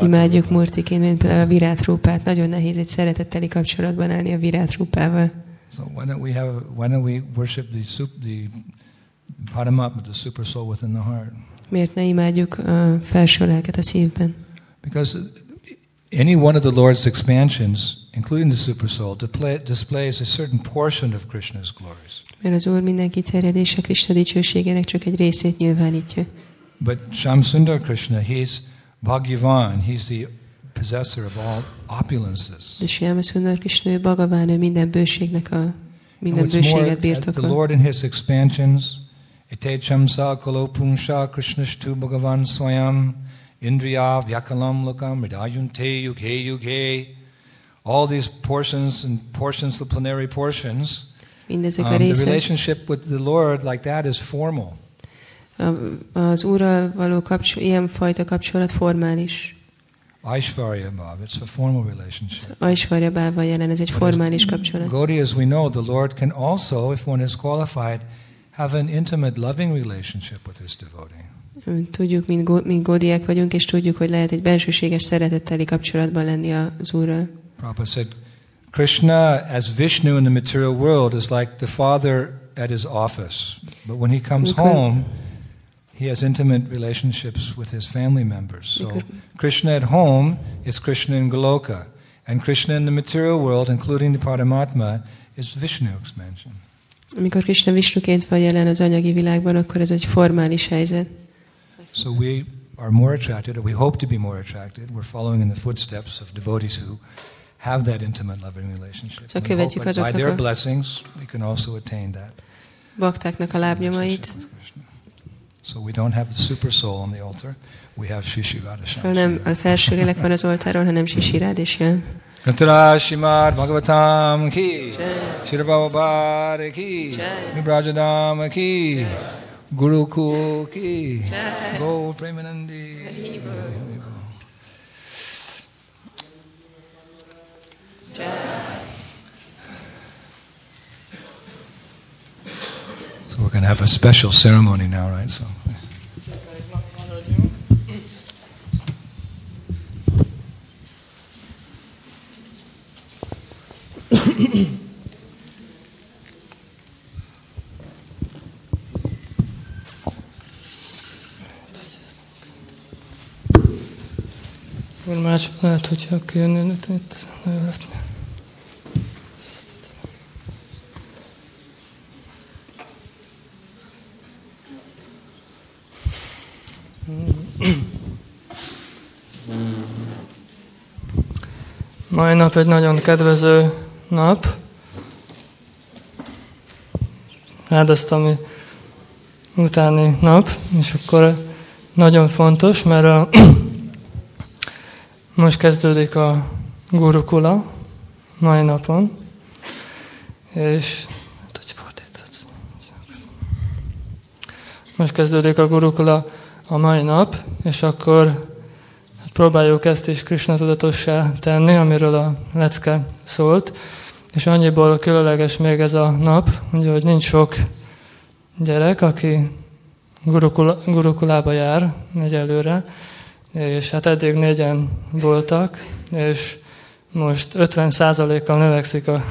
imádjuk 0.00 0.50
murtiként, 0.50 1.02
mint 1.02 1.18
például 1.18 1.42
a 1.42 1.46
virát 1.46 1.84
rúpát. 1.84 2.24
Nagyon 2.24 2.48
nehéz 2.48 2.76
egy 2.76 2.86
szeretetteli 2.86 3.48
kapcsolatban 3.48 4.10
állni 4.10 4.32
a 4.32 4.38
virát 4.38 4.74
rúpával. 4.74 5.32
So 5.72 5.82
why 5.94 6.04
don't 6.04 6.20
we 6.20 6.32
have? 6.32 6.52
Why 6.76 6.88
don't 6.88 7.02
we 7.02 7.22
worship 7.36 7.70
the 7.70 8.04
the 8.22 8.48
Paramatma, 9.52 10.00
the 10.02 10.12
super 10.12 10.44
soul 10.44 10.68
within 10.68 10.92
the 10.92 11.02
heart? 11.02 11.32
Miért 11.70 11.94
ne 11.94 12.04
imádjuk 12.04 12.58
a 12.58 12.98
felső 13.02 13.46
lelket 13.46 13.76
a 13.76 13.82
szívben? 13.82 14.34
Because 14.82 15.18
any 16.18 16.34
one 16.34 16.58
of 16.58 16.62
the 16.62 16.72
Lord's 16.74 17.06
expansions, 17.06 17.96
including 18.12 18.52
the 18.52 18.60
super 18.60 18.88
soul, 18.88 19.16
display, 19.16 19.58
displays 19.64 20.20
a 20.20 20.24
certain 20.24 20.60
portion 20.72 21.12
of 21.12 21.22
Krishna's 21.32 21.68
glories. 21.78 22.22
Mert 22.42 22.54
az 22.54 22.66
Úr 22.66 22.80
mindenki 22.80 23.22
terjedése 23.22 23.80
Krishna 23.80 24.14
dicsőségének 24.14 24.84
csak 24.84 25.04
egy 25.04 25.16
részét 25.16 25.58
nyilvánítja. 25.58 26.26
But 26.78 26.98
Shamsundar 27.10 27.80
Krishna, 27.80 28.20
he's 28.28 28.50
Bhagavan. 28.98 29.84
He's 29.88 30.04
the 30.04 30.28
possessor 30.72 31.24
of 31.24 31.36
all 31.36 31.62
opulences. 32.00 32.76
De 32.78 32.86
Sjáma 32.86 33.22
Sundar 33.22 33.58
Krishna, 33.58 33.98
Bhagavan, 33.98 34.48
ő 34.48 34.58
minden 34.58 34.90
bőségnek 34.90 35.52
a 35.52 35.74
minden 36.18 36.48
bőséget 36.48 36.80
as 36.80 36.86
the 36.86 36.94
birtokol. 36.94 37.48
Lord 37.48 37.70
in 37.70 37.80
His 37.80 38.02
expansions, 38.02 38.84
ete 39.50 39.78
chamsa 39.78 40.36
kalopungsha 40.36 41.28
krishnashtu 41.34 41.94
bhagavan 41.94 42.44
swayam 42.46 43.14
indriya 43.60 44.22
vyakalam 44.26 44.84
lokam 44.84 45.18
hridayunte 45.20 45.88
yughe 46.02 46.34
yughe. 46.48 47.06
All 47.82 48.06
these 48.06 48.30
portions 48.40 49.04
and 49.04 49.18
portions, 49.32 49.78
the 49.78 49.86
plenary 49.86 50.28
portions, 50.28 51.14
um, 51.48 51.62
the 51.62 52.24
relationship 52.24 52.88
with 52.88 53.08
the 53.08 53.18
Lord 53.18 53.62
like 53.62 53.82
that 53.82 54.04
is 54.04 54.18
formal. 54.18 54.76
a- 55.58 56.18
az 56.18 56.44
Úrral 56.44 56.92
való 56.94 57.20
kapcsol, 57.22 57.62
ilyen 57.62 57.88
fajta 57.88 58.24
kapcsolat 58.24 58.70
formális. 58.70 59.56
Aishvarya 60.22 60.92
Bhav, 60.96 61.16
it's 61.24 61.42
a 61.42 61.46
formal 61.46 61.82
relationship. 61.82 62.62
Aishvarya 62.62 63.10
bával 63.10 63.44
jelen, 63.44 63.70
ez 63.70 63.80
egy 63.80 63.90
formális 63.90 64.44
kapcsolat. 64.44 64.88
Gaudiya, 64.88 65.20
as 65.20 65.34
we 65.34 65.44
know, 65.44 65.68
the 65.70 65.92
Lord 65.92 66.14
can 66.14 66.30
also, 66.30 66.92
if 66.92 67.06
one 67.06 67.22
is 67.22 67.36
qualified, 67.36 68.00
have 68.50 68.78
an 68.78 68.88
intimate, 68.88 69.40
loving 69.40 69.72
relationship 69.72 70.46
with 70.46 70.60
his 70.60 70.76
devotee. 70.76 71.28
Tudjuk, 71.90 72.26
mint, 72.26 72.64
mint 72.64 72.82
gódiák 72.82 73.26
vagyunk, 73.26 73.52
és 73.52 73.64
tudjuk, 73.64 73.96
hogy 73.96 74.08
lehet 74.08 74.32
egy 74.32 74.42
bensőséges 74.42 75.02
szeretetteli 75.02 75.64
kapcsolatban 75.64 76.24
lenni 76.24 76.52
az 76.52 76.92
Úrral. 76.92 77.28
Prabhupada 77.56 77.84
said, 77.84 78.08
Krishna 78.70 79.34
as 79.34 79.74
Vishnu 79.74 80.16
in 80.16 80.22
the 80.22 80.32
material 80.32 80.72
world 80.72 81.14
is 81.14 81.28
like 81.28 81.56
the 81.56 81.66
father 81.66 82.40
at 82.56 82.70
his 82.70 82.84
office. 82.84 83.56
But 83.86 83.96
when 83.96 84.10
he 84.10 84.20
comes 84.20 84.52
Mikor- 84.52 84.72
home, 84.72 85.04
he 85.98 86.08
has 86.08 86.22
intimate 86.22 86.62
relationships 86.70 87.56
with 87.56 87.70
his 87.70 87.86
family 87.86 88.24
members. 88.24 88.66
So 88.66 88.86
Mikor- 88.86 89.04
Krishna 89.36 89.70
at 89.74 89.82
home 89.82 90.38
is 90.64 90.78
Krishna 90.78 91.16
in 91.16 91.30
Goloka. 91.30 91.86
And 92.26 92.42
Krishna 92.42 92.74
in 92.74 92.84
the 92.84 92.90
material 92.90 93.38
world, 93.38 93.68
including 93.68 94.12
the 94.12 94.24
Paramatma, 94.24 95.02
is 95.36 95.54
Vishnu 95.54 95.90
expansion. 96.00 96.52
Amikor 97.16 97.42
Krishna 97.42 97.72
Visnuként 97.72 98.28
van 98.28 98.38
jelen 98.38 98.66
az 98.66 98.80
anyagi 98.80 99.12
világban, 99.12 99.56
akkor 99.56 99.80
ez 99.80 99.90
egy 99.90 100.04
formális 100.04 100.68
helyzet. 100.68 101.08
So 101.90 102.10
we 102.10 102.44
are 102.76 102.90
more 102.90 103.14
attracted, 103.14 103.56
or 103.56 103.64
we 103.64 103.74
hope 103.74 103.96
to 103.96 104.06
be 104.06 104.18
more 104.18 104.38
attracted. 104.38 104.84
We're 104.94 105.08
following 105.10 105.42
in 105.42 105.48
the 105.48 105.60
footsteps 105.60 106.20
of 106.20 106.32
devotees 106.32 106.78
who 106.78 106.96
have 107.56 107.90
that 107.90 108.02
intimate 108.02 108.38
loving 108.42 108.72
relationship. 108.72 109.26
Csak 109.26 109.42
követjük 109.42 109.82
that 109.82 109.94
by 109.94 110.00
azoknak 110.00 110.20
their 110.20 110.34
blessings, 110.34 111.02
we 111.18 111.24
can 111.24 111.42
also 111.42 111.74
attain 111.74 112.10
that. 112.10 112.32
Baktáknak 112.98 113.54
a 113.54 113.58
lábnyomait. 113.58 114.34
So 115.60 115.80
we 115.80 115.90
don't 115.92 116.12
have 116.12 116.26
the 116.32 116.42
super 116.42 116.72
soul 116.72 117.00
on 117.00 117.10
the 117.10 117.22
altar. 117.22 117.54
We 117.94 118.08
have 118.08 118.22
Shishivada 118.22 118.86
szóval 118.86 119.12
nem 119.12 119.40
a 119.44 119.54
felső 119.54 119.96
lélek 119.96 120.20
van 120.20 120.30
az 120.30 120.44
oltáron, 120.44 120.84
hanem 120.84 121.04
is 121.56 121.78
jön. 121.78 122.04
Gantara 122.44 122.96
Shimad 122.98 123.52
Bhagavatam 123.52 124.50
ki, 124.50 124.92
Jai. 124.92 125.44
Shirabhavabhare 125.44 126.72
ki, 126.72 127.12
Jai. 127.12 127.52
Nibrajadama 127.54 128.50
ki, 128.50 129.06
Gurukul 129.74 130.72
ki, 130.72 131.22
Go 131.78 132.14
Premanandi. 132.16 132.80
So 143.28 143.42
we're 143.42 143.50
going 143.50 143.62
to 143.62 143.68
have 143.68 143.82
a 143.82 143.86
special 143.86 144.32
ceremony 144.32 144.88
now, 144.88 145.10
right? 145.10 145.30
So. 145.30 145.44
Akkor 165.04 165.22
már 165.22 165.40
csak 165.40 165.60
lehet, 165.60 165.86
hogyha 165.86 166.24
kijönne 166.24 166.62
itt 166.88 167.26
lehetne. 167.42 168.04
Mai 182.08 182.34
nap 182.34 182.56
egy 182.56 182.66
nagyon 182.66 182.96
kedvező 182.96 183.88
nap. 184.10 184.46
áldoztami 187.68 188.38
utáni 189.54 190.18
nap, 190.20 190.48
és 190.78 190.94
akkor 190.94 191.48
nagyon 191.92 192.28
fontos, 192.28 192.82
mert 192.82 193.04
a, 193.04 193.28
most 195.34 195.58
kezdődik 195.58 196.14
a 196.14 196.46
gurukula 196.90 197.64
mai 198.38 198.62
napon, 198.62 199.16
és 200.52 201.06
most 204.96 205.12
kezdődik 205.12 205.58
a 205.58 205.68
gurukula 205.68 206.26
a 206.66 206.76
mai 206.76 207.02
nap, 207.02 207.36
és 207.62 207.82
akkor 207.82 208.26
hát 209.20 209.30
próbáljuk 209.32 209.84
ezt 209.84 210.08
is 210.08 210.22
Krishna 210.22 210.56
tudatossá 210.56 211.32
tenni, 211.40 211.74
amiről 211.74 212.14
a 212.14 212.34
lecke 212.54 213.06
szólt, 213.24 213.72
és 214.34 214.46
annyiból 214.46 214.98
különleges 214.98 215.56
még 215.56 215.80
ez 215.80 215.94
a 215.94 216.10
nap, 216.10 216.48
ugye, 216.72 216.92
hogy 216.92 217.04
nincs 217.04 217.24
sok 217.24 217.54
gyerek, 218.58 219.02
aki 219.02 219.56
gurukula, 220.24 220.78
gurukulába 220.86 221.52
jár 221.52 221.94
egyelőre, 222.20 222.84
és 223.52 223.90
hát 223.90 224.06
eddig 224.06 224.34
négyen 224.34 224.88
voltak, 225.10 225.84
és 226.12 226.58
most 227.12 227.54
50%-kal 227.58 228.58
növekszik 228.58 229.08
a 229.08 229.24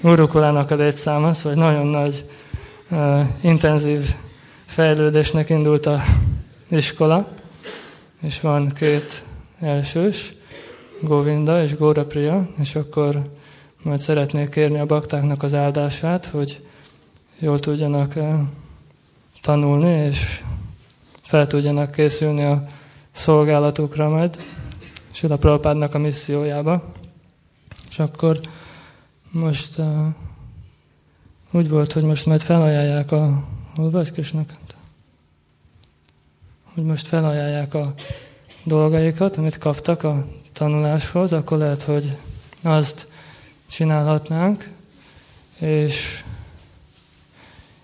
gurukulának 0.00 0.70
a 0.70 0.74
létszáma, 0.74 1.34
szóval 1.34 1.70
nagyon 1.70 1.86
nagy, 1.86 2.24
intenzív 3.40 4.14
fejlődésnek 4.66 5.50
indult 5.50 5.86
a 5.86 6.02
iskola, 6.68 7.28
és 8.22 8.40
van 8.40 8.72
két 8.72 9.22
elsős, 9.60 10.34
Govinda 11.00 11.62
és 11.62 11.76
Góra 11.76 12.06
és 12.60 12.74
akkor 12.74 13.22
majd 13.82 14.00
szeretnék 14.00 14.48
kérni 14.48 14.78
a 14.78 14.86
baktáknak 14.86 15.42
az 15.42 15.54
áldását, 15.54 16.26
hogy 16.26 16.66
jól 17.38 17.58
tudjanak 17.58 18.16
eh, 18.16 18.38
tanulni, 19.40 19.90
és 19.90 20.44
fel 21.22 21.46
tudjanak 21.46 21.90
készülni 21.90 22.44
a 22.44 22.62
szolgálatukra 23.12 24.08
majd, 24.08 24.38
a 25.22 25.36
Prabhupádnak 25.36 25.94
a 25.94 25.98
missziójába. 25.98 26.92
És 27.90 27.98
akkor 27.98 28.40
most 29.30 29.78
uh, 29.78 30.06
úgy 31.50 31.68
volt, 31.68 31.92
hogy 31.92 32.02
most 32.02 32.26
majd 32.26 32.40
felajánlják 32.40 33.12
a... 33.12 33.44
Hol 33.74 33.90
vagy, 33.90 34.12
Krisnak? 34.12 34.54
Hogy 36.74 36.84
most 36.84 37.06
felajánlják 37.06 37.74
a 37.74 37.94
dolgaikat, 38.64 39.36
amit 39.36 39.58
kaptak 39.58 40.02
a 40.02 40.26
tanuláshoz, 40.52 41.32
akkor 41.32 41.58
lehet, 41.58 41.82
hogy 41.82 42.16
azt 42.62 43.08
csinálhatnánk, 43.70 44.70
és, 45.58 46.24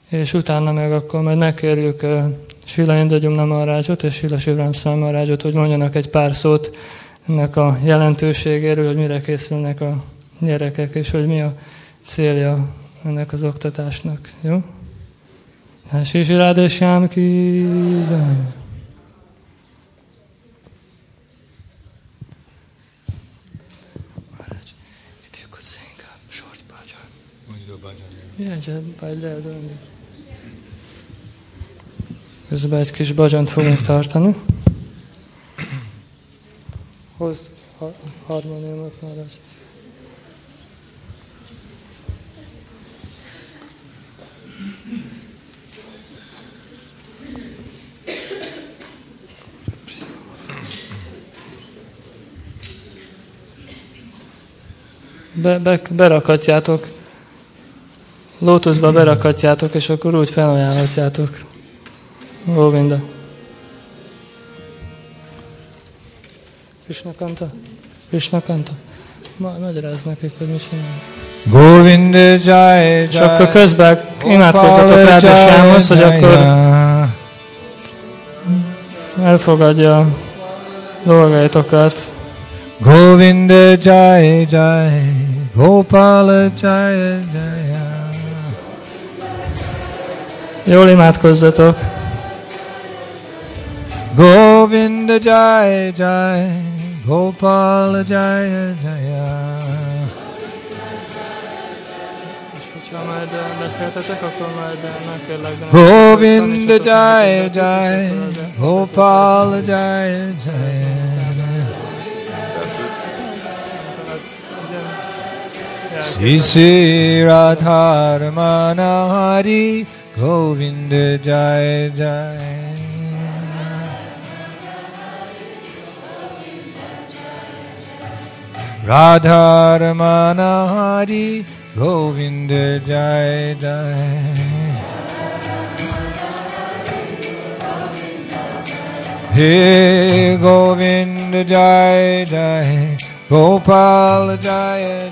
és 0.09 0.35
utána 0.35 0.73
meg 0.73 0.93
akkor 0.93 1.23
majd 1.23 1.39
megkérjük 1.39 2.03
uh, 2.03 2.25
Sila 2.65 2.99
Indagyumna 2.99 3.45
Marácsot 3.45 4.03
és 4.03 4.15
Sila 4.15 4.39
Sivram 4.39 4.99
Marácsot, 4.99 5.43
hogy 5.43 5.55
mondjanak 5.55 5.95
egy 5.95 6.09
pár 6.09 6.35
szót 6.35 6.77
ennek 7.29 7.57
a 7.57 7.79
jelentőségéről, 7.85 8.87
hogy 8.87 8.97
mire 8.97 9.21
készülnek 9.21 9.81
a 9.81 10.05
gyerekek, 10.39 10.95
és 10.95 11.11
hogy 11.11 11.27
mi 11.27 11.41
a 11.41 11.55
célja 12.07 12.69
ennek 13.05 13.33
az 13.33 13.43
oktatásnak. 13.43 14.31
Jó? 14.41 14.63
Sisi 16.05 16.35
Rádesjám 16.35 17.09
ki... 17.09 17.61
Yeah, 17.61 18.64
by 28.37 29.15
there, 29.21 29.39
Közben 32.49 32.79
egy 32.79 32.91
kis 32.91 33.13
bajant 33.13 33.51
fogunk 33.51 33.81
tartani. 33.81 34.35
Hozd 37.17 37.51
a 37.81 37.85
harmóniumot 38.27 39.03
már 39.03 39.17
ezt. 39.27 39.39
Be, 55.33 55.59
be, 55.59 55.81
berakatjátok, 55.91 57.04
lótuszba 58.45 58.93
berakatjátok, 58.93 59.75
és 59.75 59.89
akkor 59.89 60.15
úgy 60.15 60.31
felajánlatjátok. 60.31 61.29
Govinda. 62.45 62.99
Krishna 66.85 67.11
Kanta? 67.19 67.47
Krishna 68.09 68.43
Kanta? 68.43 68.71
Ma, 69.37 69.53
magyarázd 69.61 70.07
nekik, 70.07 70.33
hogy 70.39 70.49
mit 70.49 70.69
csinál. 70.69 70.85
Govinda 71.45 72.19
Jai. 72.19 72.87
És 72.87 73.17
akkor 73.17 73.49
közben 73.49 74.01
imádkozzatok 74.27 75.09
Rádisámhoz, 75.09 75.89
hogy 75.89 76.03
akkor 76.03 76.39
elfogadja 79.23 79.99
a 79.99 80.07
dolgaitokat. 81.05 82.13
Govinda 82.79 83.75
Jai 83.83 84.47
Jai. 84.51 85.13
Gopala 85.55 86.51
Jai 86.61 86.97
Jai. 87.33 87.64
Jól 90.67 90.89
imádkozzatok. 90.89 91.79
Govinda 94.17 95.19
Jai 95.19 95.93
Jai 95.93 96.47
Gopala 97.07 98.03
Jaya 98.03 98.75
Jaya 98.83 99.59
Govinda 105.73 106.79
Jaya 106.79 107.49
Jai 107.49 108.13
Gopala 108.59 109.61
Jaya 109.61 110.33
Jaya 110.45 110.95
Sisi 116.01 117.23
Radharamana 117.27 119.09
Hari 119.11 119.85
Govinda 120.17 121.19
Jaya 121.19 121.91
Jaya 121.91 122.75
Radha 128.87 129.79
Ramana 129.81 130.69
Hari 130.69 131.45
Govinda 131.75 132.79
Jai 132.81 133.57
Jai 133.61 134.95
He 139.33 140.37
Govinda 140.37 141.45
Jai 141.45 142.25
Jai 142.27 142.97
Gopal 143.29 144.37
Jai 144.37 145.11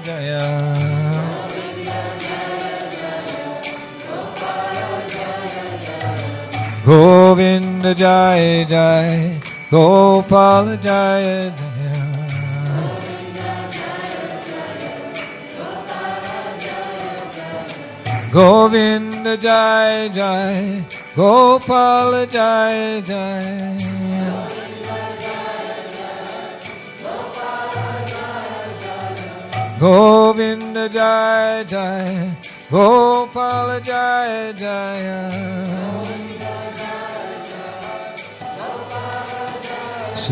Govinda 6.85 7.95
Jai 7.95 8.65
Jai 8.69 9.41
Gopal 9.71 10.77
Jai 10.79 11.53
Jai. 11.57 12.73
Govinda 18.33 19.37
Jai 19.37 20.09
Jai 20.09 20.85
Gopal 21.15 22.27
Jai 22.27 23.01
Jai. 23.07 23.79
Govinda 29.79 30.89
Jai 30.89 31.65
Jai 31.65 32.37
Gopal 32.71 33.81
Jai 33.83 34.53
Jai 34.59 36.32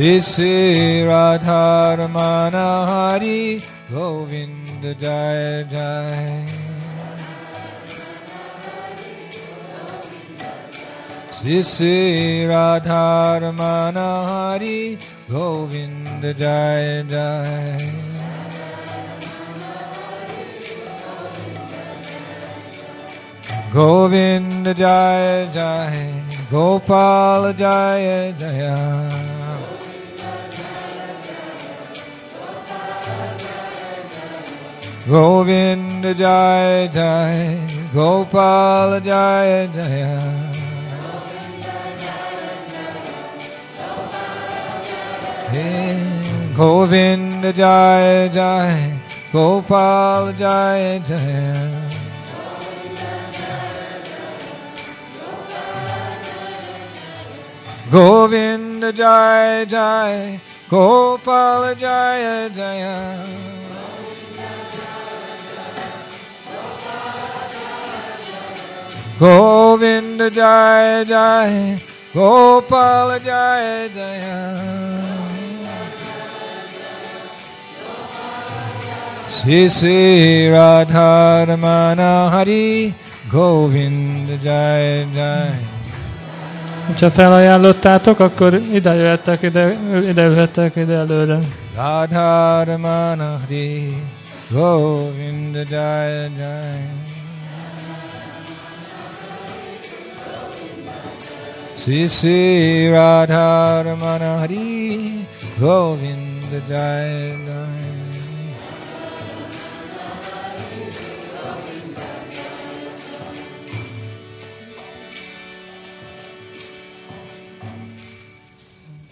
Sisi 0.01 1.05
Radharamana 1.05 2.89
Hari 2.89 3.61
Govinda 3.93 4.95
Jai 4.95 5.69
Jai 5.69 6.47
Sisi 11.31 12.49
Radharamana 12.49 14.09
Hari 14.31 14.97
Govinda 15.29 16.33
Jai 16.33 17.05
Jai 17.05 17.77
Govinda 23.71 24.73
Jaya 24.73 25.53
Jaya 25.53 26.25
Gopal 26.51 27.53
Jaya 27.53 28.33
Jaya 28.33 29.40
Govinda 35.11 36.15
Jai 36.15 36.87
Jai 36.87 37.59
Gopal 37.93 39.01
Jai 39.01 39.67
Jaya 39.75 40.21
Hey, 45.51 46.55
Govinda 46.57 47.53
Jai 47.53 48.29
Jai 48.33 49.01
Gopal 49.33 50.33
Jai 50.35 51.03
Jaya 51.09 51.81
Govinda 57.91 58.93
Jai 58.93 59.65
Jai 59.65 60.41
Gopal 60.71 61.75
jai 61.75 62.49
Jaya 62.55 63.60
Govinda 69.21 70.31
Jaya 70.31 71.05
Jaya 71.05 71.77
Gopal 72.15 73.21
Jaya 73.21 73.87
Jaya 73.93 74.57
Sri 79.29 79.69
Sri 79.69 80.49
Radha 80.49 81.45
Ramana 81.45 82.31
Hari 82.33 82.95
Govinda 83.31 84.41
Jaya 84.41 85.05
Jaya 85.13 85.53
Ha 87.01 87.11
felajánlottátok, 87.11 88.21
akkor 88.21 88.55
ide 88.55 88.95
jöhettek, 88.95 89.43
ide, 89.43 89.79
ide 90.11 90.23
jöhettek 90.23 90.77
ide 90.77 90.95
előre. 90.95 91.39
Radha 91.77 92.65
Ramana 92.65 93.39
Hari 93.41 93.93
Govinda 94.51 95.63
Jaya 95.65 96.29
Jaya 96.39 97.10
Sri 101.81 102.09
Sri 102.09 102.91
Radha 102.91 103.83
Ramana 103.83 104.41
Hari 104.41 105.27
Govinda 105.59 106.61
Jaya 106.69 107.37
Jaya 107.47 107.69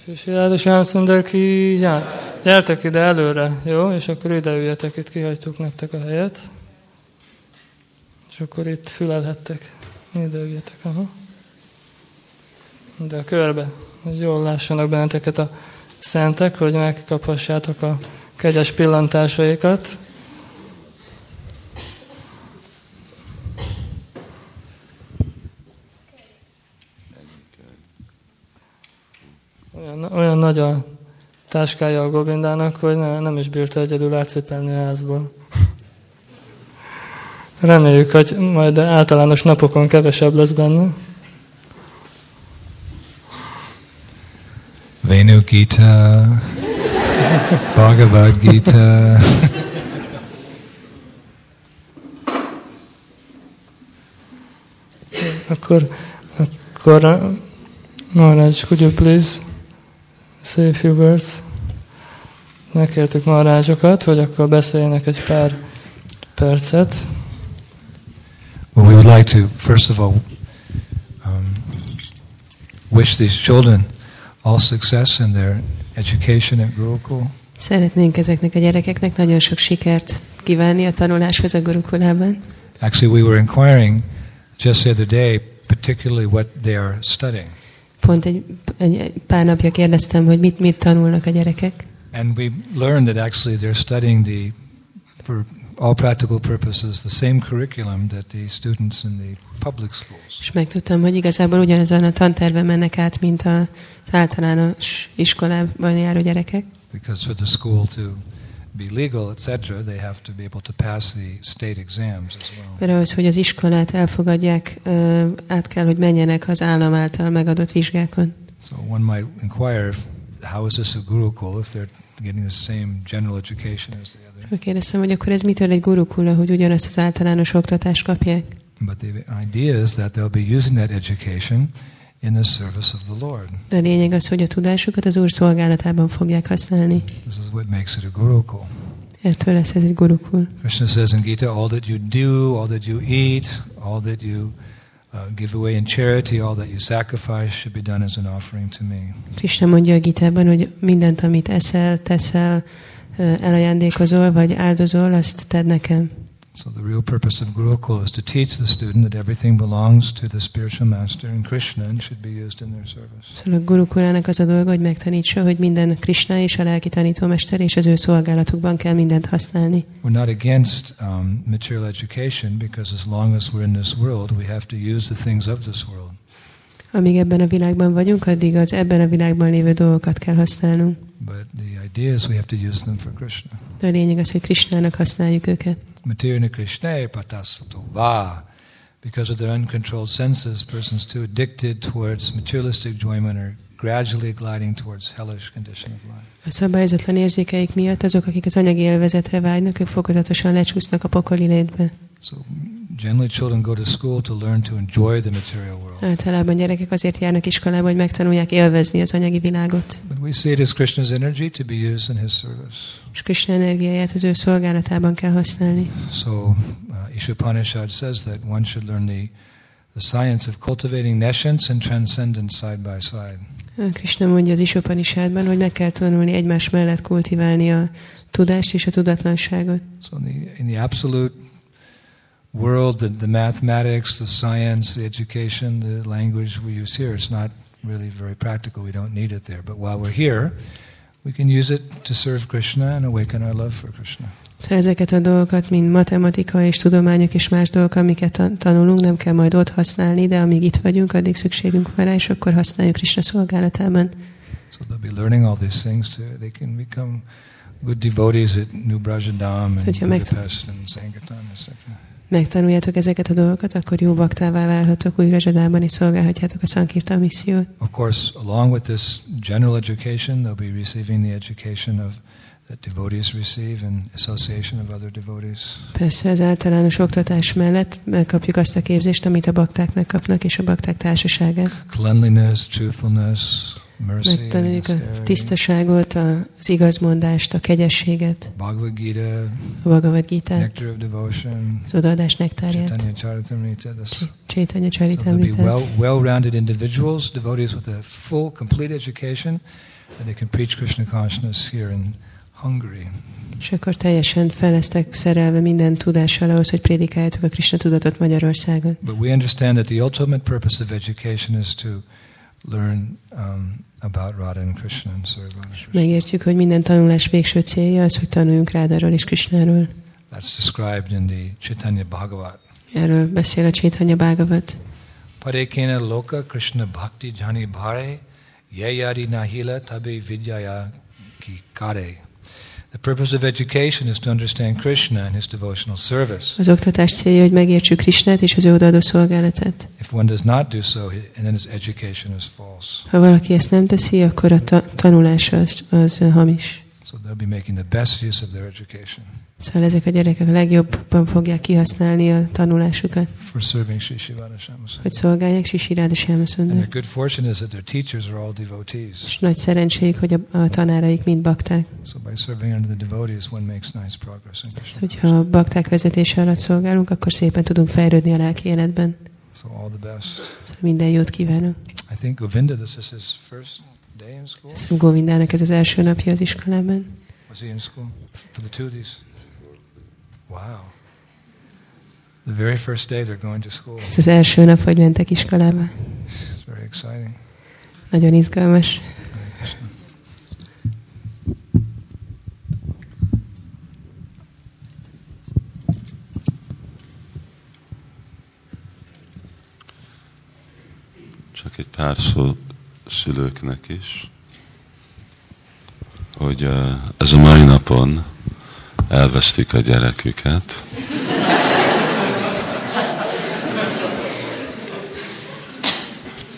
Sisirád 0.04 0.52
és 0.52 0.64
Jámszundar 0.64 1.22
ki, 1.22 1.78
já. 1.78 2.12
Gyertek 2.42 2.84
ide 2.84 2.98
előre, 2.98 3.60
jó? 3.64 3.92
És 3.92 4.08
akkor 4.08 4.32
ide 4.32 4.56
üljetek, 4.56 4.96
itt 4.96 5.10
kihagytuk 5.10 5.58
nektek 5.58 5.92
a 5.92 6.00
helyet. 6.00 6.40
És 8.30 8.40
akkor 8.40 8.66
itt 8.66 8.88
fülelhettek. 8.88 9.72
Ide 10.14 10.38
üljetek, 10.38 10.78
aha. 10.82 11.08
De 12.98 13.16
a 13.16 13.24
körbe, 13.24 13.70
hogy 14.02 14.18
jól 14.18 14.42
lássanak 14.42 14.88
benneteket 14.88 15.38
a 15.38 15.50
szentek, 15.98 16.58
hogy 16.58 16.72
megkaphassátok 16.72 17.82
a 17.82 17.98
kegyes 18.36 18.72
pillantásaikat. 18.72 19.88
Olyan, 29.72 30.12
olyan 30.12 30.38
nagy 30.38 30.58
a 30.58 30.84
táskája 31.48 32.02
a 32.02 32.10
Govindának, 32.10 32.76
hogy 32.76 32.96
ne, 32.96 33.20
nem 33.20 33.36
is 33.36 33.48
bírta 33.48 33.80
egyedül 33.80 34.14
átszépelni 34.14 34.70
a 34.70 34.84
házból. 34.84 35.32
Reméljük, 37.60 38.10
hogy 38.10 38.36
majd 38.38 38.78
általános 38.78 39.42
napokon 39.42 39.88
kevesebb 39.88 40.34
lesz 40.34 40.50
benne. 40.50 40.92
Venu 45.08 45.40
Gita 45.40 46.26
Bhagavad 47.74 48.38
Gita 48.40 49.16
Akkor, 55.48 55.96
akkor 56.36 57.32
Maharaj, 58.12 58.64
could 58.66 58.80
you 58.80 58.90
please 58.90 59.38
say 60.42 60.68
a 60.68 60.74
few 60.74 60.94
words? 60.94 61.42
Megkértük 62.72 63.24
Maharajsokat, 63.24 64.02
hogy 64.02 64.18
akkor 64.18 64.48
beszéljenek 64.48 65.06
egy 65.06 65.22
pár 65.24 65.56
percet. 66.34 66.94
Well, 68.72 68.86
we 68.86 68.94
would 68.94 69.16
like 69.16 69.38
to, 69.38 69.46
first 69.56 69.90
of 69.90 69.98
all, 69.98 70.14
um, 71.26 71.52
wish 72.88 73.16
these 73.16 73.40
children 73.42 73.86
all 74.48 74.58
success 74.58 75.18
in 75.18 75.32
their 75.32 75.60
education 75.94 76.60
at 76.60 76.74
Gurukul. 76.74 77.30
Szeretnénk 77.58 78.16
ezeknek 78.16 78.54
a 78.54 78.58
gyerekeknek 78.58 79.16
nagyon 79.16 79.38
sok 79.38 79.58
sikert 79.58 80.20
kívánni 80.42 80.86
a 80.86 80.92
tanuláshoz 80.92 81.54
a 81.54 81.62
Gurukulában. 81.62 82.42
Actually, 82.80 83.20
we 83.20 83.28
were 83.28 83.38
inquiring 83.40 84.02
just 84.58 84.80
the 84.82 84.90
other 84.90 85.06
day, 85.06 85.40
particularly 85.66 86.26
what 86.26 86.46
they 86.62 86.74
are 86.74 86.98
studying. 87.00 87.48
Pont 88.00 88.24
egy, 88.24 88.44
egy 88.76 89.12
pár 89.26 89.44
napja 89.44 89.70
kérdeztem, 89.70 90.26
hogy 90.26 90.40
mit, 90.40 90.58
mit 90.58 90.78
tanulnak 90.78 91.26
a 91.26 91.30
gyerekek. 91.30 91.84
And 92.12 92.38
we 92.38 92.50
learned 92.74 93.14
that 93.14 93.26
actually 93.26 93.58
they're 93.58 93.78
studying 93.78 94.24
the, 94.24 94.52
for 95.22 95.44
all 95.78 95.94
practical 95.94 96.38
purposes, 96.40 97.00
the 97.00 97.08
same 97.08 97.40
curriculum 97.40 98.08
that 98.08 98.28
the 98.28 98.48
students 98.48 99.04
in 99.04 99.18
the 99.18 99.36
public 99.58 99.92
schools. 99.92 100.38
És 100.40 100.52
megtudtam, 100.52 101.00
hogy 101.00 101.14
igazából 101.14 101.58
ugyanazon 101.58 102.04
a 102.04 102.12
tanterven 102.12 102.66
mennek 102.66 102.98
át, 102.98 103.20
mint 103.20 103.42
az 103.42 103.66
általános 104.10 105.10
iskolában 105.14 105.96
járó 105.96 106.20
gyerekek. 106.20 106.64
Because 106.92 107.26
for 107.26 107.34
the 107.34 107.46
school 107.46 107.86
to 107.86 108.02
be 108.72 108.84
legal, 108.90 109.30
etc., 109.30 109.60
they 109.84 109.98
have 109.98 110.16
to 110.22 110.32
be 110.36 110.44
able 110.44 110.60
to 110.60 110.72
pass 110.72 111.12
the 111.12 111.38
state 111.40 111.80
exams 111.80 112.36
as 112.40 112.50
well. 112.56 112.76
Mert 112.78 112.92
ahhoz, 112.92 113.12
hogy 113.12 113.26
az 113.26 113.36
iskolát 113.36 113.94
elfogadják, 113.94 114.80
át 115.46 115.66
kell, 115.66 115.84
hogy 115.84 115.98
menjenek 115.98 116.48
az 116.48 116.62
állam 116.62 116.94
által 116.94 117.30
megadott 117.30 117.72
vizsgákon. 117.72 118.34
So 118.62 118.76
one 118.88 119.14
might 119.14 119.42
inquire, 119.42 119.90
how 120.42 120.66
is 120.66 120.72
this 120.72 120.94
a 120.94 121.00
Gurukul 121.06 121.60
if 121.60 121.74
they're 121.74 121.88
getting 122.22 122.46
the 122.46 122.72
same 122.72 123.02
general 123.04 123.36
education 123.36 123.96
as 124.02 124.08
the? 124.08 124.27
Kérdeztem, 124.58 125.00
hogy 125.00 125.10
akkor 125.10 125.28
ez 125.32 125.40
mitől 125.40 125.70
egy 125.70 125.80
gurukula, 125.80 126.34
hogy 126.34 126.50
ugyanazt 126.50 126.86
az 126.86 126.98
általános 126.98 127.54
oktatást 127.54 128.04
kapják? 128.04 128.44
But 128.80 128.96
the 128.96 129.42
idea 129.42 129.82
is 129.82 129.90
that 129.90 130.16
they'll 130.16 130.30
be 130.30 130.56
using 130.56 130.76
that 130.76 130.90
education 130.90 131.68
in 132.22 132.32
the 132.32 132.42
service 132.42 132.94
of 132.94 133.02
the 133.16 133.26
Lord. 133.26 133.48
De 133.68 133.76
a 133.76 133.80
lényeg 133.80 134.12
az, 134.12 134.28
hogy 134.28 134.42
a 134.42 134.46
tudásukat 134.46 135.04
az 135.04 135.16
Úr 135.16 135.30
szolgálatában 135.30 136.08
fogják 136.08 136.48
használni. 136.48 137.02
This 137.02 137.36
is 137.38 137.52
what 137.52 137.68
makes 137.70 137.96
it 137.96 138.04
a 138.04 138.18
Gurukul. 138.18 138.66
Ettől 139.22 139.54
lesz 139.54 139.74
ez 139.74 139.82
egy 139.82 139.94
gurukul. 139.94 140.46
Krishna 140.60 140.86
says 140.86 141.12
in 141.12 141.20
Gita, 141.20 141.50
all 141.50 141.68
that 141.68 141.86
you 141.86 141.98
do, 142.08 142.54
all 142.54 142.66
that 142.66 142.86
you 142.86 143.00
eat, 143.00 143.62
all 143.78 144.00
that 144.00 144.22
you 144.22 144.50
uh, 145.12 145.20
give 145.34 145.56
away 145.56 145.74
in 145.74 145.84
charity, 145.84 146.40
all 146.40 146.54
that 146.54 146.68
you 146.68 146.78
sacrifice 146.78 147.50
should 147.50 147.72
be 147.72 147.92
done 147.92 148.04
as 148.04 148.16
an 148.16 148.26
offering 148.26 148.68
to 148.68 148.84
me. 148.84 149.14
Krishna 149.34 149.66
mondja 149.66 149.94
a 149.94 149.98
Gitában, 149.98 150.46
hogy 150.46 150.72
mindent, 150.80 151.20
amit 151.20 151.48
eszel, 151.48 152.02
teszel, 152.02 152.64
elajándékozol, 153.18 154.32
vagy 154.32 154.52
áldozol, 154.52 155.12
azt 155.12 155.48
tedd 155.48 155.66
nekem. 155.66 156.10
So 156.58 156.70
the 156.70 156.82
real 156.82 157.02
purpose 157.02 157.40
of 157.40 157.54
Gurukul 157.54 158.02
is 158.02 158.10
to 158.10 158.22
teach 158.22 158.56
the 158.56 158.66
student 158.66 159.04
that 159.04 159.14
everything 159.14 159.56
belongs 159.56 160.12
to 160.12 160.26
the 160.26 160.40
spiritual 160.40 160.88
master 160.88 161.28
and 161.28 161.46
Krishna 161.46 161.84
and 161.84 162.02
should 162.02 162.20
be 162.20 162.30
used 162.30 162.60
in 162.60 162.72
their 162.72 162.86
service. 162.86 163.28
Szóval 163.32 163.60
a 163.60 163.64
gurukulának 163.64 164.26
az 164.26 164.40
a 164.40 164.44
dolga, 164.44 164.70
hogy 164.70 164.80
megtanítsa, 164.80 165.42
hogy 165.42 165.58
minden 165.58 165.98
Krishna 165.98 166.38
és 166.38 166.58
a 166.58 166.62
lelki 166.62 166.88
tanítómester 166.88 167.60
és 167.60 167.76
az 167.76 167.86
ő 167.86 167.96
szolgálatukban 167.96 168.76
kell 168.76 168.94
mindent 168.94 169.26
használni. 169.26 169.84
We're 170.02 170.10
not 170.10 170.28
against 170.28 170.94
um, 171.00 171.44
material 171.46 171.86
education 171.86 172.56
because 172.56 172.94
as 172.94 173.06
long 173.06 173.34
as 173.34 173.50
we're 173.52 173.64
in 173.64 173.72
this 173.72 173.96
world, 173.96 174.30
we 174.30 174.44
have 174.44 174.66
to 174.66 174.76
use 174.76 175.14
the 175.14 175.22
things 175.22 175.46
of 175.46 175.62
this 175.62 175.86
world. 175.88 176.17
Amíg 176.90 177.16
ebben 177.16 177.40
a 177.40 177.46
világban 177.46 177.92
vagyunk, 177.92 178.26
addig 178.26 178.56
az 178.56 178.72
ebben 178.72 179.00
a 179.00 179.06
világban 179.06 179.50
lévő 179.50 179.72
dolgokat 179.72 180.18
kell 180.18 180.34
használnunk. 180.34 180.98
But 181.18 181.46
the 181.58 181.84
idea 181.84 182.14
is 182.14 182.26
we 182.26 182.34
have 182.34 182.46
to 182.46 182.56
use 182.68 182.82
them 182.82 182.96
for 182.96 183.12
Krishna. 183.12 183.50
De 183.78 183.86
a 183.86 183.90
lényeg 183.90 184.18
az, 184.18 184.30
hogy 184.30 184.40
Krishnának 184.40 184.94
használjuk 184.94 185.46
őket. 185.46 185.78
Materina 186.02 186.48
Krishna 186.48 187.08
patasvato 187.10 187.84
va. 187.92 188.46
Because 189.02 189.32
of 189.32 189.38
their 189.38 189.52
uncontrolled 189.52 190.08
senses, 190.08 190.64
persons 190.64 191.06
too 191.06 191.22
addicted 191.22 191.76
towards 191.78 192.32
materialistic 192.32 192.92
enjoyment 192.92 193.38
are 193.38 193.56
gradually 193.76 194.32
gliding 194.32 194.74
towards 194.74 195.12
hellish 195.12 195.52
condition 195.52 195.92
of 195.94 196.00
life. 196.02 196.26
A 196.44 196.50
szabályozatlan 196.50 197.16
érzékeik 197.16 197.74
miatt 197.74 198.02
azok, 198.02 198.26
akik 198.26 198.46
az 198.46 198.56
anyagi 198.56 198.80
élvezetre 198.80 199.40
vágynak, 199.40 199.80
ők 199.80 199.86
fokozatosan 199.86 200.52
lecsúsznak 200.52 201.04
a 201.04 201.08
pokoli 201.08 201.46
létbe. 201.46 201.92
So 202.20 202.36
generally 202.98 203.28
children 203.28 203.62
go 203.62 203.74
to 203.74 203.84
school 203.84 204.20
to 204.20 204.34
learn 204.34 204.60
to 204.62 204.76
enjoy 204.76 205.20
the 205.20 205.30
material 205.30 205.76
world. 205.82 206.02
Általában 206.04 206.56
gyerekek 206.56 206.92
azért 206.92 207.18
járnak 207.18 207.46
iskolába, 207.46 207.86
hogy 207.86 207.96
megtanulják 207.96 208.52
élvezni 208.52 209.00
az 209.00 209.14
anyagi 209.14 209.38
világot. 209.38 210.00
But 210.08 210.18
we 210.20 210.32
see 210.32 210.52
it 210.52 210.60
as 210.60 210.72
Krishna's 210.72 211.12
energy 211.12 211.50
to 211.50 211.64
be 211.64 211.74
used 211.74 212.16
in 212.16 212.22
his 212.22 212.32
service. 212.32 212.76
És 213.12 213.22
Krishna 213.22 213.54
energiáját 213.54 214.12
az 214.12 214.24
ő 214.24 214.32
szolgálatában 214.32 215.14
kell 215.14 215.32
használni. 215.32 215.90
So 216.10 216.30
uh, 216.30 216.54
Ishopanishad 217.14 217.90
says 217.90 218.20
that 218.20 218.38
one 218.48 218.64
should 218.64 218.88
learn 218.88 219.06
the, 219.06 219.30
the 219.92 220.00
science 220.00 220.48
of 220.48 220.58
cultivating 220.58 221.18
nescience 221.18 221.72
and 221.72 221.82
transcendence 221.82 222.66
side 222.66 222.82
by 222.82 223.00
side. 223.00 223.38
Krishna 223.92 224.26
mondja 224.26 224.52
az 224.52 224.58
Isopanishadban, 224.58 225.46
hogy 225.46 225.58
meg 225.58 225.72
kell 225.72 225.90
tanulni 225.90 226.32
egymás 226.32 226.70
mellett 226.70 227.00
kultiválni 227.00 227.72
a 227.72 227.90
tudást 228.30 228.74
és 228.74 228.86
a 228.86 228.90
tudatlanságot. 228.90 229.80
So 230.02 230.16
in 230.16 230.22
the, 230.22 230.54
in 230.58 230.66
the 230.66 230.82
absolute 230.82 231.34
world, 232.52 233.00
the, 233.00 233.08
the 233.08 233.26
mathematics, 233.26 234.18
the 234.18 234.26
science, 234.26 234.94
the 234.94 235.04
education, 235.04 235.80
the 235.80 236.08
language 236.08 236.60
we 236.64 236.72
use 236.72 236.96
here, 236.96 237.14
it's 237.14 237.30
not 237.30 237.50
really 237.84 238.08
very 238.08 238.34
practical. 238.34 238.82
We 238.82 238.90
don't 238.90 239.12
need 239.12 239.32
it 239.32 239.44
there. 239.44 239.62
But 239.62 239.76
while 239.76 239.98
we're 239.98 240.10
here, 240.10 240.52
we 241.24 241.32
can 241.32 241.48
use 241.48 241.70
it 241.70 241.82
to 242.04 242.14
serve 242.14 242.46
Krishna 242.48 242.96
and 242.96 243.04
awaken 243.04 243.42
our 243.42 243.54
love 243.54 243.74
for 243.74 243.90
Krishna. 243.90 244.26
Szóval 244.60 244.78
ezeket 244.78 245.12
a 245.12 245.20
dolgokat, 245.20 245.70
mint 245.70 245.92
matematika 245.92 246.62
és 246.62 246.76
tudományok 246.76 247.34
és 247.34 247.48
más 247.48 247.70
dolgok, 247.70 247.94
amiket 247.94 248.32
tan- 248.32 248.58
tanulunk, 248.58 249.00
nem 249.00 249.16
kell 249.16 249.32
majd 249.32 249.54
ott 249.54 249.68
használni, 249.68 250.26
de 250.26 250.40
amíg 250.40 250.62
itt 250.62 250.76
vagyunk, 250.76 251.12
addig 251.12 251.36
szükségünk 251.36 251.94
van 251.96 252.06
rá, 252.06 252.14
és 252.14 252.30
akkor 252.30 252.52
használjuk 252.52 252.96
Krishna 252.96 253.22
szolgálatában. 253.22 254.08
So 254.70 254.84
they'll 254.84 255.00
be 255.00 255.20
learning 255.20 255.44
all 255.44 255.56
these 255.56 255.88
things. 255.88 256.08
To, 256.08 256.22
they 256.38 256.50
can 256.58 256.76
become 256.76 257.22
good 257.80 257.98
devotees 257.98 258.56
at 258.56 258.72
New 258.86 258.98
Brajadam 258.98 259.76
and 259.76 259.98
Budapest 259.98 260.68
and 260.68 260.88
Sankirtan, 260.88 261.48
etc. 261.52 261.68
Megtanuljátok 262.28 262.96
ezeket 262.96 263.28
a 263.28 263.34
dolgokat, 263.34 263.74
akkor 263.74 264.00
jó 264.00 264.14
baktává 264.14 264.66
válhatok 264.66 265.18
új 265.18 265.30
Rajadában, 265.30 265.82
és 265.82 265.90
szolgálhatjátok 265.90 266.62
a 266.62 266.66
Sankirtan 266.66 267.18
missziót. 267.18 267.66
Of 267.78 267.88
course, 267.90 268.30
along 268.38 268.72
with 268.72 268.84
this 268.84 269.20
general 269.40 269.76
education, 269.76 270.42
they'll 270.42 270.70
be 270.70 270.78
receiving 270.78 271.24
the 271.24 271.34
education 271.34 271.98
of 271.98 272.12
that 272.66 272.80
devotees 272.80 273.34
receive 273.34 273.86
in 273.86 274.10
association 274.14 274.80
of 274.80 274.94
other 274.94 275.10
devotees. 275.10 275.60
Persze 275.92 276.30
az 276.30 276.40
általános 276.40 276.98
oktatás 276.98 277.52
mellett 277.52 278.00
megkapjuk 278.04 278.56
azt 278.56 278.76
a 278.76 278.82
képzést, 278.82 279.26
amit 279.26 279.46
a 279.46 279.52
bakták 279.52 279.94
megkapnak, 279.94 280.44
és 280.44 280.58
a 280.58 280.62
bakták 280.62 280.96
társaságát. 280.96 281.84
Cleanliness, 281.90 282.66
truthfulness, 282.66 283.72
Megtanuljuk 284.06 284.88
a 284.88 285.22
tisztaságot, 285.22 286.14
az 286.14 286.68
igazmondást, 286.68 287.54
a 287.54 287.58
kegyességet, 287.58 288.50
Bhagavad 288.56 288.94
Gita, 288.94 289.40
a 289.82 289.88
Bhagavad 289.88 290.26
Gita-t, 290.26 290.88
az 291.84 291.94
odaadás 291.94 292.36
nektárját, 292.36 293.04
Chaitanya 294.46 294.88
Charitamrita. 294.88 295.82
Well-rounded 295.96 296.54
individuals, 296.54 297.30
devotees 297.30 297.74
with 297.74 297.88
a 297.88 297.98
full, 298.02 298.52
complete 298.52 298.94
education, 298.94 299.60
and 300.18 300.22
they 300.22 300.34
can 300.34 300.48
preach 300.48 300.76
Krishna 300.76 301.04
consciousness 301.04 301.70
here 301.70 301.92
in 301.92 302.14
Hungary. 302.52 303.06
És 303.58 303.72
akkor 303.72 303.94
teljesen 303.94 304.48
fel 304.48 304.70
lesztek 304.70 305.14
szerelve 305.14 305.60
minden 305.60 305.94
tudással 305.94 306.50
ahhoz, 306.50 306.70
hogy 306.70 306.80
prédikáljátok 306.80 307.42
a 307.42 307.48
Krishna 307.48 307.78
tudatot 307.78 308.18
Magyarországon. 308.18 308.96
But 309.00 309.18
we 309.18 309.32
understand 309.32 309.74
that 309.74 309.86
the 309.86 310.02
ultimate 310.02 310.42
purpose 310.42 310.82
of 310.82 310.90
education 310.90 311.60
is 311.60 311.74
to 311.74 311.88
learn 312.64 313.18
um, 313.30 313.84
about 314.00 314.36
Radha 314.38 314.60
and 314.60 314.74
Krishna 314.78 315.12
and 315.12 315.26
serve 315.26 315.50
Radha 315.54 315.68
Krishna. 315.68 316.00
Megértjük, 316.00 316.42
hogy 316.42 316.56
minden 316.56 316.82
tanulás 316.82 317.28
végső 317.28 317.60
célja 317.60 318.02
az, 318.02 318.18
hogy 318.18 318.28
tanuljunk 318.28 318.70
Rádáról 318.70 319.10
és 319.10 319.24
Krishnáról. 319.24 319.88
That's 320.32 320.56
described 320.56 321.12
in 321.12 321.26
the 321.26 321.54
Chaitanya 321.58 322.04
Bhagavat. 322.04 322.58
Erről 322.94 323.28
beszél 323.28 323.66
a 323.66 323.70
Csétanya 323.70 324.16
Bhagavat. 324.16 324.76
Parekena 325.38 325.98
loka 325.98 326.42
Krishna 326.42 326.86
bhakti 326.86 327.32
jhani 327.38 327.66
bhare 327.66 328.18
yayadi 328.70 329.24
nahila 329.24 329.80
tabe 329.80 330.20
vidyaya 330.26 330.90
ki 331.38 331.62
kare. 331.72 332.27
The 333.00 333.14
purpose 333.14 333.36
of 333.36 333.44
education 333.44 334.08
is 334.08 334.18
to 334.18 334.30
understand 334.30 334.80
Krishna 334.80 335.20
and 335.20 335.34
his 335.34 335.46
devotional 335.46 335.96
service. 335.96 336.54
Az 336.58 336.68
oktatás 336.68 337.12
célja, 337.12 337.42
hogy 337.42 337.52
megértsük 337.52 337.98
Krishnát 337.98 338.42
és 338.42 338.56
az 338.56 338.64
ő 338.64 338.74
odaadó 338.74 339.00
szolgálatát. 339.00 339.88
If 340.00 340.12
one 340.12 340.24
does 340.24 340.40
not 340.40 340.68
do 340.68 340.82
so, 340.82 341.00
then 341.32 341.52
his 341.52 341.64
education 341.64 342.36
is 342.36 342.44
false. 342.56 342.88
Ha 343.08 343.18
valaki 343.18 343.54
ezt 343.54 343.70
nem 343.70 343.86
teszi, 343.86 344.22
akkor 344.22 344.52
a 344.52 344.60
ta- 344.60 344.90
tanulása 344.94 345.56
az, 345.56 345.84
az 345.90 346.18
hamis. 346.18 346.84
So 347.04 347.16
they'll 347.16 347.48
be 347.48 347.56
making 347.56 347.78
the 347.78 347.86
best 347.98 348.22
use 348.22 348.44
of 348.44 348.50
their 348.50 348.66
education 348.66 349.24
Szóval 349.58 349.82
ezek 349.82 350.06
a 350.06 350.10
gyerekek 350.10 350.48
a 350.48 350.52
legjobban 350.52 351.26
fogják 351.26 351.60
kihasználni 351.60 352.32
a 352.32 352.48
tanulásukat, 352.52 353.28
for 353.50 353.62
serving 353.62 354.00
Sri 354.00 354.34
hogy 355.02 355.12
szolgálják 355.12 355.64
Sisiráda 355.64 356.08
And 356.08 356.16
Sámaszundar. 356.16 356.76
their 356.76 356.88
good 356.88 357.04
fortune 357.04 357.48
is 357.48 357.56
that 357.56 357.68
their 357.68 357.82
teachers 357.82 358.26
are 358.26 358.38
all 358.38 358.52
devotees. 358.52 359.24
És 359.24 359.38
nagy 359.38 359.56
szerencséjük, 359.56 360.16
hogy 360.16 360.34
a, 360.34 360.58
a 360.58 360.68
tanáraik 360.68 361.24
mind 361.24 361.42
bakták. 361.42 361.86
So 362.04 362.18
by 362.18 362.36
serving 362.36 362.72
under 362.72 362.96
the 362.96 363.06
devotees, 363.06 363.52
one 363.52 363.64
makes 363.72 363.90
nice 363.90 364.16
progress 364.18 364.62
in 364.62 364.70
Krishna. 364.74 364.98
Hogyha 365.00 365.28
a 365.28 365.44
bakták 365.50 365.88
vezetése 365.88 366.40
alatt 366.42 366.58
szolgálunk, 366.58 367.10
akkor 367.10 367.32
szépen 367.32 367.64
tudunk 367.64 367.88
fejlődni 367.88 368.32
a 368.32 368.36
lelki 368.36 368.68
életben. 368.68 369.16
So 369.54 369.68
all 369.68 369.88
the 369.88 370.12
best. 370.12 370.34
Szóval 370.62 370.80
minden 370.80 371.08
jót 371.08 371.30
kívánok. 371.30 371.74
I 372.10 372.14
think 372.20 372.38
Govinda, 372.38 372.74
this 372.74 372.96
is 372.98 373.10
his 373.10 373.24
first 373.48 373.80
day 374.18 374.32
in 374.32 374.46
school. 374.46 374.72
Hiszem 374.72 374.96
Govindának 374.96 375.52
ez 375.52 375.60
az 375.60 375.70
első 375.70 376.02
napja 376.02 376.32
az 376.32 376.40
iskolában. 376.40 377.16
Was 377.48 377.60
he 377.60 377.66
in 377.66 377.78
school 377.78 378.06
for 378.52 378.64
the 378.64 378.70
two 378.70 378.86
of 378.86 378.92
these? 378.92 379.10
Wow. 380.48 380.80
The 382.46 382.54
very 382.54 382.76
first 382.76 383.08
day 383.10 383.22
they're 383.24 383.36
going 383.36 383.62
to 383.62 383.70
school. 383.70 384.00
Ez 384.08 384.18
az 384.18 384.26
első 384.26 384.64
nap, 384.64 384.82
hogy 384.82 384.98
mentek 384.98 385.30
iskolába. 385.30 385.82
It's 385.82 386.66
very 386.66 386.82
exciting. 386.82 387.34
Nagyon 388.10 388.34
izgalmas. 388.34 389.00
Csak 401.52 401.78
egy 401.78 401.86
pár 401.86 402.16
szó 402.16 402.56
szülőknek 403.10 403.88
is, 403.88 404.30
hogy 406.36 406.62
eh, 406.62 406.96
ez 407.16 407.32
a 407.32 407.38
mai 407.38 407.64
napon 407.64 408.24
elvesztik 409.08 409.74
a 409.74 409.80
gyereküket. 409.80 410.82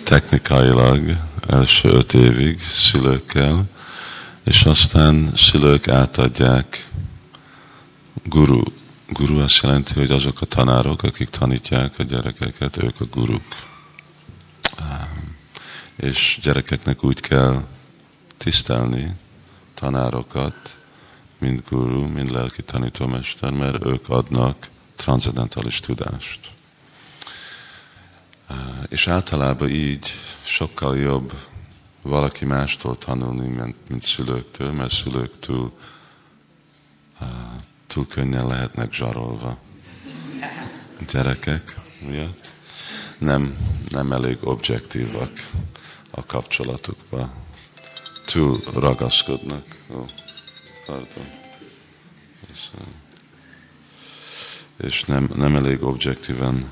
Technikailag 0.02 1.16
első 1.48 1.88
öt 1.88 2.14
évig 2.14 2.62
szülőkkel, 2.62 3.64
és 4.44 4.62
aztán 4.62 5.32
szülők 5.36 5.88
átadják 5.88 6.88
guru. 8.24 8.62
Guru 9.08 9.40
azt 9.40 9.62
jelenti, 9.62 9.92
hogy 9.94 10.10
azok 10.10 10.40
a 10.40 10.46
tanárok, 10.46 11.02
akik 11.02 11.28
tanítják 11.28 11.94
a 11.98 12.02
gyerekeket, 12.02 12.82
ők 12.82 13.00
a 13.00 13.04
guruk 13.04 13.42
és 16.00 16.38
gyerekeknek 16.42 17.04
úgy 17.04 17.20
kell 17.20 17.64
tisztelni 18.36 19.14
tanárokat, 19.74 20.74
mint 21.40 21.68
guru, 21.68 22.06
mint 22.06 22.30
lelki 22.30 22.62
tanítómester, 22.62 23.50
mert 23.50 23.84
ők 23.84 24.08
adnak 24.08 24.68
transzendentális 24.96 25.80
tudást. 25.80 26.50
És 28.88 29.08
általában 29.08 29.68
így 29.68 30.06
sokkal 30.42 30.96
jobb 30.96 31.32
valaki 32.02 32.44
mástól 32.44 32.98
tanulni, 32.98 33.48
mint, 33.48 33.76
mint 33.88 34.02
szülőktől, 34.02 34.72
mert 34.72 34.92
szülőktől 34.92 35.72
túl 37.86 38.06
könnyen 38.06 38.46
lehetnek 38.46 38.92
zsarolva. 38.92 39.58
Gyerekek 41.12 41.76
miatt 41.98 42.50
nem, 43.20 43.56
nem 43.88 44.12
elég 44.12 44.38
objektívak 44.40 45.30
a 46.10 46.26
kapcsolatukba. 46.26 47.32
Túl 48.26 48.60
ragaszkodnak. 48.74 49.64
Ó, 49.94 50.04
pardon. 50.86 51.30
És, 52.52 52.70
és 54.82 55.04
nem, 55.04 55.30
nem 55.34 55.56
elég 55.56 55.82
objektíven 55.82 56.70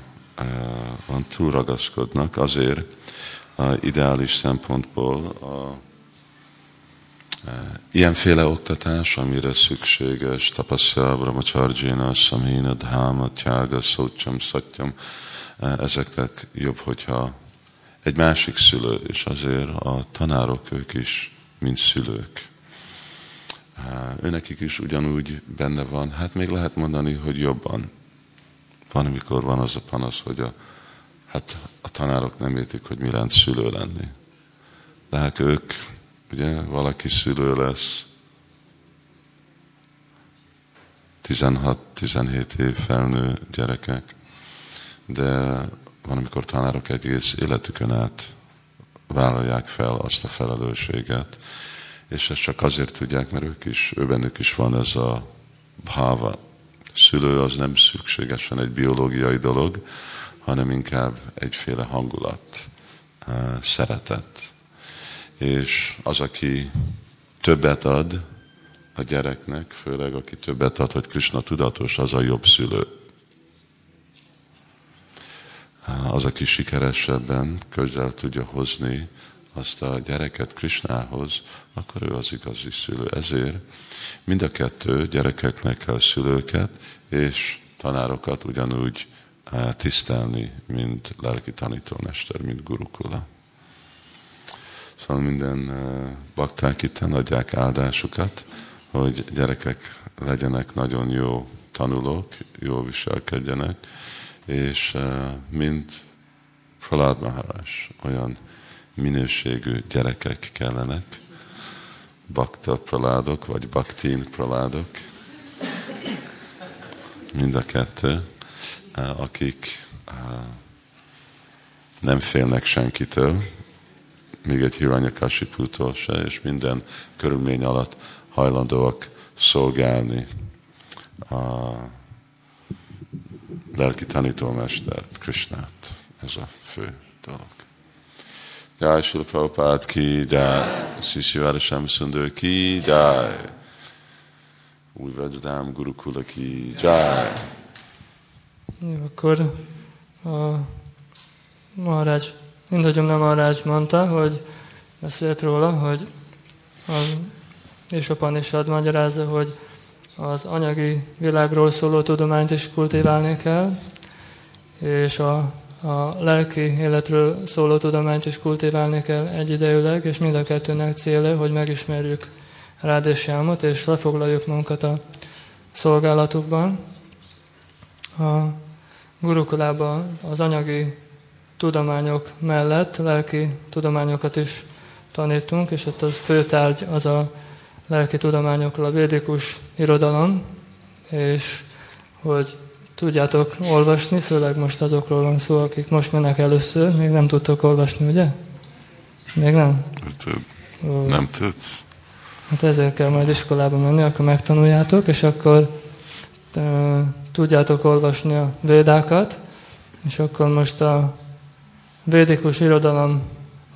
van, 1.05 1.25
túl 1.27 1.51
ragaszkodnak, 1.51 2.37
azért 2.37 2.95
uh, 3.55 3.77
ideális 3.81 4.33
szempontból 4.33 5.25
a 5.25 5.77
ilyenféle 7.91 8.45
oktatás, 8.45 9.17
amire 9.17 9.53
szükséges, 9.53 10.49
tapasztja 10.49 11.17
brahmacharjina, 11.17 12.13
samhina, 12.13 12.73
dháma, 12.73 13.33
tyága, 13.33 13.81
szócsam, 13.81 14.39
szattyam, 14.39 14.93
ezeknek 15.59 16.47
jobb, 16.53 16.77
hogyha 16.77 17.33
egy 18.03 18.17
másik 18.17 18.57
szülő, 18.57 18.99
és 19.07 19.25
azért 19.25 19.69
a 19.69 20.05
tanárok 20.11 20.71
ők 20.71 20.93
is, 20.93 21.35
mint 21.59 21.77
szülők. 21.77 22.48
Őnekik 24.21 24.59
is 24.59 24.79
ugyanúgy 24.79 25.41
benne 25.57 25.83
van, 25.83 26.11
hát 26.11 26.33
még 26.33 26.49
lehet 26.49 26.75
mondani, 26.75 27.13
hogy 27.13 27.39
jobban. 27.39 27.91
Van, 28.91 29.05
amikor 29.05 29.43
van 29.43 29.59
az 29.59 29.75
a 29.75 29.81
panasz, 29.81 30.21
hogy 30.21 30.39
a, 30.39 30.53
hát 31.25 31.57
a 31.81 31.89
tanárok 31.89 32.39
nem 32.39 32.57
értik, 32.57 32.83
hogy 32.83 32.97
mi 32.97 33.11
lent 33.11 33.31
szülő 33.31 33.69
lenni. 33.69 34.07
De 35.09 35.17
hát 35.17 35.39
ők, 35.39 35.73
ugye, 36.31 36.61
valaki 36.61 37.07
szülő 37.07 37.53
lesz, 37.53 38.05
16-17 41.27 42.59
év 42.59 42.75
felnő 42.75 43.39
gyerekek, 43.51 44.15
de 45.05 45.45
van, 46.01 46.17
amikor 46.17 46.45
tanárok 46.45 46.89
egész 46.89 47.35
életükön 47.39 47.91
át 47.91 48.33
vállalják 49.07 49.67
fel 49.67 49.93
azt 49.93 50.23
a 50.23 50.27
felelősséget, 50.27 51.39
és 52.09 52.29
ezt 52.29 52.41
csak 52.41 52.61
azért 52.61 52.97
tudják, 52.97 53.31
mert 53.31 53.43
ők 53.43 53.65
is, 53.65 53.93
őbenük 53.95 54.39
is 54.39 54.55
van 54.55 54.77
ez 54.77 54.95
a 54.95 55.27
bhava. 55.83 56.39
Szülő 56.93 57.41
az 57.41 57.55
nem 57.55 57.75
szükségesen 57.75 58.59
egy 58.59 58.71
biológiai 58.71 59.37
dolog, 59.37 59.85
hanem 60.39 60.71
inkább 60.71 61.19
egyféle 61.33 61.83
hangulat, 61.83 62.69
eh, 63.27 63.61
szeretet. 63.61 64.53
És 65.37 65.97
az, 66.03 66.19
aki 66.19 66.71
többet 67.41 67.85
ad 67.85 68.21
a 68.93 69.03
gyereknek, 69.03 69.71
főleg 69.71 70.15
aki 70.15 70.35
többet 70.35 70.79
ad, 70.79 70.91
hogy 70.91 71.07
Krishna 71.07 71.41
tudatos, 71.41 71.97
az 71.97 72.13
a 72.13 72.21
jobb 72.21 72.45
szülő. 72.45 72.87
Eh, 75.87 76.13
az, 76.13 76.25
aki 76.25 76.45
sikeresebben 76.45 77.57
közel 77.69 78.13
tudja 78.13 78.43
hozni 78.43 79.07
azt 79.59 79.81
a 79.81 79.99
gyereket 79.99 80.53
Krisnához, 80.53 81.41
akkor 81.73 82.01
ő 82.09 82.15
az 82.15 82.33
igazi 82.33 82.71
szülő. 82.71 83.07
Ezért 83.11 83.55
mind 84.23 84.41
a 84.41 84.51
kettő 84.51 85.07
gyerekeknek 85.07 85.77
kell 85.77 85.99
szülőket 85.99 86.69
és 87.09 87.59
tanárokat 87.77 88.43
ugyanúgy 88.43 89.07
eh, 89.51 89.73
tisztelni, 89.73 90.51
mint 90.65 91.15
lelki 91.21 91.51
tanítómester, 91.53 92.41
mint 92.41 92.63
gurukula. 92.63 93.25
Szóval 94.99 95.23
minden 95.23 95.71
eh, 95.71 96.11
bakták 96.35 96.81
itt 96.81 96.97
adják 96.97 97.53
áldásukat, 97.53 98.45
hogy 98.91 99.25
gyerekek 99.33 100.01
legyenek 100.17 100.73
nagyon 100.73 101.09
jó 101.09 101.47
tanulók, 101.71 102.33
jó 102.59 102.83
viselkedjenek, 102.83 103.77
és 104.45 104.93
eh, 104.93 105.33
mint 105.49 106.07
Maharás, 106.89 107.89
olyan 108.03 108.37
minőségű 109.01 109.83
gyerekek 109.89 110.49
kellenek, 110.53 111.19
bakta 112.33 112.77
praládok, 112.77 113.45
vagy 113.45 113.69
baktin 113.69 114.23
praládok, 114.31 114.89
mind 117.33 117.55
a 117.55 117.61
kettő, 117.61 118.23
akik 119.17 119.87
nem 121.99 122.19
félnek 122.19 122.65
senkitől, 122.65 123.43
még 124.41 124.61
egy 124.61 124.75
Hiranyakasipútól 124.75 125.93
se, 125.93 126.13
és 126.13 126.41
minden 126.41 126.83
körülmény 127.15 127.63
alatt 127.63 127.97
hajlandóak 128.29 129.09
szolgálni 129.33 130.27
a 131.29 131.71
lelki 133.75 134.05
tanítómestert, 134.05 135.17
Krishnát. 135.17 135.93
Ez 136.23 136.35
a 136.35 136.47
fő 136.61 136.93
dolog. 137.21 137.47
Jai 138.79 139.01
Srila 139.01 139.23
Prabhupada 139.25 139.85
ki, 139.85 140.25
jai 140.29 141.01
Sri 141.01 141.21
Shivara 141.21 141.59
Shamsundar 141.59 142.31
ki, 142.31 142.81
jai 142.85 143.35
Új 144.93 145.11
Vrajadám 145.11 145.73
Gurukula 145.73 146.23
ki, 146.23 146.73
jai 146.81 147.31
akkor 149.05 149.53
a 150.23 150.55
Maharaj, 151.73 152.21
Indhagyom 152.69 153.05
nem 153.05 153.19
Maharaj 153.19 153.55
mondta, 153.65 154.07
hogy 154.07 154.45
beszélt 154.99 155.41
róla, 155.41 155.71
hogy 155.71 156.07
az 156.87 157.17
és 157.89 158.09
a 158.09 158.15
Panisad 158.15 158.67
magyarázza, 158.67 159.25
hogy 159.25 159.57
az 160.15 160.45
anyagi 160.45 161.07
világról 161.17 161.71
szóló 161.71 162.01
tudományt 162.01 162.51
is 162.51 162.73
kultiválni 162.73 163.35
kell, 163.35 163.79
és 164.79 165.19
a 165.19 165.53
a 165.81 166.23
lelki 166.23 166.61
életről 166.61 167.47
szóló 167.47 167.77
tudományt 167.77 168.25
is 168.25 168.39
kultiválni 168.39 169.01
kell 169.01 169.27
egyidejűleg, 169.27 170.05
és 170.05 170.17
mind 170.17 170.35
a 170.35 170.43
kettőnek 170.43 170.97
célja, 170.97 171.37
hogy 171.37 171.51
megismerjük 171.51 172.27
Rádésjámot, 172.81 173.63
és 173.63 173.85
lefoglaljuk 173.85 174.47
magunkat 174.47 174.83
a 174.83 174.99
szolgálatukban. 175.71 176.79
A 178.19 178.39
gurukulában 179.19 180.19
az 180.29 180.39
anyagi 180.39 180.97
tudományok 181.57 182.31
mellett 182.39 182.97
lelki 182.97 183.59
tudományokat 183.69 184.35
is 184.35 184.65
tanítunk, 185.11 185.71
és 185.71 185.85
ott 185.85 186.01
az 186.01 186.17
főtárgy 186.17 186.85
az 186.91 187.05
a 187.05 187.31
lelki 187.87 188.17
tudományokról 188.17 188.85
a 188.85 188.91
védikus 188.91 189.57
irodalom, 189.75 190.43
és 191.09 191.63
hogy 192.21 192.57
tudjátok 192.99 193.55
olvasni, 193.71 194.19
főleg 194.19 194.57
most 194.57 194.81
azokról 194.81 195.23
van 195.23 195.37
szó, 195.37 195.61
akik 195.61 195.89
most 195.89 196.11
mennek 196.11 196.37
először, 196.37 196.95
még 196.95 197.09
nem 197.09 197.27
tudtok 197.27 197.63
olvasni, 197.63 198.07
ugye? 198.07 198.25
Még 199.33 199.53
nem? 199.53 199.83
Tud. 200.17 200.43
Nem 201.07 201.29
tudsz. 201.31 201.83
Hát 202.49 202.63
ezért 202.63 202.93
kell 202.93 203.09
majd 203.09 203.29
iskolába 203.29 203.77
menni, 203.77 204.01
akkor 204.01 204.25
megtanuljátok, 204.25 205.07
és 205.07 205.23
akkor 205.23 205.69
e, 206.55 206.61
tudjátok 207.31 207.83
olvasni 207.83 208.35
a 208.35 208.51
védákat, 208.61 209.39
és 210.05 210.19
akkor 210.19 210.47
most 210.47 210.81
a 210.81 211.13
védikus 212.03 212.59
irodalom 212.59 213.21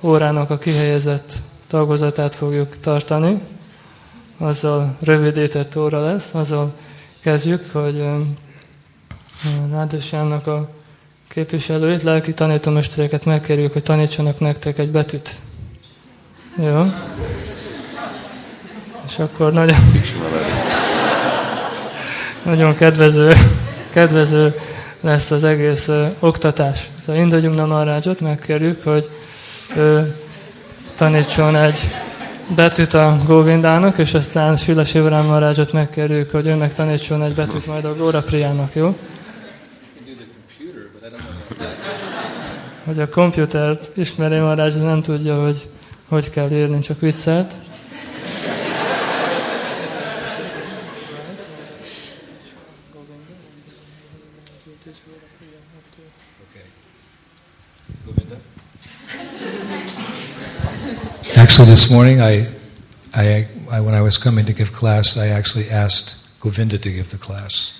órának 0.00 0.50
a 0.50 0.58
kihelyezett 0.58 1.32
tagozatát 1.66 2.34
fogjuk 2.34 2.80
tartani. 2.80 3.40
Azzal 4.38 4.96
rövidített 5.00 5.76
óra 5.76 6.04
lesz, 6.04 6.34
azzal 6.34 6.74
kezdjük, 7.20 7.70
hogy 7.72 8.04
Rádösjának 9.70 10.46
a 10.46 10.68
képviselőit, 11.28 12.02
lelki 12.02 12.34
tanítómestereket 12.34 13.24
megkérjük, 13.24 13.72
hogy 13.72 13.82
tanítsanak 13.82 14.40
nektek 14.40 14.78
egy 14.78 14.90
betűt. 14.90 15.36
Jó? 16.56 16.92
És 19.06 19.18
akkor 19.18 19.52
nagyon, 19.52 19.76
nagyon 22.42 22.76
kedvező, 22.76 23.32
kedvező 23.90 24.54
lesz 25.00 25.30
az 25.30 25.44
egész 25.44 25.88
uh, 25.88 26.06
oktatás. 26.18 26.90
Szóval 27.04 27.22
Indagyumna 27.22 27.66
Marácsot 27.66 28.20
megkérjük, 28.20 28.84
hogy 28.84 29.10
ő 29.76 30.16
tanítson 30.94 31.56
egy 31.56 31.78
betűt 32.54 32.94
a 32.94 33.18
Govindának, 33.26 33.98
és 33.98 34.14
aztán 34.14 34.56
Sila 34.56 34.84
Sivrán 34.84 35.24
Marácsot 35.24 35.72
megkérjük, 35.72 36.30
hogy 36.30 36.46
ő 36.46 36.54
meg 36.54 36.72
egy 36.78 37.34
betűt 37.34 37.66
majd 37.66 37.84
a 37.84 37.96
Góra 37.96 38.22
Priának, 38.22 38.74
jó? 38.74 38.96
Hogy 42.84 42.98
a 42.98 43.08
komputert 43.08 43.96
ismeri 43.96 44.38
Marács, 44.38 44.74
de 44.74 44.82
nem 44.82 45.02
tudja, 45.02 45.42
hogy 45.42 45.68
hogy 46.08 46.30
kell 46.30 46.50
írni, 46.50 46.78
csak 46.78 47.00
viccelt. 47.00 47.54
Actually, 61.36 61.70
this 61.70 61.88
morning, 61.88 62.20
I, 62.20 62.46
I, 63.12 63.46
I, 63.70 63.80
when 63.80 63.94
I 63.94 64.00
was 64.00 64.18
coming 64.18 64.46
to 64.46 64.52
give 64.52 64.72
class, 64.72 65.16
I 65.16 65.28
actually 65.28 65.70
asked 65.70 66.14
Govinda 66.40 66.78
to 66.78 66.88
give 66.88 67.08
the 67.08 67.18
class. 67.18 67.72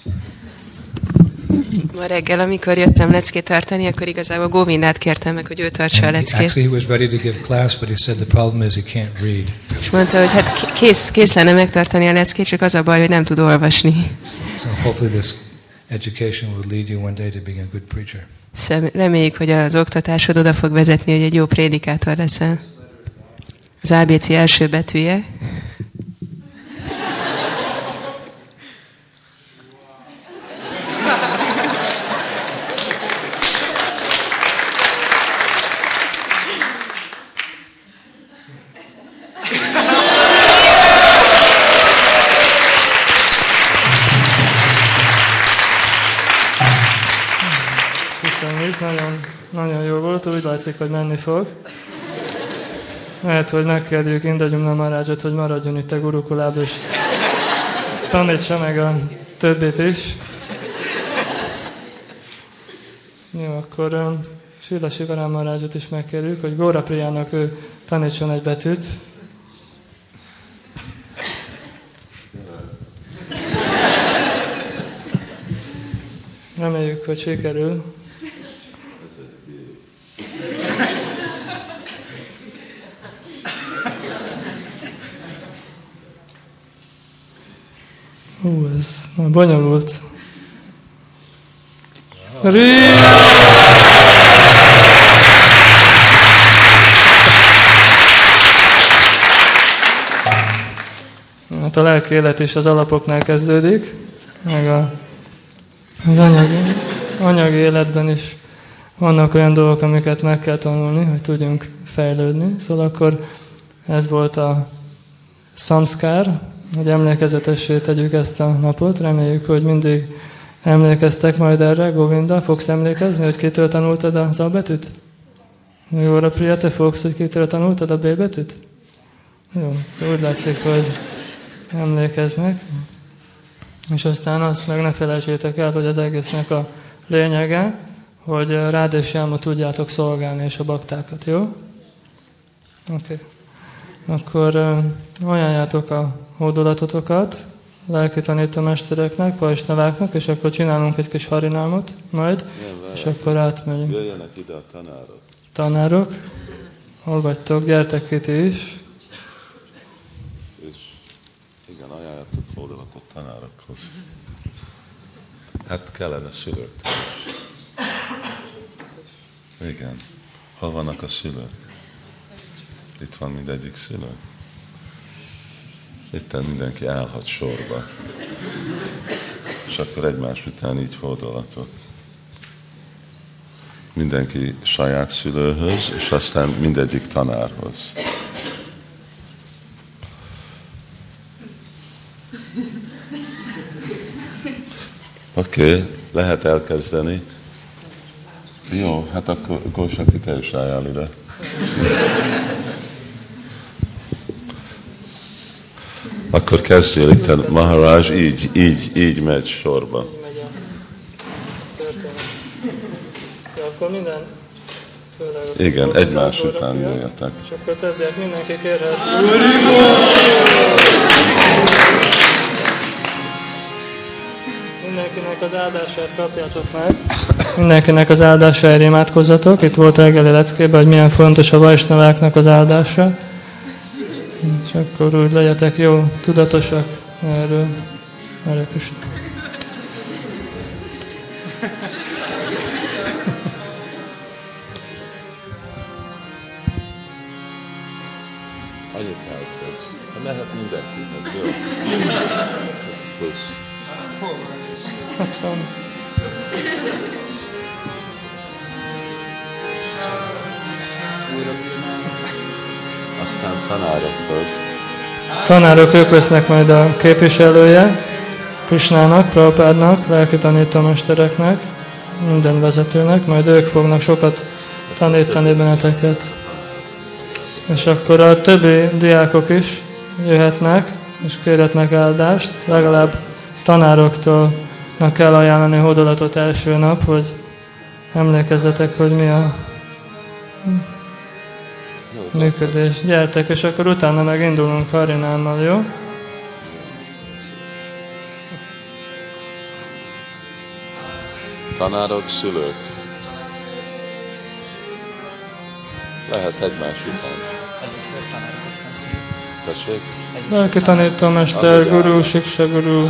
Ma 1.95 2.07
reggel, 2.07 2.41
amikor 2.41 2.79
jöttem 2.79 3.11
leckét 3.11 3.45
tartani, 3.45 3.87
akkor 3.87 4.09
igazából 4.09 4.49
Govindát 4.49 4.99
kértem 4.99 5.35
meg, 5.35 5.47
hogy 5.47 5.61
ő 5.61 5.69
tartsa 5.69 6.07
a 6.07 6.11
leckét. 6.11 6.41
Actually, 6.41 6.69
he 6.69 6.75
was 6.75 6.87
ready 6.87 7.09
to 7.09 7.17
give 7.17 7.37
class, 7.43 7.79
but 7.79 7.89
he 7.89 7.97
said 7.97 8.17
the 8.17 8.27
problem 8.27 8.63
is 8.63 8.75
he 8.75 8.83
can't 8.83 9.23
read. 9.23 9.53
És 9.81 9.91
mondta, 9.91 10.19
hogy 10.19 10.33
hát 10.33 10.73
kész, 10.73 11.11
kész 11.11 11.33
lenne 11.33 11.53
megtartani 11.53 12.09
a 12.09 12.13
leckét, 12.13 12.47
csak 12.47 12.61
az 12.63 12.75
a 12.75 12.83
baj, 12.83 12.99
hogy 13.01 13.09
nem 13.09 13.25
tud 13.25 13.39
olvasni. 13.39 13.95
So 14.59 14.69
hopefully 14.83 15.11
this 15.11 15.31
education 15.89 16.51
will 16.51 16.67
lead 16.71 16.89
you 16.89 17.03
one 17.03 17.13
day 17.13 17.29
to 17.29 17.39
being 17.45 17.61
a 17.61 17.69
good 17.71 17.85
preacher. 17.89 18.27
Reméljük, 18.93 19.37
hogy 19.37 19.51
az 19.51 19.75
oktatásod 19.77 20.37
oda 20.37 20.55
fog 20.55 20.73
vezetni, 20.73 21.13
hogy 21.13 21.23
egy 21.23 21.35
jó 21.35 21.47
prédikátor 21.47 22.17
leszel. 22.17 22.61
Az 23.83 23.91
ABC 23.91 24.31
első 24.31 24.67
betűje. 24.67 25.25
Úgy 50.27 50.43
látszik, 50.45 50.79
hogy 50.79 50.91
menni 50.91 51.15
fog. 51.17 51.47
Lehet, 53.21 53.51
hogy 53.51 53.65
megkérjük 53.65 54.25
Indagyumna 54.25 54.75
Marázsot, 54.75 55.21
hogy 55.21 55.33
maradjon 55.33 55.77
itt 55.77 55.93
a 55.93 56.01
gurukulába, 56.01 56.61
és 56.61 56.73
tanítsa 58.11 58.59
meg 58.59 58.79
a 58.79 58.99
többit 59.37 59.79
is. 59.79 60.17
Jó, 63.31 63.57
akkor 63.57 63.95
um, 63.95 64.21
Sila 64.59 64.89
Sivarám 64.89 65.31
Marázsot 65.31 65.75
is 65.75 65.89
megkérjük, 65.89 66.41
hogy 66.41 66.57
Góra 66.57 66.83
Priának 66.83 67.33
ő 67.33 67.59
tanítson 67.89 68.31
egy 68.31 68.43
betűt. 68.43 68.85
Reméljük, 76.59 77.05
hogy 77.05 77.19
sikerül. 77.19 77.85
Bonyolult. 89.17 89.93
Hát 101.61 101.77
a 101.77 101.83
lelki 101.83 102.15
élet 102.15 102.39
is 102.39 102.57
az 102.57 102.67
alapoknál 102.67 103.23
kezdődik, 103.23 103.95
meg 104.43 104.69
a, 104.69 104.93
az 106.11 106.19
anyagi, 106.19 106.57
anyagi 107.21 107.55
életben 107.55 108.09
is 108.09 108.37
vannak 108.99 109.35
olyan 109.35 109.53
dolgok, 109.53 109.83
amiket 109.83 110.23
meg 110.23 110.41
kell 110.41 110.59
tanulni, 110.59 111.05
hogy 111.05 111.23
tudjunk 111.23 111.71
fejlődni. 111.85 112.55
Szóval 112.61 112.87
akkor 112.87 113.25
ez 113.87 114.09
volt 114.09 114.37
a 114.37 114.69
samskár, 115.55 116.41
hogy 116.77 116.89
emlékezetessé 116.89 117.79
tegyük 117.79 118.13
ezt 118.13 118.41
a 118.41 118.53
napot. 118.53 118.99
Reméljük, 118.99 119.47
hogy 119.47 119.63
mindig 119.63 120.17
emlékeztek 120.63 121.37
majd 121.37 121.61
erre. 121.61 121.91
Govinda, 121.91 122.41
fogsz 122.41 122.69
emlékezni, 122.69 123.25
hogy 123.25 123.37
kitől 123.37 123.69
tanultad 123.69 124.17
az 124.17 124.41
A 124.41 124.51
betűt? 124.51 124.91
Jóra 125.89 126.31
Priya, 126.31 126.57
te 126.57 126.71
fogsz, 126.71 127.03
hogy 127.03 127.15
kitől 127.15 127.47
tanultad 127.47 127.91
a 127.91 127.99
B 127.99 128.17
betűt? 128.17 128.55
Jó, 129.53 129.77
szóval 129.89 130.15
úgy 130.15 130.21
látszik, 130.21 130.63
hogy 130.63 130.85
emlékeznek. 131.73 132.61
És 133.95 134.05
aztán 134.05 134.43
azt 134.43 134.67
meg 134.67 134.81
ne 134.81 134.93
felejtsétek 134.93 135.59
el, 135.59 135.73
hogy 135.73 135.87
az 135.87 135.99
egésznek 135.99 136.51
a 136.51 136.67
lényege, 137.07 137.79
hogy 138.19 138.51
rád 138.51 138.95
és 138.95 139.15
Jáma 139.15 139.39
tudjátok 139.39 139.89
szolgálni 139.89 140.45
és 140.45 140.59
a 140.59 140.65
baktákat, 140.65 141.25
jó? 141.25 141.41
Oké. 142.93 143.03
Okay. 143.03 143.19
Akkor 144.07 144.81
ajánljátok 145.25 145.91
a 145.91 146.17
hódolatotokat 146.37 147.47
lelki 147.87 148.21
tanítómestereknek, 148.21 149.37
pajsnaváknak, 149.37 150.15
és 150.15 150.29
akkor 150.29 150.51
csinálunk 150.51 150.99
egy 150.99 151.09
kis 151.09 151.27
harinámot 151.27 151.93
majd, 152.11 152.45
és 152.95 153.07
akkor 153.07 153.37
átmegyünk. 153.37 153.93
Jöjjenek 153.93 154.37
ide 154.37 154.53
a 154.53 154.63
tanárok. 154.73 155.21
Tanárok, 155.53 156.15
hol 157.03 157.21
vagytok? 157.21 157.65
Gyertek 157.65 158.05
ki 158.05 158.21
ti 158.21 158.33
is. 158.33 158.79
És 160.59 160.77
igen, 161.67 161.89
ajánljátok 161.91 162.45
hódolatot 162.55 163.03
tanárokhoz. 163.13 163.79
Hát 165.69 165.91
kellene 165.91 166.31
szülők. 166.31 166.73
Igen. 169.61 169.97
Hol 170.59 170.71
vannak 170.71 171.03
a 171.03 171.09
szülők? 171.09 171.51
Itt 173.01 173.15
van 173.15 173.31
mindegyik 173.31 173.77
szülő. 173.77 174.17
Itt 176.15 176.47
mindenki 176.47 176.87
állhat 176.87 177.27
sorba. 177.27 177.87
És 179.67 179.79
akkor 179.79 180.05
egymás 180.05 180.47
után 180.47 180.81
így 180.81 180.97
hódolatot. 181.01 181.71
Mindenki 183.93 184.55
saját 184.63 185.11
szülőhöz, 185.11 185.93
és 185.97 186.11
aztán 186.11 186.49
mindegyik 186.49 187.07
tanárhoz. 187.07 187.93
Oké, 195.35 195.73
okay, 195.73 195.89
lehet 196.13 196.45
elkezdeni. 196.45 197.23
Jó, 198.71 199.09
hát 199.13 199.29
akkor 199.29 199.63
Gósaki, 199.73 200.19
te 200.19 200.39
is 200.39 200.53
álljál 200.53 200.87
ide. 200.87 201.09
Akkor 206.35 206.61
kezdjél 206.61 207.11
itt 207.11 207.29
a 207.29 207.45
Maharaj, 207.49 208.15
így, 208.15 208.51
így, 208.53 208.91
így 208.97 209.23
megy 209.23 209.47
sorba. 209.47 210.07
akkor 213.75 213.91
minden 213.91 214.27
igen, 215.57 215.97
egymás 215.97 216.41
után 216.45 216.75
jöjjetek. 216.75 217.31
És 217.43 217.51
akkor 217.51 217.75
többiek 217.75 218.17
mindenki 218.17 218.59
kérhet. 218.63 218.97
Mindenkinek 224.85 225.43
az 225.43 225.55
áldását 225.55 226.09
kapjátok 226.17 226.65
meg. 226.73 226.97
Mindenkinek 227.57 228.11
az 228.11 228.21
áldásáért 228.21 228.83
imádkozzatok. 228.83 229.63
Itt 229.63 229.75
volt 229.75 229.97
reggeli 229.97 230.31
leckében, 230.31 230.81
hogy 230.81 230.89
milyen 230.89 231.11
fontos 231.11 231.53
a 231.53 231.59
vajsnaváknak 231.59 232.37
az 232.37 232.47
áldása. 232.47 233.17
Akkor 234.75 235.15
úgy 235.15 235.33
legyetek 235.33 235.77
jó, 235.77 236.05
tudatosak 236.21 236.87
erről. 237.23 237.67
Hare 238.45 238.67
Krishna. 238.71 239.24
Tanárok, 265.47 265.95
ők 265.95 266.11
lesznek 266.11 266.49
majd 266.49 266.71
a 266.71 266.97
képviselője 266.97 268.05
Krisnának, 268.67 269.29
Prabhupádnak, 269.29 270.07
lelki 270.07 270.37
tanítómestereknek, 270.37 271.61
minden 272.29 272.61
vezetőnek, 272.61 273.27
majd 273.27 273.47
ők 273.47 273.67
fognak 273.67 274.01
sokat 274.01 274.45
tanítani 274.99 275.53
benneteket. 275.53 276.35
És 277.67 277.87
akkor 277.87 278.21
a 278.21 278.41
többi 278.41 278.97
diákok 278.99 279.49
is 279.49 279.83
jöhetnek, 280.27 280.89
és 281.25 281.35
kérhetnek 281.43 281.93
áldást, 281.93 282.51
legalább 282.65 283.17
tanároktól 283.65 284.55
kell 285.13 285.35
ajánlani 285.35 285.77
hódolatot 285.77 286.37
első 286.37 286.77
nap, 286.77 287.05
hogy 287.05 287.27
emlékezzetek, 288.13 288.97
hogy 288.97 289.11
mi 289.11 289.29
a 289.29 289.55
működés. 292.33 293.05
Gyertek, 293.05 293.49
és 293.49 293.65
akkor 293.65 293.87
utána 293.87 294.23
megindulunk 294.23 294.91
Harinámmal, 294.91 295.61
jó? 295.61 295.85
Tanárok, 301.79 302.29
szülők. 302.29 302.75
Lehet 306.31 306.61
egymás 306.61 307.01
után. 307.07 307.39
Először 307.83 308.19
tanárok, 308.31 308.65
aztán 308.69 308.93
szülők. 308.93 309.35
Tessék? 309.65 310.03
Lelki 310.51 310.81
tanítómester, 310.81 311.89
guru, 311.89 312.23
siksa 312.23 312.69
guru. 312.69 313.09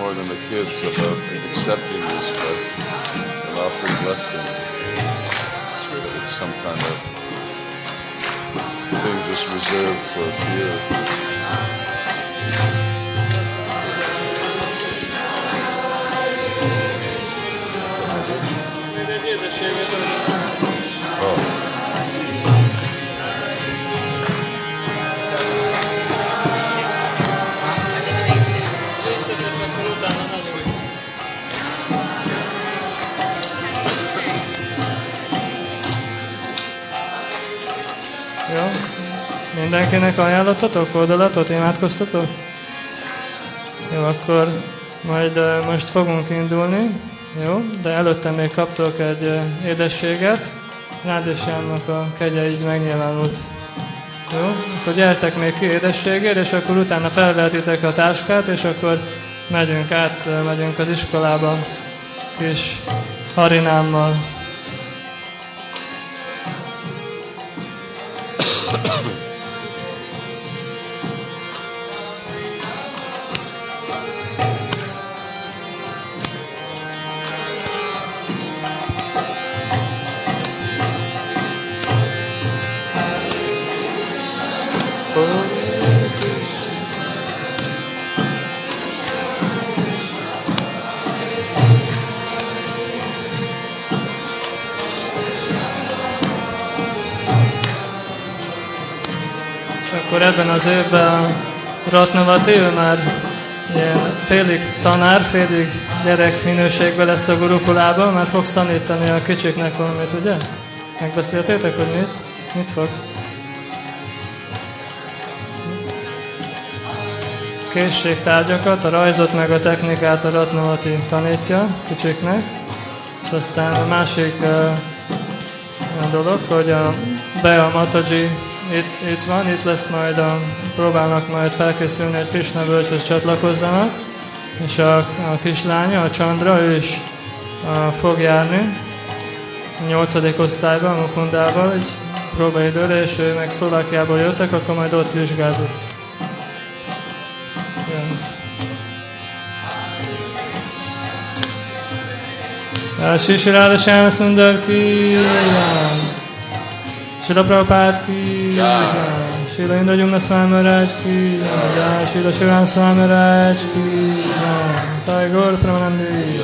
More 0.00 0.14
than 0.14 0.26
the 0.28 0.40
kids 0.48 0.80
about 0.80 0.96
uh, 0.98 1.50
accepting 1.50 2.00
this 2.00 2.28
gift 2.32 2.78
and 3.48 3.58
offering 3.58 3.96
blessings. 4.02 4.60
It's 6.16 6.36
some 6.36 6.52
kind 6.64 6.80
of 6.80 6.96
thing 9.02 9.18
just 9.28 9.46
reserved 9.52 10.00
for 10.12 10.22
a 10.22 10.32
few. 10.32 10.99
Mindenkinek 39.90 40.26
ajánlottatok 40.26 40.88
oldalatot, 40.94 41.48
imádkoztatok? 41.48 42.26
Jó, 43.94 44.04
akkor 44.04 44.48
majd 45.00 45.38
uh, 45.38 45.66
most 45.70 45.88
fogunk 45.88 46.30
indulni, 46.30 47.00
jó? 47.44 47.64
De 47.82 47.90
előtte 47.90 48.30
még 48.30 48.50
kaptok 48.50 49.00
egy 49.00 49.22
uh, 49.22 49.66
édességet, 49.66 50.46
rád 51.04 51.26
és 51.26 51.40
Jánnak 51.46 51.88
a 51.88 52.06
kegye 52.18 52.50
így 52.50 52.60
megnyilvánult. 52.60 53.36
Jó? 54.32 54.46
Akkor 54.80 54.94
gyertek 54.94 55.36
még 55.36 55.58
ki 55.58 55.64
édességért, 55.64 56.36
és 56.36 56.52
akkor 56.52 56.76
utána 56.76 57.08
felvehetitek 57.08 57.82
a 57.82 57.92
táskát, 57.92 58.46
és 58.46 58.64
akkor 58.64 58.98
megyünk 59.46 59.90
át, 59.90 60.28
megyünk 60.44 60.78
az 60.78 60.88
iskolába 60.88 61.66
kis 62.38 62.80
harinámmal. 63.34 64.39
Az 100.60 100.66
évben 100.66 101.34
Ratnavati, 101.90 102.50
ő 102.50 102.70
már 102.70 102.98
ilyen 103.74 104.16
félig 104.24 104.60
tanár, 104.82 105.22
félig 105.22 105.68
gyerek 106.04 106.44
minőségben 106.44 107.06
lesz 107.06 107.28
a 107.28 107.38
gurukulában, 107.38 108.12
már 108.12 108.26
fogsz 108.26 108.52
tanítani 108.52 109.10
a 109.10 109.22
kicsiknek 109.22 109.76
valamit, 109.76 110.12
ugye? 110.20 110.36
Megbeszéltétek, 111.00 111.76
hogy 111.76 111.86
mit? 111.96 112.08
Mit 112.54 112.70
fogsz? 112.70 113.06
Készségtárgyakat, 117.72 118.84
a 118.84 118.90
rajzot 118.90 119.34
meg 119.34 119.50
a 119.50 119.60
technikát 119.60 120.24
a 120.24 120.30
Ratnavati 120.30 120.98
tanítja 121.08 121.66
kicsiknek, 121.88 122.42
és 123.22 123.30
aztán 123.30 123.72
a 123.72 123.86
másik 123.86 124.34
uh, 124.40 126.10
dolog, 126.10 126.40
hogy 126.48 126.70
a 126.70 126.94
Bea 127.42 127.70
Mataji 127.74 128.49
itt, 128.72 129.10
itt 129.10 129.24
van, 129.24 129.48
itt 129.48 129.64
lesz 129.64 129.88
majd 129.88 130.18
a, 130.18 130.40
próbálnak 130.74 131.28
majd 131.28 131.52
felkészülni, 131.52 132.16
hogy 132.16 132.28
Krishna 132.28 132.64
bölcsös 132.64 133.04
csatlakozzanak, 133.04 133.90
és 134.64 134.78
a, 134.78 134.96
a 134.96 135.38
kislánya, 135.42 136.02
a 136.02 136.10
Chandra, 136.10 136.60
ő 136.60 136.76
is 136.76 137.00
a, 137.66 137.90
fog 137.90 138.20
járni 138.20 138.76
a 139.80 139.88
nyolcadik 139.88 140.38
osztályban, 140.38 140.96
Mukundával, 140.96 141.72
egy 141.72 141.88
próbaidőre, 142.36 143.02
és 143.02 143.18
ő 143.18 143.34
meg 143.34 143.50
Szlovákiából 143.50 144.18
jöttek, 144.18 144.52
akkor 144.52 144.74
majd 144.74 144.92
ott 144.92 145.12
vizsgázott. 145.12 145.88
Shri 153.18 153.50
Radha 153.50 153.76
Shyam 153.76 154.10
Sundar 154.10 154.60
ki 154.66 155.16
jai. 157.30 157.44
Shila 157.44 157.44
Prabhupada 157.44 158.04
ki 158.06 158.54
jai. 158.54 159.46
Shila 159.48 159.76
Indra 159.76 159.96
Jumna 159.96 160.20
Swami 160.20 160.50
Maharaj 160.50 160.88
ki 161.02 161.38
jai. 161.38 162.06
Shila 162.06 162.32
Shivan 162.32 162.66
Swami 162.66 163.00
Maharaj 163.00 163.58
ki 163.72 163.86
jai. 164.40 165.30
Pramanandi. 165.60 166.40